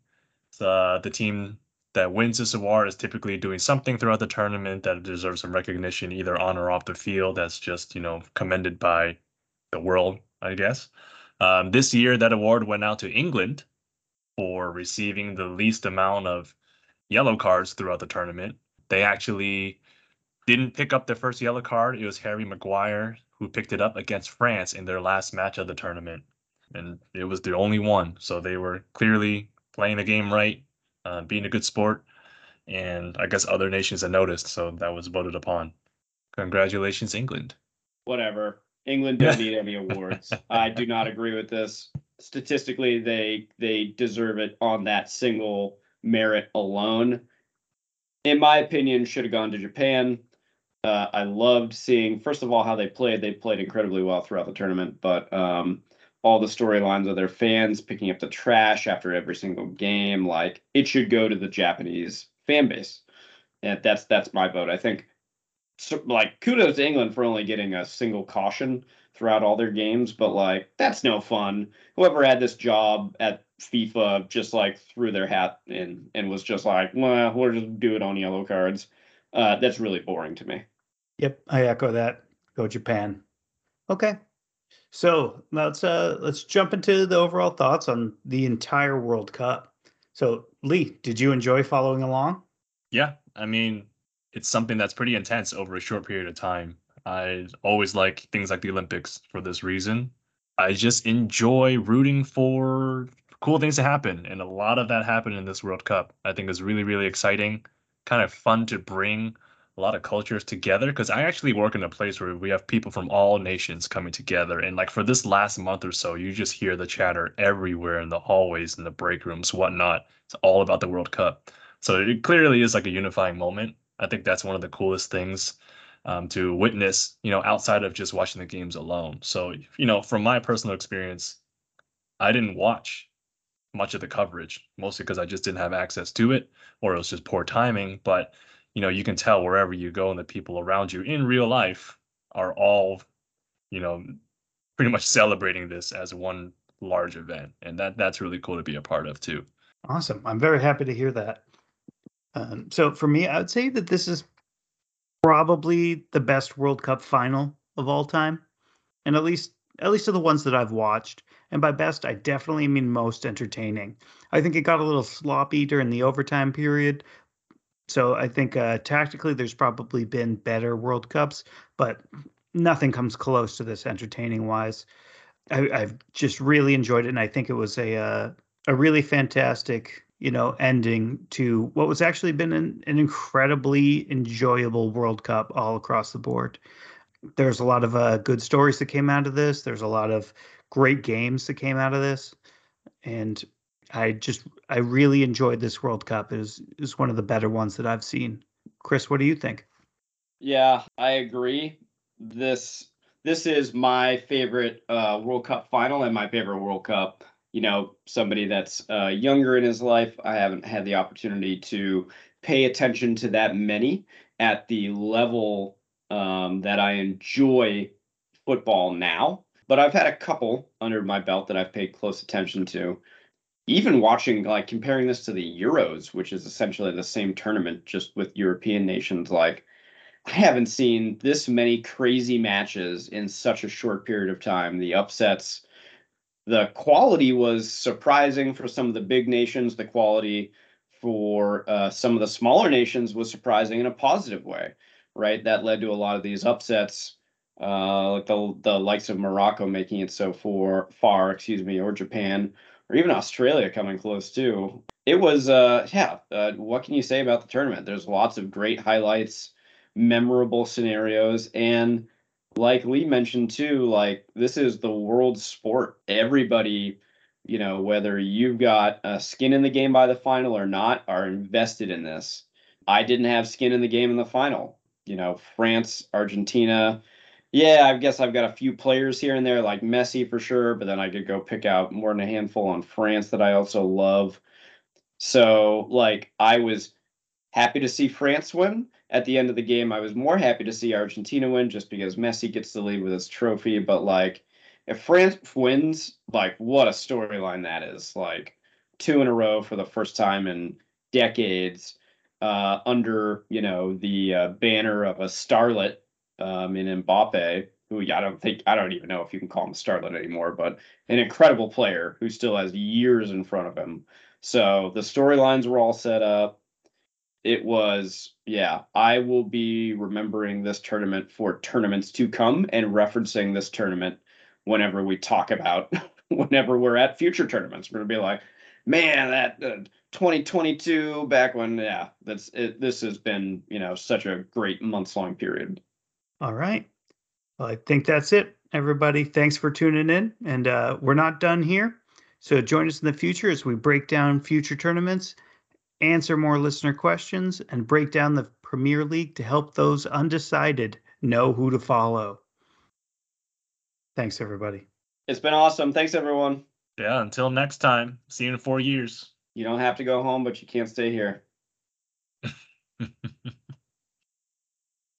Uh, 0.59 0.99
the 0.99 1.09
team 1.09 1.57
that 1.93 2.13
wins 2.13 2.37
this 2.37 2.53
award 2.53 2.87
is 2.87 2.95
typically 2.95 3.37
doing 3.37 3.59
something 3.59 3.97
throughout 3.97 4.19
the 4.19 4.27
tournament 4.27 4.83
that 4.83 5.03
deserves 5.03 5.41
some 5.41 5.53
recognition, 5.53 6.11
either 6.11 6.39
on 6.39 6.57
or 6.57 6.71
off 6.71 6.85
the 6.85 6.95
field. 6.95 7.35
That's 7.35 7.59
just 7.59 7.95
you 7.95 8.01
know 8.01 8.21
commended 8.33 8.79
by 8.79 9.17
the 9.71 9.79
world, 9.79 10.19
I 10.41 10.55
guess. 10.55 10.89
Um, 11.39 11.71
this 11.71 11.93
year, 11.93 12.17
that 12.17 12.33
award 12.33 12.65
went 12.65 12.83
out 12.83 12.99
to 12.99 13.11
England 13.11 13.63
for 14.35 14.71
receiving 14.71 15.35
the 15.35 15.45
least 15.45 15.85
amount 15.85 16.27
of 16.27 16.55
yellow 17.09 17.35
cards 17.35 17.73
throughout 17.73 17.99
the 17.99 18.07
tournament. 18.07 18.55
They 18.89 19.03
actually 19.03 19.79
didn't 20.47 20.73
pick 20.73 20.93
up 20.93 21.07
their 21.07 21.15
first 21.15 21.41
yellow 21.41 21.61
card. 21.61 21.99
It 21.99 22.05
was 22.05 22.17
Harry 22.19 22.45
Maguire 22.45 23.17
who 23.41 23.49
picked 23.49 23.73
it 23.73 23.81
up 23.81 23.95
against 23.95 24.29
France 24.29 24.73
in 24.73 24.85
their 24.85 25.01
last 25.01 25.33
match 25.33 25.57
of 25.57 25.65
the 25.65 25.73
tournament. 25.73 26.23
And 26.75 26.99
it 27.15 27.23
was 27.23 27.41
the 27.41 27.55
only 27.55 27.79
one. 27.79 28.15
So 28.19 28.39
they 28.39 28.55
were 28.55 28.85
clearly 28.93 29.49
playing 29.73 29.97
the 29.97 30.03
game 30.03 30.31
right, 30.31 30.63
uh, 31.05 31.21
being 31.21 31.45
a 31.45 31.49
good 31.49 31.65
sport, 31.65 32.03
and 32.67 33.15
I 33.19 33.27
guess 33.27 33.47
other 33.47 33.69
nations 33.69 34.01
had 34.01 34.11
noticed, 34.11 34.47
so 34.47 34.71
that 34.71 34.93
was 34.93 35.07
voted 35.07 35.35
upon. 35.35 35.73
Congratulations, 36.35 37.15
England. 37.15 37.55
Whatever. 38.05 38.61
England 38.85 39.19
don't 39.19 39.37
need 39.37 39.57
any 39.57 39.75
awards. 39.91 40.31
I 40.49 40.69
do 40.69 40.85
not 40.85 41.07
agree 41.07 41.35
with 41.35 41.49
this. 41.49 41.89
Statistically, 42.19 42.99
they 42.99 43.47
they 43.59 43.93
deserve 43.97 44.37
it 44.37 44.57
on 44.61 44.85
that 44.85 45.09
single 45.09 45.77
merit 46.03 46.49
alone. 46.55 47.21
In 48.23 48.39
my 48.39 48.57
opinion, 48.57 49.05
should 49.05 49.25
have 49.25 49.31
gone 49.31 49.51
to 49.51 49.57
Japan. 49.57 50.19
Uh, 50.83 51.07
I 51.13 51.23
loved 51.23 51.73
seeing, 51.73 52.19
first 52.19 52.41
of 52.41 52.51
all, 52.51 52.63
how 52.63 52.75
they 52.75 52.87
played. 52.87 53.21
They 53.21 53.31
played 53.31 53.59
incredibly 53.59 54.01
well 54.01 54.21
throughout 54.21 54.47
the 54.47 54.53
tournament, 54.53 54.97
but 55.01 55.31
um, 55.31 55.83
all 56.23 56.39
the 56.39 56.47
storylines 56.47 57.09
of 57.09 57.15
their 57.15 57.27
fans 57.27 57.81
picking 57.81 58.11
up 58.11 58.19
the 58.19 58.27
trash 58.27 58.87
after 58.87 59.13
every 59.13 59.35
single 59.35 59.67
game. 59.67 60.27
Like 60.27 60.61
it 60.73 60.87
should 60.87 61.09
go 61.09 61.27
to 61.27 61.35
the 61.35 61.47
Japanese 61.47 62.27
fan 62.47 62.67
base. 62.67 63.01
And 63.63 63.81
that's 63.83 64.05
that's 64.05 64.33
my 64.33 64.47
vote. 64.47 64.69
I 64.69 64.77
think 64.77 65.07
so, 65.77 66.01
like 66.05 66.39
kudos 66.41 66.75
to 66.75 66.85
England 66.85 67.15
for 67.15 67.23
only 67.23 67.43
getting 67.43 67.73
a 67.73 67.85
single 67.85 68.23
caution 68.23 68.85
throughout 69.13 69.43
all 69.43 69.55
their 69.55 69.71
games, 69.71 70.11
but 70.11 70.29
like 70.29 70.69
that's 70.77 71.03
no 71.03 71.19
fun. 71.19 71.67
Whoever 71.95 72.23
had 72.23 72.39
this 72.39 72.55
job 72.55 73.15
at 73.19 73.43
FIFA 73.59 74.29
just 74.29 74.53
like 74.53 74.79
threw 74.79 75.11
their 75.11 75.27
hat 75.27 75.59
in 75.67 76.09
and 76.15 76.29
was 76.29 76.43
just 76.43 76.65
like, 76.65 76.91
well, 76.93 77.33
we'll 77.33 77.51
just 77.51 77.79
do 77.79 77.95
it 77.95 78.01
on 78.01 78.17
yellow 78.17 78.43
cards. 78.43 78.87
Uh, 79.33 79.57
that's 79.57 79.79
really 79.79 79.99
boring 79.99 80.35
to 80.35 80.45
me. 80.47 80.63
Yep, 81.19 81.39
I 81.47 81.65
echo 81.65 81.91
that. 81.91 82.23
Go 82.55 82.67
Japan. 82.67 83.21
Okay. 83.89 84.17
So 84.91 85.41
let's 85.51 85.83
uh 85.83 86.17
let's 86.19 86.43
jump 86.43 86.73
into 86.73 87.05
the 87.05 87.17
overall 87.17 87.51
thoughts 87.51 87.87
on 87.87 88.13
the 88.25 88.45
entire 88.45 88.99
World 88.99 89.31
Cup. 89.31 89.73
So 90.13 90.47
Lee, 90.63 90.97
did 91.01 91.19
you 91.19 91.31
enjoy 91.31 91.63
following 91.63 92.03
along? 92.03 92.43
Yeah, 92.91 93.13
I 93.35 93.45
mean, 93.45 93.85
it's 94.33 94.49
something 94.49 94.77
that's 94.77 94.93
pretty 94.93 95.15
intense 95.15 95.53
over 95.53 95.75
a 95.75 95.79
short 95.79 96.05
period 96.05 96.27
of 96.27 96.35
time. 96.35 96.77
I 97.05 97.47
always 97.63 97.95
like 97.95 98.19
things 98.31 98.51
like 98.51 98.61
the 98.61 98.69
Olympics 98.69 99.21
for 99.31 99.41
this 99.41 99.63
reason. 99.63 100.11
I 100.57 100.73
just 100.73 101.05
enjoy 101.05 101.79
rooting 101.79 102.23
for 102.23 103.07
cool 103.39 103.57
things 103.59 103.77
to 103.77 103.83
happen, 103.83 104.25
and 104.25 104.41
a 104.41 104.45
lot 104.45 104.77
of 104.77 104.89
that 104.89 105.05
happened 105.05 105.35
in 105.35 105.45
this 105.45 105.63
World 105.63 105.85
Cup. 105.85 106.13
I 106.25 106.33
think 106.33 106.49
is 106.49 106.61
really 106.61 106.83
really 106.83 107.05
exciting, 107.05 107.65
kind 108.05 108.21
of 108.21 108.33
fun 108.33 108.65
to 108.67 108.77
bring 108.77 109.37
lot 109.81 109.95
of 109.95 110.01
cultures 110.03 110.43
together 110.43 110.87
because 110.87 111.09
I 111.09 111.23
actually 111.23 111.53
work 111.53 111.75
in 111.75 111.83
a 111.83 111.89
place 111.89 112.19
where 112.21 112.35
we 112.35 112.49
have 112.49 112.67
people 112.67 112.91
from 112.91 113.09
all 113.09 113.39
nations 113.39 113.87
coming 113.87 114.11
together. 114.11 114.59
And 114.59 114.77
like 114.77 114.89
for 114.89 115.03
this 115.03 115.25
last 115.25 115.57
month 115.57 115.83
or 115.83 115.91
so, 115.91 116.15
you 116.15 116.31
just 116.31 116.53
hear 116.53 116.75
the 116.75 116.87
chatter 116.87 117.33
everywhere 117.37 117.99
in 117.99 118.09
the 118.09 118.19
hallways, 118.19 118.77
in 118.77 118.83
the 118.83 118.91
break 118.91 119.25
rooms, 119.25 119.53
whatnot. 119.53 120.05
It's 120.25 120.35
all 120.43 120.61
about 120.61 120.79
the 120.79 120.87
World 120.87 121.11
Cup. 121.11 121.51
So 121.81 122.01
it 122.01 122.23
clearly 122.23 122.61
is 122.61 122.73
like 122.73 122.87
a 122.87 122.91
unifying 122.91 123.37
moment. 123.37 123.75
I 123.99 124.07
think 124.07 124.23
that's 124.23 124.43
one 124.43 124.55
of 124.55 124.61
the 124.61 124.69
coolest 124.69 125.11
things 125.11 125.53
um, 126.05 126.27
to 126.29 126.55
witness, 126.55 127.17
you 127.23 127.31
know, 127.31 127.43
outside 127.43 127.83
of 127.83 127.93
just 127.93 128.13
watching 128.13 128.39
the 128.39 128.45
games 128.45 128.75
alone. 128.75 129.19
So, 129.21 129.53
you 129.77 129.85
know, 129.85 130.01
from 130.01 130.23
my 130.23 130.39
personal 130.39 130.75
experience, 130.75 131.37
I 132.19 132.31
didn't 132.31 132.55
watch 132.55 133.09
much 133.73 133.93
of 133.93 134.01
the 134.01 134.07
coverage, 134.07 134.67
mostly 134.77 135.03
because 135.03 135.17
I 135.17 135.25
just 135.25 135.43
didn't 135.43 135.59
have 135.59 135.73
access 135.73 136.11
to 136.13 136.31
it 136.31 136.49
or 136.81 136.93
it 136.93 136.97
was 136.97 137.09
just 137.09 137.23
poor 137.23 137.43
timing. 137.43 137.99
But 138.03 138.33
you 138.73 138.81
know, 138.81 138.89
you 138.89 139.03
can 139.03 139.15
tell 139.15 139.43
wherever 139.43 139.73
you 139.73 139.91
go 139.91 140.09
and 140.09 140.19
the 140.19 140.23
people 140.23 140.59
around 140.59 140.91
you 140.93 141.01
in 141.01 141.25
real 141.25 141.47
life 141.47 141.97
are 142.33 142.53
all, 142.53 143.01
you 143.69 143.79
know, 143.79 144.03
pretty 144.77 144.91
much 144.91 145.05
celebrating 145.07 145.67
this 145.67 145.91
as 145.91 146.13
one 146.13 146.53
large 146.79 147.15
event. 147.15 147.51
And 147.61 147.77
that 147.79 147.97
that's 147.97 148.21
really 148.21 148.39
cool 148.39 148.57
to 148.57 148.63
be 148.63 148.75
a 148.75 148.81
part 148.81 149.07
of 149.07 149.19
too. 149.19 149.45
Awesome. 149.87 150.21
I'm 150.25 150.39
very 150.39 150.61
happy 150.61 150.85
to 150.85 150.93
hear 150.93 151.11
that. 151.11 151.43
Um, 152.33 152.69
so 152.71 152.91
for 152.91 153.07
me, 153.07 153.27
I 153.27 153.39
would 153.39 153.49
say 153.49 153.69
that 153.69 153.87
this 153.87 154.07
is 154.07 154.23
probably 155.21 156.05
the 156.11 156.19
best 156.19 156.57
World 156.57 156.81
Cup 156.81 157.01
final 157.01 157.55
of 157.77 157.87
all 157.87 158.05
time. 158.05 158.41
And 159.05 159.15
at 159.15 159.23
least 159.23 159.51
at 159.79 159.91
least 159.91 160.07
of 160.07 160.13
the 160.13 160.19
ones 160.19 160.43
that 160.43 160.55
I've 160.55 160.71
watched. 160.71 161.23
And 161.49 161.61
by 161.61 161.71
best, 161.71 162.05
I 162.05 162.13
definitely 162.13 162.67
mean 162.67 162.89
most 162.89 163.25
entertaining. 163.25 163.97
I 164.31 164.41
think 164.41 164.55
it 164.55 164.61
got 164.61 164.79
a 164.79 164.83
little 164.83 165.03
sloppy 165.03 165.65
during 165.65 165.89
the 165.89 166.03
overtime 166.03 166.53
period, 166.53 167.03
so 167.91 168.15
I 168.15 168.27
think 168.27 168.55
uh, 168.55 168.77
tactically, 168.79 169.33
there's 169.33 169.53
probably 169.53 170.05
been 170.05 170.35
better 170.35 170.75
World 170.75 171.09
Cups, 171.09 171.43
but 171.77 172.01
nothing 172.53 172.91
comes 172.91 173.15
close 173.15 173.57
to 173.57 173.63
this 173.63 173.85
entertaining 173.85 174.47
wise. 174.47 174.85
I, 175.49 175.67
have 175.71 175.97
just 176.13 176.39
really 176.39 176.73
enjoyed 176.73 177.05
it, 177.05 177.09
and 177.09 177.19
I 177.19 177.27
think 177.27 177.49
it 177.49 177.53
was 177.53 177.77
a 177.77 177.97
uh, 177.97 178.31
a 178.67 178.75
really 178.75 179.01
fantastic, 179.01 180.03
you 180.19 180.31
know, 180.31 180.55
ending 180.59 181.19
to 181.31 181.71
what 181.73 181.87
was 181.87 182.01
actually 182.01 182.31
been 182.31 182.53
an, 182.53 182.81
an 182.87 182.97
incredibly 182.97 184.09
enjoyable 184.09 184.91
World 184.91 185.23
Cup 185.23 185.51
all 185.53 185.75
across 185.75 186.13
the 186.13 186.19
board. 186.19 186.57
There's 187.35 187.59
a 187.59 187.65
lot 187.65 187.83
of 187.83 187.95
uh, 187.95 188.17
good 188.19 188.41
stories 188.41 188.79
that 188.79 188.85
came 188.85 189.09
out 189.09 189.27
of 189.27 189.35
this. 189.35 189.63
There's 189.63 189.81
a 189.81 189.87
lot 189.87 190.11
of 190.11 190.33
great 190.69 191.03
games 191.03 191.47
that 191.47 191.55
came 191.55 191.77
out 191.77 191.93
of 191.93 192.01
this, 192.01 192.33
and 193.03 193.43
I 193.93 194.13
just 194.13 194.43
I 194.69 194.79
really 194.79 195.23
enjoyed 195.23 195.59
this 195.59 195.83
World 195.83 196.05
Cup. 196.05 196.31
It 196.31 196.39
is 196.39 196.61
is 196.77 196.97
one 196.97 197.09
of 197.09 197.15
the 197.15 197.23
better 197.23 197.49
ones 197.49 197.77
that 197.77 197.85
I've 197.85 198.03
seen. 198.03 198.43
Chris, 198.79 199.09
what 199.09 199.19
do 199.19 199.25
you 199.25 199.35
think? 199.35 199.65
Yeah, 200.39 200.83
I 200.97 201.11
agree. 201.11 201.79
This 202.19 202.91
this 203.23 203.45
is 203.45 203.73
my 203.73 204.17
favorite 204.27 204.83
uh, 204.89 205.21
World 205.23 205.45
Cup 205.45 205.69
final 205.69 206.03
and 206.03 206.13
my 206.13 206.27
favorite 206.27 206.59
World 206.59 206.85
Cup. 206.85 207.23
You 207.53 207.61
know, 207.61 207.95
somebody 208.07 208.47
that's 208.47 208.83
uh, 208.89 209.07
younger 209.07 209.57
in 209.57 209.63
his 209.63 209.81
life, 209.81 210.15
I 210.23 210.35
haven't 210.35 210.65
had 210.65 210.85
the 210.85 210.95
opportunity 210.95 211.59
to 211.59 212.07
pay 212.41 212.65
attention 212.65 213.15
to 213.17 213.27
that 213.29 213.55
many 213.55 214.05
at 214.39 214.67
the 214.67 214.89
level 214.89 215.77
um, 216.09 216.61
that 216.61 216.79
I 216.79 216.93
enjoy 216.93 217.91
football 218.45 218.93
now. 218.93 219.43
But 219.67 219.79
I've 219.79 219.93
had 219.93 220.07
a 220.07 220.15
couple 220.15 220.69
under 220.81 221.01
my 221.01 221.19
belt 221.19 221.47
that 221.47 221.57
I've 221.57 221.73
paid 221.73 221.93
close 221.93 222.23
attention 222.23 222.65
to 222.67 222.99
even 223.67 224.01
watching 224.01 224.43
like 224.43 224.67
comparing 224.67 225.07
this 225.07 225.25
to 225.25 225.31
the 225.33 225.61
Euros, 225.61 226.13
which 226.13 226.33
is 226.33 226.45
essentially 226.45 226.91
the 226.91 227.03
same 227.03 227.33
tournament 227.33 227.85
just 227.85 228.15
with 228.15 228.35
European 228.35 228.85
nations, 228.85 229.31
like 229.31 229.65
I 230.25 230.31
haven't 230.31 230.67
seen 230.67 231.17
this 231.19 231.47
many 231.47 231.81
crazy 231.81 232.37
matches 232.37 233.09
in 233.09 233.27
such 233.27 233.63
a 233.63 233.69
short 233.69 234.05
period 234.05 234.31
of 234.31 234.39
time. 234.39 234.77
The 234.77 234.93
upsets, 234.93 235.65
the 236.45 236.67
quality 236.73 237.33
was 237.33 237.71
surprising 237.71 238.53
for 238.53 238.67
some 238.67 238.87
of 238.87 238.93
the 238.93 239.01
big 239.01 239.27
nations. 239.27 239.75
The 239.75 239.85
quality 239.85 240.51
for 241.01 241.67
uh, 241.67 241.89
some 241.89 242.13
of 242.13 242.19
the 242.19 242.27
smaller 242.27 242.69
nations 242.69 243.15
was 243.15 243.31
surprising 243.31 243.79
in 243.79 243.87
a 243.87 243.91
positive 243.91 244.45
way, 244.45 244.73
right? 245.15 245.43
That 245.43 245.63
led 245.63 245.81
to 245.81 245.91
a 245.91 245.93
lot 245.93 246.15
of 246.15 246.23
these 246.23 246.45
upsets, 246.45 247.17
uh, 247.59 248.11
like 248.13 248.25
the 248.27 248.55
the 248.61 248.79
likes 248.79 249.09
of 249.09 249.17
Morocco 249.19 249.65
making 249.65 250.01
it 250.01 250.11
so 250.11 250.33
far, 250.33 251.31
excuse 251.31 251.63
me, 251.63 251.79
or 251.79 251.91
Japan 251.91 252.53
or 252.91 252.95
even 252.95 253.11
Australia 253.11 253.69
coming 253.69 253.97
close 253.97 254.31
too. 254.31 254.83
It 255.05 255.15
was, 255.15 255.49
uh, 255.49 255.87
yeah. 255.91 256.19
Uh, 256.31 256.51
what 256.53 256.83
can 256.83 256.93
you 256.93 257.01
say 257.01 257.21
about 257.21 257.41
the 257.41 257.47
tournament? 257.47 257.85
There's 257.85 258.07
lots 258.07 258.37
of 258.37 258.51
great 258.51 258.79
highlights, 258.79 259.51
memorable 259.95 260.65
scenarios, 260.65 261.49
and 261.53 262.07
like 262.57 262.85
Lee 262.85 263.05
mentioned 263.05 263.51
too, 263.51 263.85
like 263.85 264.25
this 264.35 264.57
is 264.57 264.77
the 264.77 264.91
world 264.91 265.39
sport. 265.39 265.99
Everybody, 266.07 266.99
you 267.45 267.59
know, 267.59 267.81
whether 267.81 268.19
you've 268.19 268.59
got 268.59 268.99
a 269.03 269.19
skin 269.19 269.53
in 269.53 269.61
the 269.61 269.69
game 269.69 269.93
by 269.93 270.07
the 270.07 270.15
final 270.15 270.57
or 270.57 270.67
not, 270.67 271.03
are 271.07 271.25
invested 271.25 271.89
in 271.89 272.03
this. 272.03 272.43
I 272.87 273.03
didn't 273.03 273.25
have 273.25 273.47
skin 273.47 273.71
in 273.71 273.81
the 273.81 273.87
game 273.87 274.11
in 274.11 274.17
the 274.17 274.25
final. 274.25 274.77
You 275.05 275.15
know, 275.15 275.39
France, 275.55 276.07
Argentina, 276.13 277.01
yeah, 277.51 277.81
I 277.85 277.97
guess 277.97 278.19
I've 278.19 278.33
got 278.33 278.49
a 278.49 278.53
few 278.53 278.73
players 278.73 279.19
here 279.19 279.35
and 279.35 279.45
there, 279.45 279.61
like 279.61 279.81
Messi 279.81 280.29
for 280.29 280.39
sure, 280.39 280.75
but 280.75 280.85
then 280.85 280.99
I 280.99 281.09
could 281.09 281.27
go 281.27 281.39
pick 281.39 281.65
out 281.65 281.91
more 281.91 282.09
than 282.11 282.21
a 282.21 282.25
handful 282.25 282.67
on 282.67 282.81
France 282.81 283.29
that 283.29 283.41
I 283.41 283.53
also 283.53 283.83
love. 283.83 284.39
So, 285.17 285.87
like, 285.89 286.31
I 286.39 286.59
was 286.59 286.93
happy 287.51 287.79
to 287.81 287.89
see 287.89 288.07
France 288.07 288.53
win. 288.53 288.87
At 289.09 289.25
the 289.25 289.37
end 289.37 289.49
of 289.49 289.57
the 289.57 289.61
game, 289.61 289.91
I 289.91 289.99
was 289.99 290.15
more 290.15 290.37
happy 290.37 290.63
to 290.63 290.71
see 290.71 290.95
Argentina 290.95 291.49
win 291.49 291.69
just 291.69 291.89
because 291.89 292.15
Messi 292.15 292.51
gets 292.51 292.71
to 292.73 292.81
leave 292.81 293.01
with 293.03 293.11
his 293.11 293.27
trophy. 293.27 293.79
But, 293.79 294.03
like, 294.03 294.43
if 294.87 295.01
France 295.01 295.37
wins, 295.53 296.17
like, 296.31 296.55
what 296.57 296.87
a 296.87 296.91
storyline 296.91 297.63
that 297.63 297.83
is. 297.83 298.15
Like, 298.15 298.55
two 298.97 299.21
in 299.21 299.27
a 299.27 299.33
row 299.33 299.61
for 299.61 299.75
the 299.75 299.85
first 299.85 300.15
time 300.15 300.47
in 300.47 300.77
decades 301.11 301.95
uh, 302.41 302.79
under, 302.85 303.43
you 303.49 303.61
know, 303.61 303.93
the 303.95 304.33
uh, 304.33 304.47
banner 304.49 305.03
of 305.03 305.19
a 305.19 305.25
starlet 305.25 305.97
um, 306.41 306.75
in 306.75 307.03
Mbappe, 307.03 307.67
who 307.89 308.01
I 308.01 308.21
don't 308.21 308.41
think 308.41 308.63
I 308.65 308.75
don't 308.75 308.93
even 308.93 309.09
know 309.09 309.21
if 309.21 309.33
you 309.33 309.39
can 309.39 309.47
call 309.47 309.65
him 309.65 309.71
a 309.71 309.73
starlet 309.73 310.15
anymore, 310.15 310.51
but 310.51 310.79
an 311.09 311.19
incredible 311.19 311.69
player 311.69 312.17
who 312.19 312.29
still 312.29 312.57
has 312.57 312.73
years 312.73 313.31
in 313.31 313.43
front 313.43 313.67
of 313.67 313.77
him. 313.77 314.05
So 314.41 314.91
the 314.95 315.01
storylines 315.01 315.67
were 315.67 315.77
all 315.77 315.93
set 315.93 316.23
up. 316.23 316.59
It 317.43 317.65
was, 317.65 318.33
yeah, 318.45 318.81
I 318.93 319.19
will 319.19 319.43
be 319.43 319.93
remembering 319.93 320.63
this 320.63 320.79
tournament 320.79 321.31
for 321.31 321.59
tournaments 321.59 322.11
to 322.13 322.29
come 322.29 322.67
and 322.69 322.87
referencing 322.87 323.53
this 323.53 323.69
tournament 323.69 324.19
whenever 324.63 325.03
we 325.03 325.17
talk 325.17 325.51
about, 325.51 325.93
whenever 326.29 326.77
we're 326.77 326.97
at 326.97 327.17
future 327.17 327.47
tournaments. 327.47 327.91
We're 327.91 327.99
going 327.99 328.09
to 328.09 328.15
be 328.15 328.21
like, 328.21 328.41
man, 328.85 329.31
that 329.31 329.63
uh, 329.63 329.75
2022 330.11 331.27
back 331.27 331.55
when, 331.55 331.77
yeah, 331.77 332.09
that's 332.23 332.49
it. 332.53 332.79
This 332.79 333.01
has 333.01 333.17
been, 333.17 333.63
you 333.67 333.79
know, 333.79 333.95
such 333.95 334.25
a 334.25 334.45
great 334.51 334.81
months 334.81 335.15
long 335.15 335.35
period. 335.35 335.81
All 336.41 336.53
right. 336.53 336.89
Well, 337.59 337.67
I 337.67 337.75
think 337.75 338.05
that's 338.05 338.33
it, 338.33 338.57
everybody. 338.73 339.23
Thanks 339.23 339.55
for 339.55 339.69
tuning 339.69 340.09
in. 340.09 340.33
And 340.43 340.67
uh, 340.67 340.97
we're 340.99 341.13
not 341.13 341.39
done 341.39 341.61
here. 341.61 341.97
So 342.39 342.59
join 342.59 342.87
us 342.87 342.99
in 343.01 343.05
the 343.05 343.13
future 343.13 343.51
as 343.51 343.63
we 343.63 343.75
break 343.75 344.07
down 344.07 344.41
future 344.41 344.75
tournaments, 344.75 345.35
answer 346.01 346.35
more 346.35 346.57
listener 346.57 346.93
questions, 346.93 347.61
and 347.69 347.85
break 347.85 348.11
down 348.11 348.33
the 348.33 348.49
Premier 348.63 349.05
League 349.05 349.35
to 349.35 349.43
help 349.43 349.75
those 349.75 350.07
undecided 350.07 350.97
know 351.21 351.53
who 351.53 351.69
to 351.69 351.77
follow. 351.77 352.39
Thanks, 354.15 354.41
everybody. 354.41 354.87
It's 355.27 355.39
been 355.39 355.53
awesome. 355.53 355.93
Thanks, 355.93 356.15
everyone. 356.15 356.63
Yeah, 356.97 357.21
until 357.21 357.51
next 357.51 357.77
time. 357.77 358.17
See 358.29 358.45
you 358.45 358.53
in 358.53 358.57
four 358.57 358.79
years. 358.79 359.29
You 359.53 359.63
don't 359.63 359.79
have 359.79 359.97
to 359.97 360.03
go 360.03 360.23
home, 360.23 360.43
but 360.43 360.59
you 360.59 360.67
can't 360.67 360.89
stay 360.89 361.11
here. 361.11 361.43